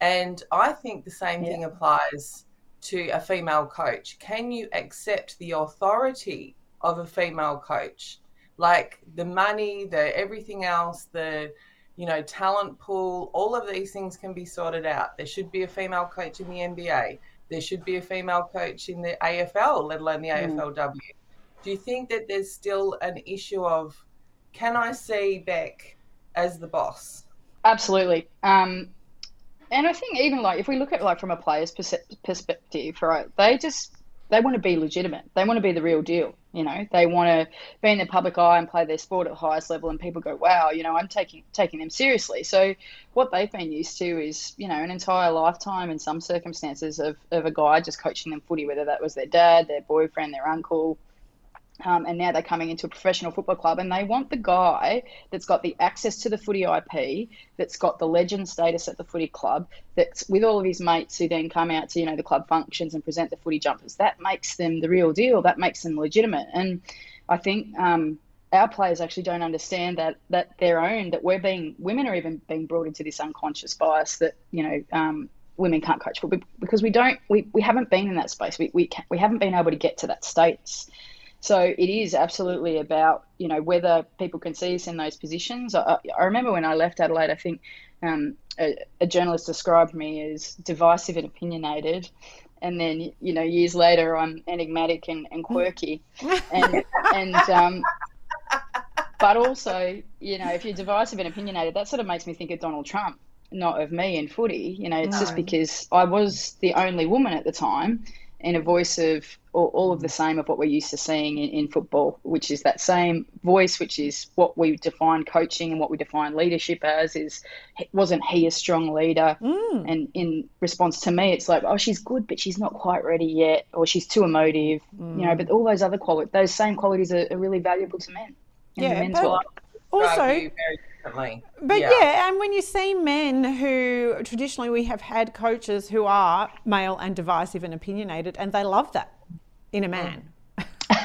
And 0.00 0.42
I 0.50 0.72
think 0.72 1.04
the 1.04 1.10
same 1.10 1.44
thing 1.44 1.64
applies 1.64 2.46
to 2.82 3.08
a 3.10 3.20
female 3.20 3.66
coach. 3.66 4.18
Can 4.18 4.50
you 4.52 4.68
accept 4.72 5.38
the 5.38 5.52
authority 5.52 6.54
of 6.80 6.98
a 6.98 7.06
female 7.06 7.58
coach? 7.58 8.18
Like 8.56 9.00
the 9.14 9.24
money, 9.24 9.86
the 9.86 10.16
everything 10.16 10.64
else, 10.64 11.04
the 11.12 11.52
you 11.96 12.06
know, 12.06 12.22
talent 12.22 12.78
pool, 12.78 13.30
all 13.34 13.54
of 13.54 13.68
these 13.70 13.92
things 13.92 14.16
can 14.16 14.32
be 14.32 14.44
sorted 14.44 14.86
out. 14.86 15.16
There 15.16 15.26
should 15.26 15.52
be 15.52 15.62
a 15.62 15.68
female 15.68 16.06
coach 16.06 16.40
in 16.40 16.48
the 16.48 16.56
NBA. 16.60 17.18
There 17.50 17.60
should 17.60 17.84
be 17.84 17.96
a 17.96 18.02
female 18.02 18.48
coach 18.50 18.88
in 18.88 19.02
the 19.02 19.16
AFL, 19.20 19.84
let 19.84 20.00
alone 20.00 20.22
the 20.22 20.28
Mm. 20.30 20.56
AFLW. 20.56 20.94
Do 21.62 21.70
you 21.70 21.76
think 21.76 22.08
that 22.08 22.26
there's 22.28 22.50
still 22.50 22.96
an 23.02 23.18
issue 23.26 23.64
of 23.64 23.94
can 24.52 24.76
I 24.76 24.92
see 24.92 25.38
Bec 25.46 25.96
as 26.34 26.58
the 26.58 26.66
boss? 26.66 27.24
Absolutely. 27.64 28.28
Um, 28.42 28.88
and 29.72 29.86
I 29.86 29.92
think 29.92 30.20
even 30.20 30.42
like 30.42 30.60
if 30.60 30.68
we 30.68 30.78
look 30.78 30.92
at 30.92 31.02
like 31.02 31.18
from 31.18 31.30
a 31.30 31.36
player's 31.36 31.72
perspective, 31.72 33.02
right? 33.02 33.26
They 33.36 33.58
just 33.58 33.92
they 34.28 34.40
want 34.40 34.54
to 34.54 34.62
be 34.62 34.76
legitimate. 34.76 35.24
They 35.34 35.44
want 35.44 35.58
to 35.58 35.62
be 35.62 35.72
the 35.72 35.82
real 35.82 36.00
deal. 36.00 36.34
You 36.52 36.64
know, 36.64 36.86
they 36.92 37.06
want 37.06 37.28
to 37.28 37.54
be 37.82 37.90
in 37.90 37.98
the 37.98 38.06
public 38.06 38.38
eye 38.38 38.58
and 38.58 38.68
play 38.68 38.84
their 38.84 38.98
sport 38.98 39.26
at 39.26 39.32
the 39.32 39.38
highest 39.38 39.70
level, 39.70 39.90
and 39.90 39.98
people 39.98 40.20
go, 40.20 40.36
"Wow, 40.36 40.70
you 40.70 40.82
know, 40.82 40.96
I'm 40.96 41.08
taking 41.08 41.42
taking 41.52 41.80
them 41.80 41.90
seriously." 41.90 42.42
So 42.42 42.74
what 43.14 43.30
they've 43.32 43.50
been 43.50 43.72
used 43.72 43.98
to 43.98 44.04
is, 44.04 44.54
you 44.58 44.68
know, 44.68 44.74
an 44.74 44.90
entire 44.90 45.32
lifetime 45.32 45.90
in 45.90 45.98
some 45.98 46.20
circumstances 46.20 46.98
of 46.98 47.16
of 47.30 47.46
a 47.46 47.50
guy 47.50 47.80
just 47.80 48.02
coaching 48.02 48.30
them 48.30 48.42
footy, 48.42 48.66
whether 48.66 48.84
that 48.84 49.02
was 49.02 49.14
their 49.14 49.26
dad, 49.26 49.68
their 49.68 49.80
boyfriend, 49.82 50.34
their 50.34 50.46
uncle, 50.46 50.98
Um, 51.84 52.06
and 52.06 52.18
now 52.18 52.32
they're 52.32 52.42
coming 52.42 52.70
into 52.70 52.86
a 52.86 52.88
professional 52.88 53.32
football 53.32 53.56
club 53.56 53.78
and 53.78 53.90
they 53.90 54.04
want 54.04 54.30
the 54.30 54.36
guy 54.36 55.02
that's 55.30 55.46
got 55.46 55.62
the 55.62 55.76
access 55.80 56.18
to 56.18 56.28
the 56.28 56.38
footy 56.38 56.64
IP, 56.64 57.28
that's 57.56 57.76
got 57.76 57.98
the 57.98 58.06
legend 58.06 58.48
status 58.48 58.88
at 58.88 58.96
the 58.96 59.04
footy 59.04 59.28
club, 59.28 59.68
that's 59.96 60.28
with 60.28 60.44
all 60.44 60.58
of 60.60 60.64
his 60.64 60.80
mates 60.80 61.18
who 61.18 61.28
then 61.28 61.48
come 61.48 61.70
out 61.70 61.88
to, 61.90 62.00
you 62.00 62.06
know, 62.06 62.16
the 62.16 62.22
club 62.22 62.48
functions 62.48 62.94
and 62.94 63.04
present 63.04 63.30
the 63.30 63.36
footy 63.36 63.58
jumpers. 63.58 63.96
That 63.96 64.20
makes 64.20 64.56
them 64.56 64.80
the 64.80 64.88
real 64.88 65.12
deal. 65.12 65.42
That 65.42 65.58
makes 65.58 65.82
them 65.82 65.98
legitimate. 65.98 66.48
And 66.52 66.82
I 67.28 67.36
think 67.36 67.78
um, 67.78 68.18
our 68.52 68.68
players 68.68 69.00
actually 69.00 69.22
don't 69.22 69.42
understand 69.42 69.98
that 69.98 70.16
that 70.30 70.50
their 70.58 70.80
own 70.80 71.10
that 71.10 71.24
we're 71.24 71.40
being 71.40 71.74
women 71.78 72.06
are 72.06 72.14
even 72.14 72.40
being 72.48 72.66
brought 72.66 72.86
into 72.86 73.02
this 73.02 73.18
unconscious 73.18 73.74
bias 73.74 74.18
that 74.18 74.34
you 74.50 74.62
know 74.62 74.84
um, 74.92 75.28
women 75.56 75.80
can't 75.80 76.00
coach 76.00 76.20
football 76.20 76.40
because 76.60 76.82
we 76.82 76.90
don't 76.90 77.18
we, 77.28 77.48
we 77.52 77.62
haven't 77.62 77.90
been 77.90 78.08
in 78.08 78.16
that 78.16 78.30
space 78.30 78.58
we 78.58 78.70
we, 78.74 78.90
we 79.08 79.18
haven't 79.18 79.38
been 79.38 79.54
able 79.54 79.70
to 79.70 79.76
get 79.76 79.98
to 79.98 80.06
that 80.06 80.24
status 80.24 80.88
so 81.42 81.60
it 81.60 81.90
is 81.90 82.14
absolutely 82.14 82.78
about 82.78 83.24
you 83.36 83.48
know 83.48 83.60
whether 83.60 84.06
people 84.18 84.40
can 84.40 84.54
see 84.54 84.74
us 84.74 84.86
in 84.86 84.96
those 84.96 85.16
positions 85.16 85.74
i, 85.74 85.98
I 86.18 86.24
remember 86.24 86.52
when 86.52 86.64
i 86.64 86.74
left 86.74 87.00
adelaide 87.00 87.30
i 87.30 87.34
think 87.34 87.60
um, 88.02 88.36
a, 88.58 88.76
a 89.00 89.06
journalist 89.06 89.46
described 89.46 89.94
me 89.94 90.32
as 90.32 90.54
divisive 90.54 91.16
and 91.16 91.26
opinionated 91.26 92.08
and 92.62 92.80
then 92.80 93.12
you 93.20 93.34
know 93.34 93.42
years 93.42 93.74
later 93.74 94.16
I'm 94.16 94.42
enigmatic 94.46 95.08
and, 95.08 95.26
and 95.30 95.44
quirky, 95.44 96.00
and 96.52 96.84
and 97.14 97.34
um, 97.50 97.82
but 99.18 99.36
also 99.36 100.00
you 100.20 100.38
know 100.38 100.50
if 100.52 100.64
you're 100.64 100.72
divisive 100.72 101.18
and 101.18 101.28
opinionated, 101.28 101.74
that 101.74 101.88
sort 101.88 102.00
of 102.00 102.06
makes 102.06 102.26
me 102.26 102.32
think 102.32 102.52
of 102.52 102.60
Donald 102.60 102.86
Trump, 102.86 103.20
not 103.50 103.82
of 103.82 103.92
me 103.92 104.16
in 104.16 104.28
footy. 104.28 104.76
You 104.78 104.88
know, 104.88 104.98
it's 104.98 105.14
no. 105.14 105.20
just 105.20 105.34
because 105.34 105.88
I 105.92 106.04
was 106.04 106.56
the 106.60 106.74
only 106.74 107.04
woman 107.04 107.32
at 107.34 107.44
the 107.44 107.52
time, 107.52 108.04
in 108.42 108.56
a 108.56 108.60
voice 108.60 108.98
of 108.98 109.24
all, 109.52 109.66
all, 109.66 109.92
of 109.92 110.00
the 110.00 110.08
same 110.08 110.38
of 110.38 110.48
what 110.48 110.58
we're 110.58 110.64
used 110.64 110.90
to 110.90 110.96
seeing 110.96 111.38
in, 111.38 111.50
in, 111.50 111.68
football, 111.68 112.18
which 112.22 112.50
is 112.50 112.62
that 112.62 112.80
same 112.80 113.26
voice, 113.44 113.78
which 113.78 113.98
is 113.98 114.26
what 114.34 114.56
we 114.58 114.76
define 114.76 115.24
coaching 115.24 115.70
and 115.70 115.80
what 115.80 115.90
we 115.90 115.96
define 115.96 116.34
leadership 116.34 116.82
as. 116.84 117.14
Is 117.14 117.42
wasn't 117.92 118.24
he 118.24 118.46
a 118.46 118.50
strong 118.50 118.92
leader? 118.92 119.36
Mm. 119.40 119.90
And 119.90 120.08
in 120.14 120.48
response 120.60 121.00
to 121.02 121.10
me, 121.10 121.32
it's 121.32 121.48
like, 121.48 121.62
oh, 121.64 121.76
she's 121.76 121.98
good, 121.98 122.26
but 122.26 122.40
she's 122.40 122.58
not 122.58 122.74
quite 122.74 123.04
ready 123.04 123.26
yet, 123.26 123.66
or 123.72 123.86
she's 123.86 124.06
too 124.06 124.24
emotive. 124.24 124.82
Mm. 124.98 125.20
You 125.20 125.26
know, 125.26 125.34
but 125.36 125.50
all 125.50 125.64
those 125.64 125.82
other 125.82 125.98
qualities, 125.98 126.32
those 126.32 126.52
same 126.52 126.76
qualities 126.76 127.12
are, 127.12 127.26
are 127.30 127.38
really 127.38 127.60
valuable 127.60 127.98
to 127.98 128.12
men. 128.12 128.34
yeah, 128.74 129.08
but 129.12 129.46
also. 131.04 131.42
But 131.60 131.80
yeah. 131.80 131.90
yeah. 131.90 132.28
and 132.28 132.38
when 132.38 132.52
you 132.52 132.62
see 132.62 132.94
men 132.94 133.44
who 133.44 134.16
traditionally 134.24 134.70
we 134.70 134.84
have 134.84 135.00
had 135.00 135.34
coaches 135.34 135.88
who 135.88 136.04
are 136.04 136.50
male 136.64 136.96
and 136.98 137.14
divisive 137.16 137.64
and 137.64 137.74
opinionated, 137.74 138.36
and 138.38 138.52
they 138.52 138.64
love 138.64 138.92
that 138.92 139.12
in 139.72 139.84
a 139.84 139.88
man. 139.88 140.28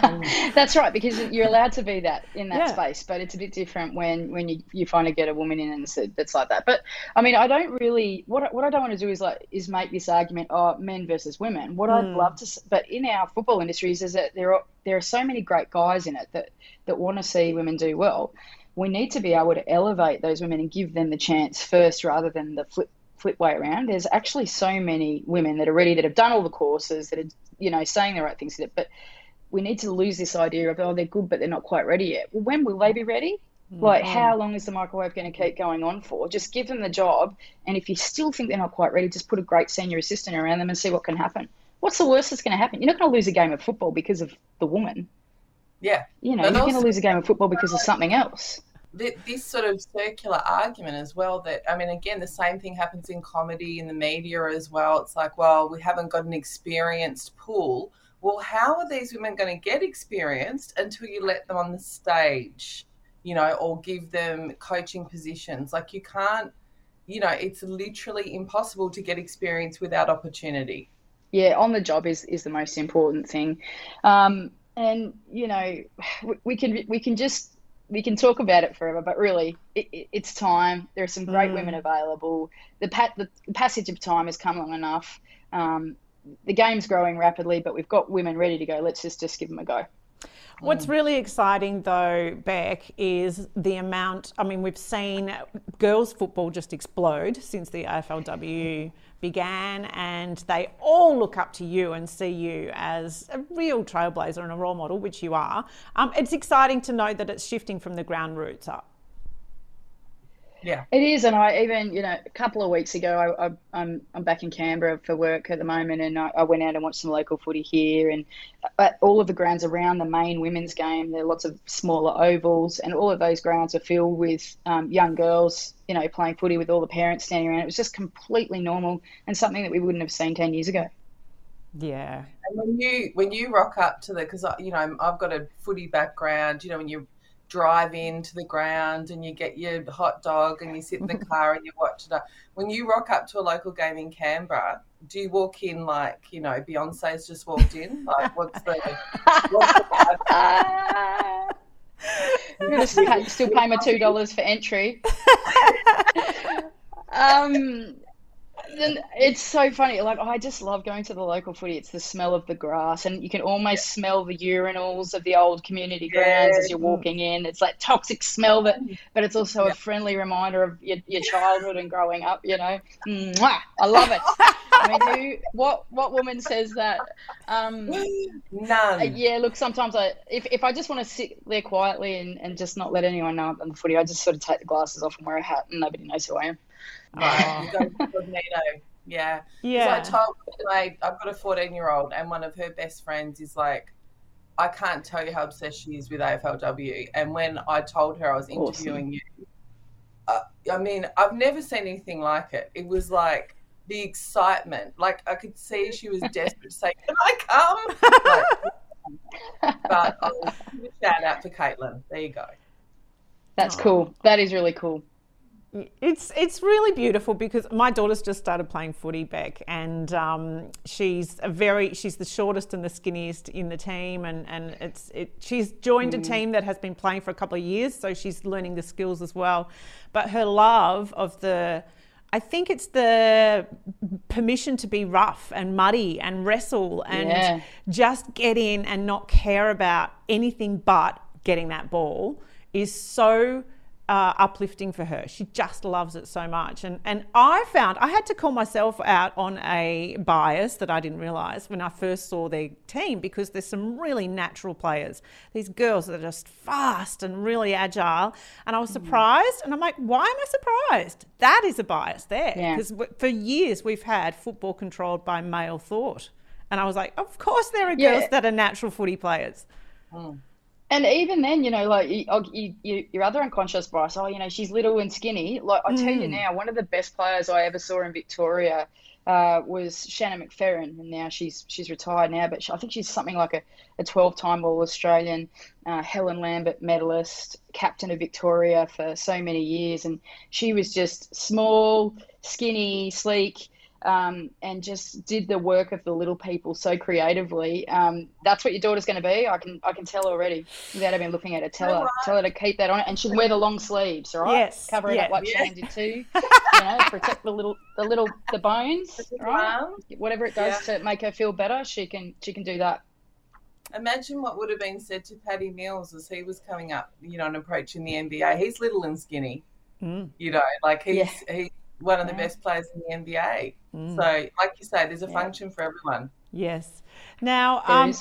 that's 0.54 0.76
right 0.76 0.94
because 0.94 1.20
you're 1.32 1.48
allowed 1.48 1.72
to 1.72 1.82
be 1.82 2.00
that 2.00 2.26
in 2.36 2.50
that 2.50 2.58
yeah. 2.58 2.68
space 2.68 3.04
but 3.04 3.22
it's 3.22 3.36
a 3.36 3.38
bit 3.38 3.52
different 3.52 3.94
when 3.94 4.32
when 4.32 4.50
you, 4.50 4.62
you 4.72 4.86
finally 4.86 5.14
get 5.14 5.30
a 5.30 5.34
woman 5.34 5.60
in 5.60 5.72
and 5.72 5.88
that's 6.16 6.36
like 6.36 6.50
that 6.50 6.66
but 6.66 6.82
i 7.16 7.22
mean 7.22 7.36
i 7.36 7.48
don't 7.48 7.72
really 7.80 8.24
what, 8.28 8.54
what 8.54 8.64
i 8.64 8.70
don't 8.70 8.82
want 8.82 8.92
to 8.92 8.98
do 8.98 9.10
is 9.10 9.22
like 9.22 9.48
is 9.52 9.70
make 9.70 9.92
this 9.92 10.10
argument 10.10 10.48
oh 10.50 10.78
men 10.78 11.08
versus 11.08 11.40
women 11.40 11.76
what 11.76 11.90
mm. 11.90 11.94
i'd 11.94 12.16
love 12.16 12.36
to 12.36 12.46
but 12.70 12.90
in 12.90 13.06
our 13.06 13.28
football 13.30 13.60
industries 13.60 14.02
is 14.02 14.14
that 14.14 14.34
there 14.36 14.54
are 14.54 14.64
there 14.86 14.98
are 14.98 15.02
so 15.02 15.24
many 15.24 15.42
great 15.42 15.70
guys 15.70 16.06
in 16.06 16.16
it 16.16 16.28
that 16.32 16.50
that 16.86 16.98
want 16.98 17.18
to 17.18 17.24
see 17.24 17.54
women 17.54 17.78
do 17.78 17.98
well 17.98 18.34
we 18.78 18.90
need 18.90 19.10
to 19.10 19.20
be 19.20 19.34
able 19.34 19.56
to 19.56 19.68
elevate 19.68 20.22
those 20.22 20.40
women 20.40 20.60
and 20.60 20.70
give 20.70 20.94
them 20.94 21.10
the 21.10 21.18
chance 21.18 21.64
first 21.64 22.04
rather 22.04 22.30
than 22.30 22.54
the 22.54 22.64
flip 22.66 22.90
flip 23.18 23.40
way 23.40 23.54
around. 23.54 23.90
There's 23.90 24.06
actually 24.12 24.46
so 24.46 24.80
many 24.80 25.24
women 25.26 25.58
that 25.58 25.68
are 25.68 25.74
ready 25.74 25.96
that 25.96 26.04
have 26.04 26.14
done 26.14 26.32
all 26.32 26.44
the 26.44 26.52
courses 26.52 27.10
that 27.10 27.18
are 27.18 27.28
you 27.58 27.72
know 27.72 27.84
saying 27.84 28.16
the 28.16 28.22
right 28.22 28.38
things, 28.38 28.62
but 28.76 28.88
we 29.50 29.62
need 29.62 29.80
to 29.80 29.92
lose 29.92 30.20
this 30.20 30.36
idea 30.36 30.70
of 30.70 30.80
oh 30.80 30.94
they're 30.94 31.06
good 31.06 31.28
but 31.28 31.40
they're 31.40 31.48
not 31.48 31.64
quite 31.64 31.88
ready 31.88 32.06
yet. 32.06 32.28
Well, 32.32 32.44
when 32.44 32.64
will 32.64 32.78
they 32.78 32.94
be 32.94 33.04
ready? 33.04 33.40
Mm-hmm. 33.74 33.84
Like 33.84 34.04
how 34.06 34.38
long 34.38 34.54
is 34.54 34.66
the 34.66 34.72
microwave 34.72 35.16
going 35.16 35.32
to 35.32 35.36
keep 35.36 35.58
going 35.58 35.84
on 35.84 36.04
for? 36.04 36.30
Just 36.30 36.54
give 36.54 36.68
them 36.68 36.80
the 36.80 36.90
job, 36.90 37.36
and 37.66 37.76
if 37.76 37.90
you 37.90 37.96
still 37.96 38.32
think 38.32 38.50
they're 38.50 38.60
not 38.60 38.74
quite 38.74 38.94
ready, 38.94 39.10
just 39.10 39.28
put 39.28 39.40
a 39.40 39.42
great 39.42 39.72
senior 39.72 39.98
assistant 39.98 40.38
around 40.38 40.60
them 40.60 40.70
and 40.70 40.78
see 40.78 40.92
what 40.92 41.04
can 41.04 41.18
happen. 41.18 41.50
What's 41.80 41.98
the 41.98 42.06
worst 42.06 42.30
that's 42.30 42.44
going 42.44 42.52
to 42.52 42.58
happen? 42.58 42.80
You're 42.80 42.94
not 42.94 43.00
going 43.00 43.12
to 43.12 43.16
lose 43.16 43.28
a 43.28 43.32
game 43.32 43.52
of 43.54 43.62
football 43.62 43.92
because 43.92 44.22
of 44.22 44.32
the 44.60 44.68
woman. 44.68 45.08
Yeah. 45.80 46.06
You 46.22 46.36
know, 46.36 46.44
but 46.44 46.54
you're 46.54 46.62
also, 46.62 46.72
going 46.72 46.82
to 46.82 46.88
lose 46.88 46.98
a 46.98 47.02
game 47.02 47.18
of 47.18 47.26
football 47.26 47.48
because 47.48 47.74
of 47.74 47.80
something 47.80 48.14
else 48.14 48.62
this 48.98 49.44
sort 49.44 49.66
of 49.66 49.82
circular 49.82 50.42
argument 50.50 50.96
as 50.96 51.16
well 51.16 51.40
that 51.42 51.62
i 51.70 51.76
mean 51.76 51.90
again 51.90 52.20
the 52.20 52.28
same 52.28 52.60
thing 52.60 52.76
happens 52.76 53.10
in 53.10 53.22
comedy 53.22 53.80
in 53.80 53.88
the 53.88 53.94
media 53.94 54.44
as 54.46 54.70
well. 54.72 55.02
It's 55.02 55.16
like 55.16 55.38
well 55.38 55.70
we 55.70 55.82
haven't 55.82 56.10
got 56.10 56.26
an 56.26 56.34
experienced 56.34 57.36
pool. 57.38 57.92
Well 58.22 58.40
how 58.40 58.76
are 58.78 58.90
these 58.90 59.14
women 59.14 59.36
going 59.36 59.56
to 59.56 59.70
get 59.70 59.84
experienced 59.84 60.78
until 60.78 61.08
you 61.08 61.26
let 61.26 61.48
them 61.48 61.58
on 61.58 61.72
the 61.72 61.80
stage 61.80 62.88
you 63.24 63.36
know 63.36 63.54
or 63.54 63.82
give 63.82 64.12
them 64.12 64.54
coaching 64.60 65.06
positions? 65.06 65.74
Like 65.74 65.94
you 65.94 66.02
can't 66.02 66.52
you 67.06 67.20
know 67.20 67.30
it's 67.30 67.64
literally 67.64 68.36
impossible 68.36 68.90
to 68.92 69.02
get 69.02 69.18
experience 69.18 69.80
without 69.80 70.10
opportunity. 70.10 70.90
Yeah 71.32 71.56
on 71.58 71.72
the 71.72 71.82
job 71.82 72.08
is 72.08 72.24
is 72.26 72.44
the 72.44 72.50
most 72.50 72.78
important 72.78 73.28
thing. 73.28 73.62
Um 74.04 74.52
and 74.76 75.14
you 75.32 75.48
know 75.48 75.84
we 76.44 76.56
can 76.56 76.86
we 76.88 77.00
can 77.00 77.16
just 77.16 77.57
we 77.90 78.04
can 78.04 78.16
talk 78.16 78.40
about 78.40 78.64
it 78.64 78.76
forever, 78.76 79.02
but 79.02 79.18
really, 79.18 79.58
it, 79.76 79.88
it, 79.92 80.08
it's 80.12 80.34
time. 80.34 80.88
There 80.96 81.04
are 81.04 81.08
some 81.08 81.26
great 81.26 81.52
mm. 81.52 81.56
women 81.56 81.74
available. 81.74 82.52
The, 82.80 82.90
pa- 82.90 83.14
the, 83.16 83.30
passage 83.54 83.90
of 83.90 84.00
time 84.00 84.26
has 84.26 84.38
come 84.38 84.58
long 84.58 84.74
enough. 84.74 85.20
Um, 85.54 85.96
the 86.46 86.54
game's 86.54 86.88
growing 86.88 87.18
rapidly, 87.18 87.62
but 87.62 87.74
we've 87.74 87.88
got 87.88 88.12
women 88.12 88.38
ready 88.38 88.58
to 88.58 88.66
go. 88.66 88.80
Let's 88.80 89.02
just 89.02 89.20
just 89.20 89.40
give 89.40 89.48
them 89.48 89.60
a 89.60 89.64
go. 89.64 89.86
What's 90.60 90.86
mm. 90.86 90.90
really 90.90 91.16
exciting 91.16 91.82
though, 91.82 92.38
Bec, 92.46 92.84
is 92.98 93.48
the 93.56 93.76
amount. 93.76 94.34
I 94.38 94.44
mean, 94.44 94.62
we've 94.62 94.78
seen 94.78 95.36
girls' 95.78 96.14
football 96.14 96.50
just 96.50 96.74
explode 96.74 97.38
since 97.38 97.70
the 97.70 97.84
AFLW 97.84 98.92
began, 99.22 99.86
and 99.86 100.38
they 100.48 100.70
all 100.80 101.18
look 101.18 101.38
up 101.38 101.52
to 101.54 101.66
you 101.66 101.94
and 101.94 102.10
see 102.10 102.30
you 102.30 102.72
as 102.74 103.30
a 103.32 103.40
real 103.50 103.84
trailblazer 103.84 104.44
and 104.44 104.52
a 104.52 104.56
role 104.56 104.76
model, 104.76 105.00
which 105.00 105.24
you 105.24 105.34
are. 105.34 105.66
Um, 105.96 106.12
it's 106.18 106.34
exciting 106.34 106.82
to 106.82 106.94
know 106.94 107.14
that 107.14 107.30
it's 107.30 107.46
shifting 107.46 107.80
from 107.80 107.96
the 107.96 108.04
ground 108.04 108.38
roots 108.38 108.68
up. 108.68 108.90
Yeah, 110.64 110.86
it 110.92 111.04
is, 111.04 111.24
and 111.24 111.36
I 111.36 111.60
even 111.60 111.94
you 111.94 112.02
know 112.02 112.18
a 112.26 112.30
couple 112.32 112.64
of 112.64 112.72
weeks 112.72 112.96
ago 112.96 113.36
I, 113.38 113.44
I 113.44 113.46
am 113.46 113.58
I'm, 113.74 114.02
I'm 114.16 114.24
back 114.24 114.44
in 114.44 114.50
Canberra 114.50 115.00
for 115.04 115.16
work 115.16 115.50
at 115.50 115.60
the 115.60 115.66
moment, 115.66 116.02
and 116.02 116.18
I, 116.18 116.32
I, 116.36 116.44
went 116.44 116.64
out 116.64 116.76
and 116.76 116.84
watched 116.84 117.02
some 117.02 117.12
local 117.12 117.38
footy 117.38 117.62
here, 117.62 118.10
and 118.10 118.26
at 118.80 118.98
all 119.02 119.22
of 119.22 119.28
the 119.28 119.34
grounds 119.34 119.64
around 119.64 120.00
the 120.00 120.06
main 120.06 120.42
women's 120.42 120.74
game, 120.74 121.12
there 121.12 121.22
are 121.22 121.26
lots 121.26 121.46
of 121.46 121.60
smaller 121.68 122.24
ovals, 122.24 122.80
and 122.80 122.94
all 122.94 123.12
of 123.12 123.20
those 123.20 123.42
grounds 123.42 123.76
are 123.76 123.80
filled 123.80 124.18
with 124.18 124.56
um, 124.66 124.92
young 124.92 125.16
girls, 125.16 125.74
you 125.88 125.94
know, 125.94 126.08
playing 126.08 126.36
footy 126.36 126.58
with 126.58 126.70
all 126.70 126.82
the 126.82 126.88
parents 126.88 127.26
standing 127.26 127.50
around. 127.50 127.62
It 127.62 127.66
was 127.66 127.76
just 127.76 127.94
completely 127.94 128.60
normal 128.60 129.02
and 129.28 129.38
something 129.38 129.62
that 129.62 129.72
we 129.72 129.80
wouldn't 129.80 130.02
have 130.02 130.12
seen 130.12 130.34
ten 130.34 130.54
years 130.54 130.68
ago. 130.68 130.90
Yeah. 131.80 132.26
And 132.50 132.58
when 132.58 132.80
you 132.80 133.12
when 133.14 133.32
you 133.32 133.50
rock 133.50 133.78
up 133.78 134.02
to 134.02 134.14
the 134.14 134.22
because 134.22 134.46
you 134.60 134.72
know 134.72 134.98
I've 135.00 135.20
got 135.20 135.34
a 135.34 135.48
footy 135.62 135.88
background, 135.88 136.64
you 136.64 136.72
know 136.72 136.78
when 136.78 136.88
you 136.88 137.08
drive 137.50 137.94
into 137.94 138.36
the 138.36 138.44
ground 138.44 139.12
and 139.12 139.24
you 139.24 139.34
get 139.34 139.58
your 139.58 139.90
hot 139.90 140.22
dog 140.22 140.62
and 140.62 140.76
you 140.76 140.82
sit 140.82 141.00
in 141.00 141.08
the 141.08 141.18
car 141.26 141.54
and 141.54 141.66
you 141.66 141.72
watch 141.80 142.08
it. 142.10 142.22
When 142.56 142.70
you 142.70 142.88
rock 142.88 143.10
up 143.10 143.28
to 143.28 143.40
a 143.40 143.42
local 143.42 143.72
game 143.72 143.98
in 143.98 144.12
Canberra, 144.12 144.82
do 145.08 145.20
you 145.20 145.30
walk 145.30 145.64
in 145.64 145.86
like 145.86 146.20
you 146.32 146.42
know 146.42 146.64
Beyonce's 146.68 147.28
just 147.28 147.48
walked 147.48 147.76
in? 147.76 148.06
Like 148.06 148.36
what's 148.36 148.62
the? 148.62 148.76
What's 149.52 149.74
the 149.74 151.56
I'm 152.60 152.72
gonna 152.72 152.88
still 152.88 153.50
pay 153.50 153.68
my 153.68 153.78
two 153.84 153.98
dollars 153.98 154.34
for 154.34 154.42
entry. 154.42 155.02
um, 157.12 157.96
it's 159.16 159.42
so 159.42 159.72
funny. 159.72 160.02
Like 160.02 160.20
I 160.20 160.38
just 160.38 160.62
love 160.62 160.86
going 160.86 161.04
to 161.06 161.14
the 161.14 161.24
local 161.24 161.54
footy. 161.54 161.78
It's 161.78 161.90
the 161.90 162.00
smell 162.00 162.36
of 162.36 162.46
the 162.46 162.56
grass, 162.56 163.06
and 163.06 163.24
you 163.24 163.30
can 163.30 163.42
almost 163.42 163.92
smell 163.92 164.26
the 164.26 164.38
urinals 164.38 165.14
of 165.14 165.24
the 165.24 165.36
old 165.36 165.64
community 165.64 166.10
grounds 166.10 166.54
yeah. 166.54 166.60
as 166.60 166.70
you're 166.70 166.80
walking 166.80 167.20
in. 167.20 167.46
It's 167.46 167.62
like 167.62 167.76
toxic 167.80 168.24
smell, 168.24 168.64
that, 168.64 168.80
but 169.14 169.24
it's 169.24 169.36
also 169.36 169.66
yeah. 169.66 169.72
a 169.72 169.76
friendly 169.76 170.16
reminder 170.16 170.64
of 170.64 170.82
your, 170.82 170.98
your 171.08 171.22
childhood 171.22 171.78
and 171.78 171.90
growing 171.90 172.24
up. 172.24 172.42
You 172.44 172.58
know, 172.58 172.80
Mwah! 173.08 173.60
I 173.80 173.86
love 173.86 174.12
it. 174.12 174.22
I 174.72 174.88
mean, 174.88 175.02
who, 175.02 175.38
what 175.54 175.86
what 175.90 176.14
woman 176.14 176.42
says 176.42 176.74
that? 176.74 177.00
Um, 177.48 177.88
None. 178.52 179.02
Uh, 179.02 179.04
yeah, 179.04 179.38
look, 179.38 179.56
sometimes 179.56 179.96
I 179.96 180.14
if, 180.30 180.46
if 180.52 180.64
I 180.64 180.72
just 180.72 180.90
want 180.90 181.02
to 181.02 181.06
sit 181.06 181.38
there 181.48 181.62
quietly 181.62 182.18
and, 182.18 182.40
and 182.40 182.58
just 182.58 182.78
not 182.78 182.92
let 182.92 183.04
anyone 183.04 183.36
know 183.36 183.46
I'm 183.46 183.62
on 183.62 183.70
the 183.70 183.76
footy, 183.76 183.98
I 183.98 184.04
just 184.04 184.24
sort 184.24 184.36
of 184.36 184.42
take 184.42 184.60
the 184.60 184.66
glasses 184.66 185.04
off 185.04 185.18
and 185.18 185.26
wear 185.26 185.38
a 185.38 185.44
hat, 185.44 185.66
and 185.72 185.80
nobody 185.80 186.08
knows 186.08 186.26
who 186.26 186.38
I 186.38 186.46
am. 186.46 186.58
Right. 187.16 188.82
Yeah. 189.06 189.42
Yeah. 189.64 189.96
I 189.98 190.00
told 190.02 190.36
like 190.66 190.98
I've 191.02 191.18
got 191.20 191.30
a 191.30 191.34
14 191.34 191.74
year 191.74 191.90
old, 191.90 192.14
and 192.14 192.30
one 192.30 192.44
of 192.44 192.56
her 192.56 192.72
best 192.72 193.04
friends 193.04 193.40
is 193.40 193.56
like, 193.56 193.94
I 194.58 194.68
can't 194.68 195.04
tell 195.04 195.26
you 195.26 195.34
how 195.34 195.44
obsessed 195.44 195.82
she 195.84 195.98
is 195.98 196.10
with 196.10 196.20
AFLW. 196.20 197.08
And 197.14 197.34
when 197.34 197.60
I 197.68 197.82
told 197.82 198.20
her 198.20 198.34
I 198.34 198.36
was 198.36 198.50
interviewing 198.50 199.08
awesome. 199.08 199.14
you, 199.14 199.22
uh, 200.28 200.40
I 200.72 200.78
mean, 200.78 201.08
I've 201.16 201.34
never 201.34 201.62
seen 201.62 201.82
anything 201.82 202.20
like 202.20 202.54
it. 202.54 202.72
It 202.76 202.86
was 202.86 203.10
like 203.10 203.56
the 203.88 204.02
excitement. 204.02 204.94
Like 204.98 205.22
I 205.28 205.36
could 205.36 205.58
see 205.58 205.92
she 205.92 206.10
was 206.10 206.22
desperate 206.34 206.70
to 206.70 206.76
say, 206.76 206.94
"Can 207.06 207.16
I 207.20 207.36
come?" 207.48 208.12
Like, 208.26 209.78
but 209.90 210.18
out 211.24 211.42
for 211.42 211.50
Caitlin. 211.50 212.02
There 212.10 212.20
you 212.20 212.30
go. 212.30 212.46
That's 213.56 213.76
cool. 213.76 214.14
That 214.24 214.40
is 214.40 214.54
really 214.54 214.74
cool. 214.74 215.02
It's 216.02 216.32
it's 216.36 216.64
really 216.64 216.94
beautiful 216.94 217.34
because 217.34 217.68
my 217.72 217.92
daughter's 217.92 218.22
just 218.22 218.40
started 218.40 218.70
playing 218.70 218.94
footy 218.94 219.26
back, 219.26 219.62
and 219.68 220.12
um, 220.14 220.72
she's 220.86 221.38
a 221.44 221.50
very 221.50 221.94
she's 221.94 222.16
the 222.16 222.26
shortest 222.26 222.74
and 222.74 222.84
the 222.84 222.90
skinniest 222.90 223.50
in 223.50 223.68
the 223.68 223.76
team, 223.76 224.24
and 224.24 224.48
and 224.48 224.78
it's 224.80 225.12
it 225.14 225.34
she's 225.40 225.74
joined 225.74 226.14
a 226.14 226.20
team 226.20 226.54
that 226.54 226.64
has 226.64 226.78
been 226.80 226.96
playing 226.96 227.22
for 227.22 227.32
a 227.32 227.34
couple 227.34 227.58
of 227.58 227.64
years, 227.64 227.94
so 227.94 228.14
she's 228.14 228.46
learning 228.46 228.76
the 228.76 228.82
skills 228.82 229.22
as 229.22 229.36
well. 229.36 229.70
But 230.14 230.30
her 230.30 230.46
love 230.46 231.14
of 231.14 231.38
the 231.42 231.84
I 232.32 232.40
think 232.40 232.70
it's 232.70 232.88
the 232.88 233.68
permission 234.30 234.78
to 234.78 234.88
be 234.88 235.04
rough 235.06 235.52
and 235.56 235.76
muddy 235.76 236.20
and 236.20 236.46
wrestle 236.46 237.04
and 237.04 237.30
Yeah. 237.30 237.60
just 237.90 238.34
get 238.34 238.58
in 238.58 238.86
and 238.86 239.06
not 239.06 239.28
care 239.28 239.70
about 239.70 240.12
anything 240.30 240.78
but 240.78 241.22
getting 241.44 241.70
that 241.70 241.90
ball 241.90 242.42
is 242.74 242.94
so 242.94 243.64
uh, 244.10 244.34
uplifting 244.38 244.92
for 244.94 245.04
her. 245.04 245.26
She 245.28 245.46
just 245.52 245.84
loves 245.84 246.16
it 246.16 246.28
so 246.28 246.48
much. 246.48 246.84
And 246.86 247.00
and 247.04 247.26
I 247.36 247.66
found 247.74 247.98
I 248.00 248.08
had 248.08 248.26
to 248.28 248.34
call 248.34 248.52
myself 248.52 249.02
out 249.04 249.34
on 249.38 249.58
a 249.60 250.16
bias 250.20 250.76
that 250.76 250.90
I 250.90 251.00
didn't 251.02 251.20
realize 251.20 251.70
when 251.70 251.82
I 251.82 251.90
first 251.90 252.30
saw 252.30 252.48
their 252.48 252.70
team 252.88 253.20
because 253.20 253.50
there's 253.50 253.68
some 253.68 254.00
really 254.00 254.28
natural 254.28 254.74
players. 254.74 255.22
These 255.54 255.70
girls 255.70 256.06
that 256.06 256.20
are 256.20 256.24
just 256.24 256.48
fast 256.48 257.22
and 257.22 257.44
really 257.44 257.74
agile. 257.74 258.34
And 258.66 258.76
I 258.76 258.80
was 258.80 258.92
surprised. 258.92 259.62
And 259.66 259.74
I'm 259.74 259.80
like, 259.82 259.96
why 259.98 260.24
am 260.24 260.26
I 260.26 260.46
surprised? 260.46 261.26
That 261.40 261.64
is 261.66 261.78
a 261.78 261.84
bias 261.84 262.24
there. 262.26 262.54
Yeah. 262.56 262.76
Because 262.78 262.94
for 263.20 263.28
years 263.28 263.84
we've 263.84 264.04
had 264.04 264.36
football 264.36 264.74
controlled 264.74 265.26
by 265.26 265.42
male 265.42 265.80
thought. 265.80 266.30
And 266.72 266.80
I 266.80 266.86
was 266.86 266.96
like, 266.96 267.14
of 267.18 267.38
course 267.38 267.70
there 267.72 267.88
are 267.88 267.96
Yeah. 267.98 268.12
girls 268.20 268.30
that 268.32 268.46
are 268.46 268.52
natural 268.52 268.92
footy 268.92 269.18
players. 269.18 269.66
And 270.90 271.06
even 271.06 271.42
then, 271.42 271.64
you 271.64 271.72
know, 271.72 271.88
like 271.88 272.10
you, 272.10 272.26
oh, 272.30 272.46
you, 272.52 272.74
you, 272.82 273.08
your 273.12 273.24
other 273.24 273.42
unconscious 273.42 273.88
bias, 273.88 274.16
oh, 274.16 274.28
you 274.28 274.40
know, 274.40 274.48
she's 274.48 274.72
little 274.72 275.00
and 275.00 275.12
skinny. 275.12 275.60
Like 275.60 275.82
I 275.86 275.94
tell 275.96 276.14
you 276.14 276.28
now, 276.30 276.54
one 276.54 276.70
of 276.70 276.76
the 276.76 276.84
best 276.84 277.16
players 277.16 277.50
I 277.50 277.64
ever 277.64 277.78
saw 277.78 278.02
in 278.04 278.14
Victoria 278.14 278.88
uh, 279.28 279.62
was 279.66 280.08
Shannon 280.08 280.48
McFerran, 280.48 280.98
and 280.98 281.10
now 281.12 281.28
she's 281.28 281.66
she's 281.68 281.90
retired 281.90 282.32
now, 282.32 282.48
but 282.48 282.64
she, 282.64 282.72
I 282.72 282.78
think 282.78 282.94
she's 282.94 283.10
something 283.10 283.36
like 283.36 283.54
a, 283.54 283.62
a 284.00 284.06
12-time 284.06 284.64
All 284.64 284.82
Australian, 284.82 285.50
uh, 285.86 286.02
Helen 286.02 286.40
Lambert 286.40 286.82
medalist, 286.82 287.58
captain 287.74 288.10
of 288.10 288.20
Victoria 288.20 288.88
for 288.88 289.18
so 289.18 289.42
many 289.42 289.64
years, 289.64 290.06
and 290.06 290.22
she 290.50 290.72
was 290.72 290.94
just 290.94 291.36
small, 291.36 292.16
skinny, 292.42 293.12
sleek. 293.12 293.68
Um, 294.08 294.52
and 294.62 294.82
just 294.82 295.26
did 295.26 295.50
the 295.50 295.58
work 295.60 295.92
of 295.92 296.02
the 296.06 296.14
little 296.16 296.38
people 296.38 296.74
so 296.74 296.98
creatively. 296.98 297.86
Um, 297.90 298.30
that's 298.46 298.64
what 298.64 298.72
your 298.72 298.80
daughter's 298.80 299.04
going 299.04 299.22
to 299.22 299.22
be. 299.22 299.50
I 299.50 299.58
can 299.58 299.82
I 299.84 299.92
can 299.92 300.06
tell 300.06 300.26
already 300.26 300.66
without 300.94 301.14
even 301.14 301.32
looking 301.32 301.56
at 301.56 301.62
her. 301.64 301.68
Tell 301.68 302.02
her 302.04 302.08
tell 302.24 302.38
her 302.38 302.42
to 302.42 302.50
keep 302.52 302.78
that 302.78 302.90
on, 302.90 303.02
and 303.02 303.20
she'll 303.20 303.36
wear 303.36 303.50
the 303.50 303.58
long 303.58 303.80
sleeves. 303.80 304.34
All 304.34 304.44
right, 304.44 304.60
Yes, 304.60 304.88
cover 304.90 305.12
it 305.12 305.16
yeah, 305.16 305.26
up 305.26 305.32
like 305.32 305.46
yeah. 305.52 305.66
Shane 305.66 305.74
did 305.74 305.90
too. 305.90 306.24
You 306.34 306.80
know, 306.84 306.98
protect 307.10 307.44
the 307.44 307.52
little 307.52 307.76
the 307.98 308.04
little 308.06 308.30
the 308.54 308.60
bones. 308.60 309.20
Right, 309.42 309.74
arm. 309.82 309.96
whatever 310.18 310.46
it 310.46 310.56
does 310.56 310.86
to 310.86 311.00
make 311.00 311.20
her 311.22 311.34
feel 311.34 311.52
better, 311.52 311.84
she 311.84 312.08
can 312.08 312.34
she 312.42 312.54
can 312.54 312.64
do 312.64 312.78
that. 312.78 313.02
Imagine 313.96 314.42
what 314.42 314.58
would 314.58 314.70
have 314.70 314.80
been 314.80 315.00
said 315.00 315.24
to 315.26 315.36
Patty 315.46 315.70
Mills 315.70 316.14
as 316.14 316.28
he 316.28 316.44
was 316.44 316.60
coming 316.70 316.92
up, 316.92 317.12
you 317.22 317.38
know, 317.38 317.46
and 317.46 317.56
approaching 317.56 318.04
the 318.04 318.14
NBA. 318.14 318.58
He's 318.58 318.80
little 318.80 319.04
and 319.04 319.20
skinny, 319.20 319.64
Mm. 320.02 320.30
you 320.38 320.52
know, 320.52 320.62
like 320.84 321.04
he's 321.04 321.16
Yeah. 321.16 321.30
he's 321.54 321.70
one 322.00 322.20
of 322.20 322.28
the 322.28 322.34
best 322.34 322.62
players 322.62 322.88
in 322.94 323.24
the 323.26 323.32
NBA. 323.32 323.74
Mm. 323.96 324.16
So, 324.16 324.50
like 324.58 324.74
you 324.80 324.86
say, 324.86 325.08
there's 325.08 325.24
a 325.24 325.28
function 325.28 325.72
for 325.72 325.84
everyone. 325.84 326.30
Yes. 326.52 327.04
Now, 327.42 327.84
um. 327.86 328.14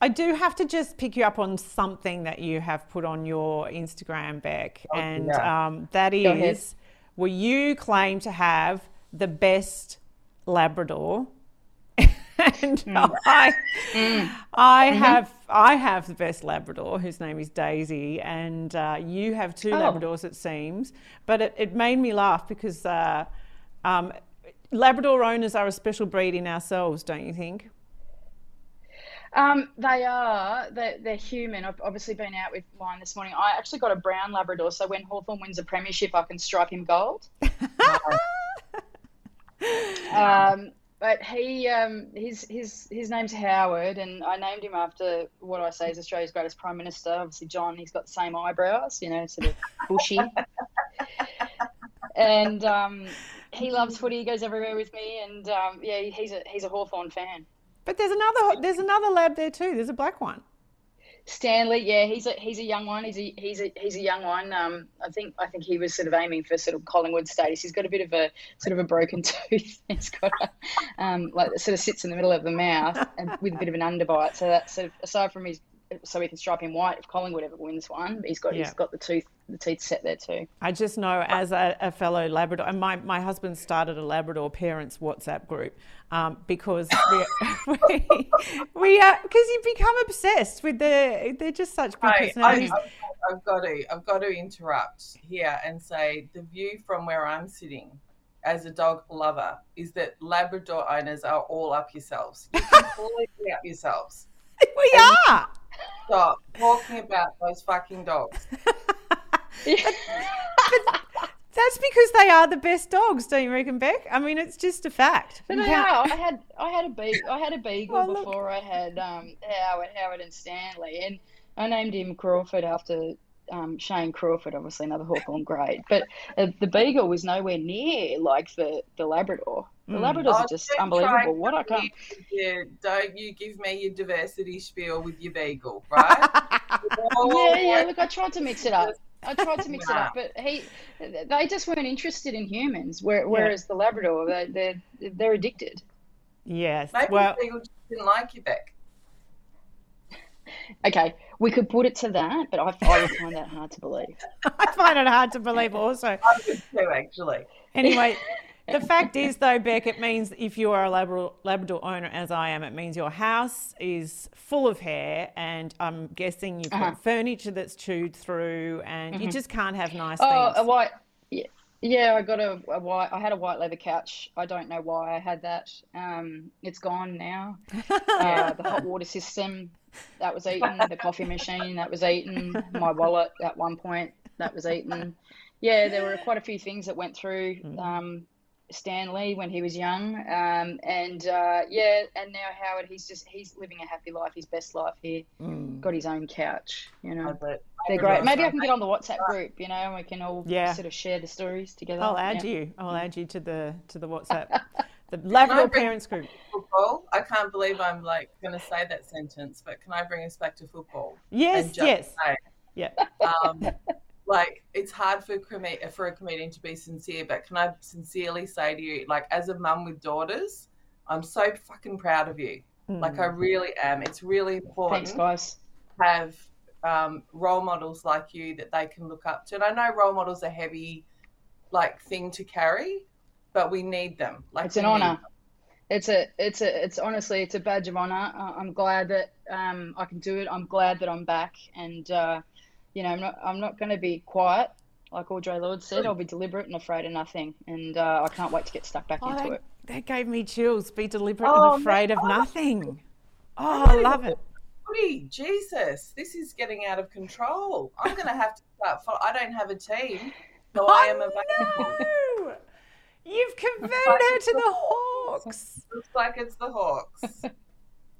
I 0.00 0.08
do 0.08 0.34
have 0.34 0.54
to 0.56 0.66
just 0.66 0.98
pick 0.98 1.16
you 1.16 1.24
up 1.24 1.38
on 1.38 1.56
something 1.56 2.24
that 2.24 2.38
you 2.38 2.60
have 2.60 2.90
put 2.90 3.06
on 3.06 3.24
your 3.24 3.68
Instagram, 3.68 4.42
Bec, 4.42 4.84
and 4.94 5.26
yeah. 5.28 5.66
um, 5.66 5.88
that 5.92 6.10
Go 6.10 6.32
ahead. 6.32 6.56
is 6.56 6.74
where 7.14 7.30
you 7.30 7.74
claim 7.74 8.20
to 8.20 8.30
have 8.30 8.82
the 9.14 9.28
best 9.28 9.98
Labrador. 10.44 11.26
and 12.62 12.78
Mm. 12.84 13.10
I, 13.26 13.54
I 14.54 14.90
Mm-hmm. 14.90 14.98
have 14.98 15.34
I 15.48 15.74
have 15.76 16.06
the 16.06 16.14
best 16.14 16.42
Labrador, 16.44 16.98
whose 16.98 17.20
name 17.20 17.38
is 17.38 17.48
Daisy, 17.48 18.20
and 18.20 18.74
uh, 18.74 18.98
you 19.04 19.34
have 19.34 19.54
two 19.54 19.70
Oh. 19.70 19.76
Labradors, 19.76 20.24
it 20.24 20.34
seems. 20.34 20.92
But 21.26 21.40
it, 21.42 21.54
it 21.56 21.74
made 21.74 21.98
me 21.98 22.12
laugh 22.12 22.48
because 22.48 22.84
uh, 22.86 23.24
um, 23.84 24.12
Labrador 24.72 25.22
owners 25.22 25.54
are 25.54 25.66
a 25.66 25.72
special 25.72 26.06
breed 26.06 26.34
in 26.34 26.46
ourselves, 26.46 27.02
don't 27.02 27.26
you 27.26 27.32
think? 27.32 27.70
Um, 29.34 29.70
they 29.76 30.04
are. 30.04 30.70
They're, 30.70 30.96
they're 31.00 31.16
human. 31.16 31.64
I've 31.64 31.80
obviously 31.82 32.14
been 32.14 32.34
out 32.34 32.52
with 32.52 32.62
mine 32.78 33.00
this 33.00 33.16
morning. 33.16 33.34
I 33.36 33.52
actually 33.58 33.80
got 33.80 33.90
a 33.90 33.96
brown 33.96 34.32
Labrador, 34.32 34.70
so 34.70 34.86
when 34.86 35.02
Hawthorn 35.02 35.40
wins 35.40 35.58
a 35.58 35.64
premiership, 35.64 36.14
I 36.14 36.22
can 36.22 36.38
stripe 36.38 36.70
him 36.70 36.84
gold. 36.84 37.26
um, 40.12 40.70
but 41.04 41.22
he, 41.22 41.68
um, 41.68 42.06
his, 42.14 42.46
his, 42.48 42.88
his 42.90 43.10
name's 43.10 43.30
Howard, 43.30 43.98
and 43.98 44.24
I 44.24 44.38
named 44.38 44.64
him 44.64 44.72
after 44.72 45.26
what 45.38 45.60
I 45.60 45.68
say 45.68 45.90
is 45.90 45.98
Australia's 45.98 46.32
greatest 46.32 46.56
prime 46.56 46.78
minister. 46.78 47.10
Obviously, 47.10 47.46
John. 47.46 47.76
He's 47.76 47.90
got 47.90 48.06
the 48.06 48.12
same 48.12 48.34
eyebrows, 48.34 49.02
you 49.02 49.10
know, 49.10 49.26
sort 49.26 49.48
of 49.48 49.54
bushy. 49.86 50.18
and 52.16 52.64
um, 52.64 53.06
he 53.52 53.70
loves 53.70 53.98
footy. 53.98 54.16
He 54.16 54.24
goes 54.24 54.42
everywhere 54.42 54.76
with 54.76 54.94
me, 54.94 55.20
and 55.22 55.46
um, 55.50 55.80
yeah, 55.82 56.00
he's 56.00 56.32
a 56.32 56.42
he's 56.46 56.64
a 56.64 56.70
Hawthorn 56.70 57.10
fan. 57.10 57.44
But 57.84 57.98
there's 57.98 58.10
another 58.10 58.62
there's 58.62 58.78
another 58.78 59.08
lab 59.08 59.36
there 59.36 59.50
too. 59.50 59.74
There's 59.74 59.90
a 59.90 59.92
black 59.92 60.22
one. 60.22 60.40
Stanley, 61.26 61.78
yeah, 61.78 62.04
he's 62.04 62.26
a 62.26 62.32
he's 62.32 62.58
a 62.58 62.62
young 62.62 62.84
one. 62.84 63.04
He's 63.04 63.16
a 63.16 63.34
he's 63.38 63.60
a 63.60 63.72
he's 63.80 63.96
a 63.96 64.00
young 64.00 64.22
one. 64.24 64.52
Um, 64.52 64.88
I 65.02 65.08
think 65.08 65.34
I 65.38 65.46
think 65.46 65.64
he 65.64 65.78
was 65.78 65.94
sort 65.94 66.06
of 66.06 66.12
aiming 66.12 66.44
for 66.44 66.58
sort 66.58 66.76
of 66.76 66.84
Collingwood 66.84 67.28
status. 67.28 67.62
He's 67.62 67.72
got 67.72 67.86
a 67.86 67.88
bit 67.88 68.02
of 68.02 68.12
a 68.12 68.30
sort 68.58 68.72
of 68.72 68.78
a 68.78 68.84
broken 68.84 69.22
tooth. 69.48 69.80
He's 69.88 70.10
got 70.10 70.32
a, 70.42 71.02
um, 71.02 71.30
like 71.32 71.58
sort 71.58 71.72
of 71.72 71.80
sits 71.80 72.04
in 72.04 72.10
the 72.10 72.16
middle 72.16 72.32
of 72.32 72.42
the 72.42 72.50
mouth 72.50 72.98
and 73.16 73.38
with 73.40 73.54
a 73.54 73.56
bit 73.56 73.68
of 73.68 73.74
an 73.74 73.80
underbite. 73.80 74.36
So 74.36 74.48
that 74.48 74.70
sort 74.70 74.86
of 74.86 74.92
aside 75.02 75.32
from 75.32 75.46
his, 75.46 75.60
so 76.04 76.20
we 76.20 76.28
can 76.28 76.36
stripe 76.36 76.60
him 76.60 76.74
white 76.74 76.98
if 76.98 77.08
Collingwood 77.08 77.44
ever 77.44 77.56
wins 77.56 77.88
one. 77.88 78.16
But 78.16 78.26
he's 78.26 78.38
got 78.38 78.54
Yeah. 78.54 78.64
he's 78.64 78.74
got 78.74 78.90
the 78.90 78.98
tooth 78.98 79.24
the 79.48 79.58
teeth 79.58 79.82
set 79.82 80.02
there 80.02 80.16
too. 80.16 80.46
I 80.62 80.72
just 80.72 80.96
know 80.96 81.24
as 81.28 81.52
a, 81.52 81.76
a 81.80 81.92
fellow 81.92 82.26
Labrador, 82.28 82.66
and 82.66 82.80
my, 82.80 82.96
my 82.96 83.20
husband 83.20 83.58
started 83.58 83.98
a 83.98 84.02
Labrador 84.02 84.50
parents 84.50 84.98
WhatsApp 84.98 85.46
group 85.46 85.76
um, 86.10 86.38
because 86.46 86.88
we, 87.10 87.76
we, 87.88 88.30
we 88.74 89.00
are 89.00 89.18
because 89.22 89.46
you 89.48 89.60
become 89.64 89.94
obsessed 90.06 90.62
with 90.62 90.78
the 90.78 91.36
they're 91.38 91.52
just 91.52 91.74
such 91.74 91.92
big 92.00 92.04
I, 92.04 92.08
I, 92.08 92.18
personalities. 92.26 92.70
I've, 92.72 92.90
I've 93.30 93.44
got 93.44 93.60
to 93.60 93.84
I've 93.92 94.04
got 94.06 94.18
to 94.20 94.28
interrupt 94.28 95.18
here 95.28 95.60
and 95.64 95.80
say 95.80 96.28
the 96.32 96.42
view 96.42 96.78
from 96.86 97.04
where 97.06 97.26
I'm 97.26 97.48
sitting 97.48 97.90
as 98.44 98.66
a 98.66 98.70
dog 98.70 99.02
lover 99.10 99.58
is 99.76 99.92
that 99.92 100.14
Labrador 100.20 100.90
owners 100.90 101.22
are 101.24 101.40
all 101.42 101.72
up 101.72 101.92
yourselves. 101.94 102.48
You're 102.52 102.62
completely 102.62 103.52
up 103.52 103.60
yourselves. 103.64 104.26
we 104.76 105.00
are. 105.26 105.48
Stop 106.06 106.38
talking 106.58 106.98
about 106.98 107.38
those 107.40 107.62
fucking 107.62 108.04
dogs. 108.04 108.46
That's 111.54 111.78
because 111.78 112.10
they 112.18 112.28
are 112.28 112.48
the 112.48 112.56
best 112.56 112.90
dogs, 112.90 113.28
don't 113.28 113.44
you 113.44 113.52
reckon, 113.52 113.78
Bec? 113.78 114.06
I 114.10 114.18
mean, 114.18 114.38
it's 114.38 114.56
just 114.56 114.84
a 114.86 114.90
fact. 114.90 115.42
But 115.46 115.58
they 115.58 115.72
are. 115.72 116.04
I 116.04 116.08
had 116.16 116.40
I 116.58 116.68
had 116.70 116.84
a 116.86 116.88
beagle. 116.88 117.30
I 117.30 117.38
had 117.38 117.52
a 117.52 117.58
beagle 117.58 117.96
Oh, 117.96 118.06
look. 118.06 118.24
before 118.24 118.50
I 118.50 118.58
had 118.58 118.98
um, 118.98 119.36
Howard 119.48 119.88
Howard 119.94 120.20
and 120.20 120.32
Stanley, 120.34 121.00
and 121.06 121.18
I 121.56 121.68
named 121.68 121.94
him 121.94 122.16
Crawford 122.16 122.64
after 122.64 123.12
um, 123.52 123.78
Shane 123.78 124.10
Crawford, 124.10 124.56
obviously 124.56 124.86
another 124.86 125.04
Hawthorn 125.04 125.44
great. 125.44 125.82
But 125.88 126.02
uh, 126.36 126.48
the 126.58 126.66
beagle 126.66 127.08
was 127.08 127.22
nowhere 127.22 127.58
near 127.58 128.18
like 128.18 128.52
the 128.56 128.82
the 128.98 129.06
Labrador. 129.06 129.68
The 129.86 129.98
hmm. 129.98 130.04
Labradors 130.04 130.34
are 130.34 130.42
Oh, 130.42 130.46
just 130.48 130.70
unbelievable. 130.78 131.36
What 131.36 131.54
I 131.54 131.62
can't. 131.62 131.92
Yeah, 132.30 132.64
don't 132.82 133.16
you 133.16 133.32
give 133.32 133.58
me 133.58 133.82
your 133.82 133.92
diversity 133.92 134.58
spiel 134.58 135.02
with 135.02 135.20
your 135.20 135.32
beagle, 135.32 135.84
right? 135.90 136.28
Yeah, 136.96 137.56
yeah. 137.56 137.82
Oh, 137.82 137.84
look, 137.86 137.98
I 137.98 138.06
tried 138.06 138.32
to 138.34 138.40
mix 138.40 138.66
it 138.66 138.72
up. 138.72 138.94
I 139.22 139.34
tried 139.34 139.60
to 139.60 139.70
mix 139.70 139.88
it 139.88 139.96
up, 139.96 140.12
but 140.14 140.32
he, 140.36 140.62
they 140.98 141.46
just 141.46 141.66
weren't 141.66 141.86
interested 141.86 142.34
in 142.34 142.46
humans. 142.46 143.02
Where, 143.02 143.28
whereas 143.28 143.64
the 143.64 143.74
Labrador, 143.74 144.26
they, 144.26 144.46
they're 144.50 145.10
they're 145.14 145.32
addicted. 145.32 145.82
Yes. 146.44 146.90
Maybe 146.92 147.06
Well, 147.10 147.34
the 147.38 147.42
beagle 147.42 147.58
just 147.60 147.70
didn't 147.88 148.06
like 148.06 148.34
you, 148.34 148.42
Bec. 148.42 148.74
Okay, 150.86 151.14
we 151.38 151.50
could 151.50 151.68
put 151.68 151.86
it 151.86 151.94
to 151.96 152.10
that, 152.10 152.48
but 152.50 152.60
I, 152.60 152.68
I 152.68 153.06
find 153.06 153.34
that 153.34 153.48
hard 153.48 153.70
to 153.72 153.80
believe. 153.80 154.16
I 154.58 154.72
find 154.72 154.98
it 154.98 155.06
hard 155.06 155.32
to 155.32 155.40
believe 155.40 155.74
also. 155.74 156.08
I 156.08 156.18
would 156.46 156.62
too, 156.70 156.90
actually. 156.94 157.46
Anyway, 157.74 158.16
the 158.66 158.80
fact 158.80 159.16
is, 159.16 159.36
though, 159.36 159.58
Bec, 159.58 159.86
it 159.86 160.00
means 160.00 160.32
if 160.38 160.56
you 160.58 160.72
are 160.72 160.84
a 160.84 160.90
Labrador, 160.90 161.34
Labrador 161.44 161.84
owner, 161.84 162.08
as 162.12 162.30
I 162.30 162.50
am, 162.50 162.62
it 162.62 162.72
means 162.72 162.96
your 162.96 163.10
house 163.10 163.74
is 163.80 164.28
full 164.34 164.66
of 164.68 164.80
hair, 164.80 165.30
and 165.36 165.74
I'm 165.80 166.08
guessing 166.08 166.60
you've 166.60 166.72
Uh-huh. 166.72 166.90
got 166.90 167.02
furniture 167.02 167.50
that's 167.50 167.74
chewed 167.76 168.14
through, 168.16 168.82
and 168.86 169.20
you 169.20 169.30
just 169.30 169.48
can't 169.48 169.76
have 169.76 169.92
nice 169.94 170.18
Oh, 170.20 170.46
things. 170.52 170.58
a 170.58 170.64
white. 170.64 170.90
Yeah, 171.30 171.46
Yeah, 171.82 172.14
I 172.16 172.22
got 172.22 172.40
a, 172.40 172.60
a 172.68 172.78
white. 172.80 173.10
I 173.12 173.20
had 173.20 173.32
a 173.32 173.36
white 173.36 173.58
leather 173.58 173.76
couch. 173.76 174.30
I 174.36 174.46
don't 174.46 174.68
know 174.68 174.80
why 174.80 175.14
I 175.14 175.18
had 175.18 175.42
that. 175.42 175.68
Um, 175.94 176.50
it's 176.62 176.78
gone 176.78 177.18
now. 177.18 177.58
uh, 177.90 178.54
the 178.54 178.62
hot 178.62 178.82
water 178.84 179.04
system 179.04 179.70
that 180.20 180.34
was 180.34 180.46
eaten. 180.54 180.88
The 180.88 180.96
coffee 180.96 181.24
machine 181.26 181.76
that 181.76 181.90
was 181.90 182.02
eaten. 182.02 182.52
My 182.72 182.92
wallet 182.92 183.32
at 183.42 183.56
one 183.56 183.76
point 183.76 184.12
that 184.38 184.54
was 184.54 184.64
eaten. 184.66 185.14
Yeah, 185.60 185.88
there 185.88 186.04
were 186.04 186.16
quite 186.16 186.38
a 186.38 186.42
few 186.42 186.58
things 186.58 186.86
that 186.86 186.96
went 186.96 187.16
through. 187.16 187.60
Um, 187.78 188.26
Stanley 188.70 189.34
when 189.34 189.50
he 189.50 189.62
was 189.62 189.76
young, 189.76 190.16
um, 190.28 190.80
and 190.82 191.26
uh, 191.26 191.62
yeah, 191.68 192.02
and 192.16 192.32
now 192.32 192.38
Howard, 192.60 192.86
he's 192.88 193.06
just 193.06 193.26
he's 193.28 193.54
living 193.58 193.78
a 193.82 193.86
happy 193.86 194.10
life, 194.10 194.32
his 194.34 194.46
best 194.46 194.74
life 194.74 194.94
here. 195.02 195.22
Mm. 195.40 195.80
Got 195.80 195.94
his 195.94 196.06
own 196.06 196.26
couch, 196.26 196.88
you 197.02 197.14
know. 197.14 197.36
But 197.38 197.62
They're 197.88 197.98
great. 197.98 198.24
Maybe 198.24 198.42
I 198.42 198.50
can 198.50 198.60
get 198.60 198.70
on 198.70 198.80
the 198.80 198.86
WhatsApp 198.86 199.18
group, 199.28 199.52
you 199.60 199.68
know, 199.68 199.74
and 199.74 199.94
we 199.94 200.02
can 200.02 200.22
all 200.22 200.44
Yeah. 200.46 200.72
sort 200.72 200.86
of 200.86 200.94
share 200.94 201.18
the 201.20 201.26
stories 201.26 201.74
together. 201.74 202.02
I'll 202.02 202.16
add 202.18 202.42
Yeah. 202.42 202.50
you. 202.50 202.74
I'll 202.78 202.94
add 202.96 203.16
you 203.16 203.26
to 203.26 203.40
the 203.40 203.74
to 203.88 203.98
the 203.98 204.08
WhatsApp, 204.08 204.48
the 205.10 205.18
Labrador 205.18 205.68
bring- 205.68 205.82
parents 205.84 206.06
group. 206.06 206.26
football. 206.50 207.04
I 207.12 207.20
can't 207.20 207.52
believe 207.52 207.80
I'm 207.80 208.02
like 208.02 208.30
going 208.42 208.58
to 208.58 208.64
say 208.66 208.86
that 208.88 209.04
sentence, 209.08 209.62
but 209.64 209.80
can 209.82 209.92
I 209.92 210.02
bring 210.04 210.24
us 210.24 210.36
back 210.36 210.56
to 210.56 210.66
football? 210.68 211.16
Yes, 211.30 211.66
And 211.66 211.74
just 211.74 211.86
yes. 211.86 212.14
say, 212.24 212.36
Yeah. 212.74 212.90
um, 213.44 213.60
like 214.26 214.62
it's 214.72 214.90
hard 214.90 215.22
for 215.24 215.38
com- 215.38 215.64
for 215.92 216.06
a 216.06 216.12
comedian 216.12 216.50
to 216.50 216.60
be 216.60 216.74
sincere, 216.74 217.24
but 217.24 217.46
can 217.46 217.56
I 217.56 217.72
sincerely 217.80 218.46
say 218.46 218.74
to 218.74 218.82
you, 218.82 219.04
like 219.08 219.26
as 219.30 219.48
a 219.48 219.58
mum 219.58 219.84
with 219.84 220.00
daughters, 220.00 220.68
I'm 221.08 221.22
so 221.22 221.52
fucking 221.66 221.98
proud 221.98 222.28
of 222.28 222.38
you. 222.38 222.62
Like 222.88 223.18
I 223.18 223.26
really 223.26 223.70
am. 223.82 224.02
It's 224.02 224.22
really 224.22 224.56
important 224.56 225.08
Thanks, 225.08 225.16
guys. 225.16 225.56
have 226.00 226.36
um, 226.82 227.22
role 227.32 227.62
models 227.62 228.04
like 228.04 228.34
you 228.34 228.54
that 228.56 228.70
they 228.72 228.86
can 228.86 229.08
look 229.08 229.24
up 229.24 229.46
to. 229.46 229.54
And 229.54 229.64
I 229.64 229.70
know 229.70 229.94
role 229.96 230.12
models 230.12 230.42
are 230.42 230.50
heavy, 230.50 231.04
like 231.70 232.00
thing 232.02 232.30
to 232.32 232.44
carry, 232.44 233.04
but 233.54 233.70
we 233.70 233.82
need 233.82 234.18
them. 234.18 234.44
Like 234.52 234.66
It's 234.66 234.76
an 234.76 234.84
honor. 234.84 235.18
It's 235.88 236.08
a, 236.08 236.26
it's 236.38 236.60
a, 236.60 236.84
it's 236.84 236.98
honestly, 236.98 237.42
it's 237.42 237.54
a 237.54 237.60
badge 237.60 237.88
of 237.88 237.96
honor. 237.96 238.32
I'm 238.36 238.72
glad 238.74 239.08
that 239.08 239.32
um, 239.50 239.94
I 239.96 240.04
can 240.04 240.18
do 240.18 240.38
it. 240.38 240.48
I'm 240.50 240.66
glad 240.66 240.98
that 241.00 241.08
I'm 241.08 241.24
back, 241.24 241.54
and 241.76 242.10
uh, 242.10 242.40
you 242.94 243.02
know, 243.02 243.10
I'm 243.10 243.20
not, 243.20 243.38
I'm 243.44 243.60
not 243.60 243.78
going 243.78 243.90
to 243.90 243.96
be 243.98 244.22
quiet. 244.26 244.70
Like 245.12 245.26
Audre 245.28 245.60
Lorde 245.60 245.82
said, 245.82 246.06
I'll 246.06 246.14
be 246.14 246.24
deliberate 246.24 246.66
and 246.66 246.74
afraid 246.74 247.04
of 247.04 247.12
nothing, 247.12 247.54
and 247.68 247.96
uh, 247.96 248.26
I 248.28 248.34
can't 248.34 248.50
wait 248.50 248.66
to 248.66 248.72
get 248.72 248.84
stuck 248.84 249.06
back 249.06 249.20
Oh, 249.22 249.30
into 249.30 249.42
that, 249.44 249.52
it. 249.52 249.62
that 249.86 250.06
gave 250.06 250.26
me 250.26 250.42
chills. 250.42 250.90
Be 250.90 251.06
deliberate 251.06 251.48
Oh, 251.52 251.74
and 251.74 251.82
afraid 251.82 252.10
of 252.10 252.18
nothing. 252.24 253.00
Oh, 253.56 253.84
I 253.86 253.94
love 254.00 254.24
it. 254.24 254.36
Footy, 254.86 255.26
Jesus, 255.30 256.12
this 256.16 256.34
is 256.34 256.52
getting 256.52 256.84
out 256.86 256.98
of 256.98 257.10
control. 257.10 257.92
I'm 258.02 258.14
going 258.16 258.26
to 258.26 258.34
have 258.34 258.56
to 258.56 258.62
start. 258.76 259.04
Fo- 259.04 259.18
I 259.22 259.32
don't 259.32 259.52
have 259.52 259.70
a 259.70 259.76
team, 259.76 260.32
so 260.74 260.86
I 260.88 261.04
am 261.06 261.16
available. 261.16 261.32
Oh, 261.78 261.96
no! 262.48 262.54
You've 263.24 263.56
converted 263.56 263.92
her 263.94 264.38
to 264.38 264.52
the 264.52 264.62
Hawks. 264.74 265.80
Looks 265.94 266.08
like 266.16 266.34
it's 266.38 266.56
the 266.56 266.70
Hawks. 266.72 267.22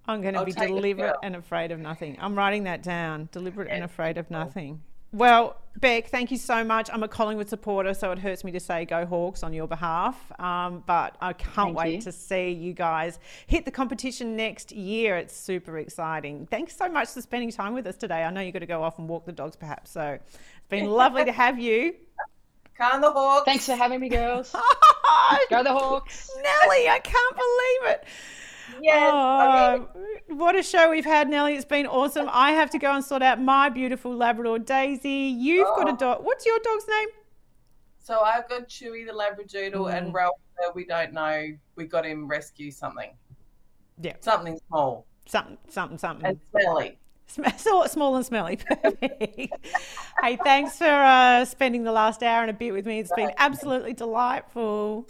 I'm 0.07 0.21
going 0.21 0.35
to 0.35 0.41
I'll 0.41 0.47
be 0.47 0.53
deliberate 0.53 1.17
and 1.23 1.37
afraid 1.37 1.71
of 1.71 1.79
nothing. 1.79 2.17
I'm 2.21 2.37
writing 2.37 2.65
that 2.65 2.83
down. 2.83 3.29
Deliberate 3.33 3.69
and 3.71 3.85
afraid 3.85 4.19
of 4.19 4.31
nothing. 4.31 4.83
Well, 5.13 5.57
Bec, 5.79 6.09
thank 6.09 6.33
you 6.33 6.37
so 6.37 6.65
much. 6.65 6.91
I'm 6.93 7.05
a 7.05 7.09
Collingwood 7.09 7.49
supporter, 7.49 7.95
so 7.95 8.11
it 8.11 8.19
hurts 8.19 8.43
me 8.43 8.51
to 8.51 8.59
say 8.59 8.85
go 8.85 9.07
Hawks 9.07 9.45
on 9.45 9.53
your 9.53 9.69
behalf. 9.69 10.17
Um, 10.41 10.83
but 10.87 11.17
I 11.21 11.33
can't 11.33 11.55
Thank 11.55 11.79
wait 11.79 11.95
you. 11.95 12.03
to 12.03 12.13
see 12.13 12.51
you 12.51 12.73
guys 12.73 13.21
hit 13.47 13.65
the 13.65 13.71
competition 13.71 14.35
next 14.35 14.73
year. 14.73 15.17
It's 15.17 15.37
super 15.37 15.79
exciting. 15.79 16.49
Thanks 16.51 16.77
so 16.77 16.89
much 16.89 17.11
for 17.11 17.23
spending 17.23 17.53
time 17.53 17.75
with 17.75 17.87
us 17.87 17.97
today. 17.97 18.25
I 18.25 18.31
know 18.31 18.41
you've 18.41 18.55
got 18.55 18.61
to 18.61 18.67
go 18.67 18.83
off 18.83 18.99
and 18.99 19.09
walk 19.09 19.25
the 19.25 19.33
dogs, 19.33 19.55
perhaps. 19.55 19.93
So 19.93 20.19
it's 20.21 20.69
been 20.69 20.87
lovely 20.91 21.25
to 21.25 21.33
have 21.33 21.61
you. 21.61 21.95
Can 22.77 23.01
the 23.01 23.13
Hawks? 23.13 23.45
Thanks 23.45 23.67
for 23.67 23.77
having 23.77 24.01
me, 24.01 24.09
girls. 24.09 24.53
Go 25.51 25.63
the 25.63 25.73
Hawks. 25.73 26.29
Nellie, 26.35 26.89
I 26.89 26.99
can't 26.99 27.37
believe 27.37 27.95
it. 27.95 28.05
Yes, 28.81 29.11
Oh, 29.13 29.89
what 30.29 30.57
a 30.57 30.63
show 30.63 30.91
we've 30.91 31.05
had, 31.05 31.29
Nellie. 31.29 31.55
It's 31.55 31.65
been 31.65 31.87
awesome. 31.87 32.29
I 32.33 32.53
have 32.53 32.71
to 32.71 32.79
go 32.79 32.93
and 32.95 33.05
sort 33.05 33.23
out 33.23 33.41
my 33.41 33.69
beautiful 33.69 34.15
Labrador 34.15 34.59
Daisy. 34.59 35.09
You've 35.11 35.67
got 35.77 35.89
a 35.89 35.93
Oh. 35.93 35.97
dog. 35.97 36.25
What's 36.25 36.45
your 36.47 36.59
dog's 36.61 36.87
name? 36.89 37.09
So 37.99 38.21
I've 38.21 38.49
got 38.49 38.69
Chewy 38.69 39.07
the 39.07 39.13
Labradoodle 39.13 39.91
Mm. 39.91 39.95
and 39.95 40.15
Ralph. 40.15 40.37
We 40.75 40.85
don't 40.85 41.13
know. 41.13 41.49
We 41.77 41.85
got 41.87 42.05
him 42.07 42.27
rescue 42.29 42.71
something. 42.71 43.11
Yeah. 44.01 44.15
Something 44.21 44.59
small 44.69 45.07
Something, 45.27 45.59
something, 45.69 45.99
something. 45.99 46.27
and 46.27 46.41
smelly. 46.51 46.99
Sm- 47.27 47.43
so- 47.57 47.87
Small 47.87 48.17
and 48.17 48.27
smelly. 48.27 48.59
Hey, 50.23 50.37
thanks 50.43 50.79
for 50.79 50.85
uh, 50.87 51.45
spending 51.45 51.83
the 51.85 51.93
last 51.93 52.23
hour 52.23 52.43
and 52.43 52.51
a 52.51 52.55
bit 52.55 52.73
with 52.73 52.87
me. 52.87 52.99
It's 53.01 53.13
been 53.15 53.33
absolutely 53.37 53.93
delightful. 53.93 55.07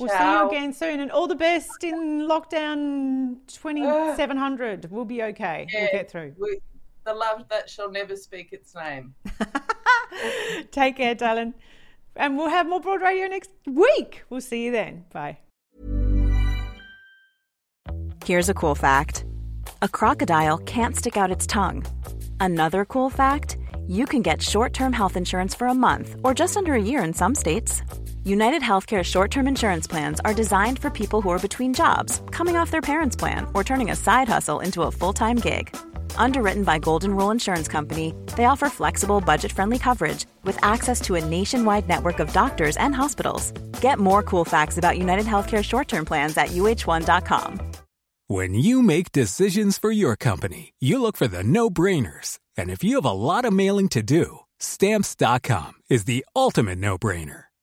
We'll 0.00 0.08
see 0.08 0.32
you 0.32 0.48
again 0.48 0.72
soon, 0.72 1.00
and 1.00 1.10
all 1.10 1.26
the 1.28 1.34
best 1.34 1.84
in 1.84 2.26
lockdown 2.28 3.36
2700. 3.46 4.90
We'll 4.90 5.04
be 5.04 5.22
okay. 5.24 5.66
We'll 5.72 5.88
get 5.92 6.10
through. 6.10 6.34
we- 6.38 6.60
the 7.04 7.14
love 7.14 7.48
that 7.48 7.68
shall 7.70 7.90
never 7.90 8.14
speak 8.14 8.52
its 8.52 8.74
name. 8.74 9.14
Take 10.70 10.96
care, 10.98 11.14
darling. 11.14 11.54
And 12.14 12.36
we'll 12.36 12.50
have 12.50 12.68
more 12.68 12.78
Broad 12.80 13.00
Radio 13.00 13.26
next 13.26 13.50
week. 13.66 14.22
We'll 14.28 14.42
see 14.42 14.64
you 14.66 14.70
then. 14.72 15.06
Bye. 15.12 15.38
Here's 18.24 18.48
a 18.50 18.54
cool 18.54 18.74
fact 18.74 19.24
a 19.82 19.88
crocodile 19.88 20.58
can't 20.58 20.94
stick 20.96 21.16
out 21.16 21.30
its 21.30 21.46
tongue. 21.46 21.84
Another 22.38 22.84
cool 22.84 23.08
fact 23.10 23.56
you 23.86 24.04
can 24.04 24.20
get 24.22 24.42
short 24.42 24.72
term 24.74 24.92
health 24.92 25.16
insurance 25.16 25.54
for 25.54 25.66
a 25.68 25.74
month 25.74 26.16
or 26.22 26.34
just 26.34 26.56
under 26.56 26.74
a 26.74 26.82
year 26.82 27.02
in 27.02 27.14
some 27.14 27.34
states. 27.34 27.82
United 28.24 28.60
Healthcare 28.60 29.02
short 29.02 29.30
term 29.30 29.48
insurance 29.48 29.86
plans 29.86 30.20
are 30.20 30.34
designed 30.34 30.78
for 30.78 30.90
people 30.90 31.22
who 31.22 31.30
are 31.30 31.38
between 31.38 31.72
jobs, 31.72 32.20
coming 32.30 32.54
off 32.54 32.70
their 32.70 32.82
parents' 32.82 33.16
plan, 33.16 33.46
or 33.54 33.64
turning 33.64 33.90
a 33.90 33.96
side 33.96 34.28
hustle 34.28 34.60
into 34.60 34.82
a 34.82 34.90
full 34.90 35.12
time 35.12 35.36
gig. 35.36 35.74
Underwritten 36.16 36.64
by 36.64 36.78
Golden 36.78 37.16
Rule 37.16 37.30
Insurance 37.30 37.66
Company, 37.66 38.14
they 38.36 38.44
offer 38.44 38.68
flexible, 38.68 39.20
budget 39.22 39.52
friendly 39.52 39.78
coverage 39.78 40.26
with 40.44 40.58
access 40.62 41.00
to 41.02 41.14
a 41.14 41.24
nationwide 41.24 41.88
network 41.88 42.18
of 42.18 42.32
doctors 42.32 42.76
and 42.76 42.94
hospitals. 42.94 43.52
Get 43.80 43.98
more 43.98 44.22
cool 44.22 44.44
facts 44.44 44.76
about 44.76 44.98
United 44.98 45.24
Healthcare 45.24 45.64
short 45.64 45.88
term 45.88 46.04
plans 46.04 46.36
at 46.36 46.48
uh1.com. 46.48 47.60
When 48.26 48.54
you 48.54 48.82
make 48.82 49.12
decisions 49.12 49.78
for 49.78 49.90
your 49.90 50.14
company, 50.14 50.74
you 50.78 51.00
look 51.00 51.16
for 51.16 51.26
the 51.26 51.42
no 51.42 51.70
brainers. 51.70 52.38
And 52.56 52.70
if 52.70 52.84
you 52.84 52.96
have 52.96 53.04
a 53.06 53.12
lot 53.12 53.44
of 53.46 53.52
mailing 53.52 53.88
to 53.88 54.02
do, 54.02 54.40
stamps.com 54.58 55.72
is 55.88 56.04
the 56.04 56.24
ultimate 56.36 56.78
no 56.78 56.96
brainer. 56.98 57.49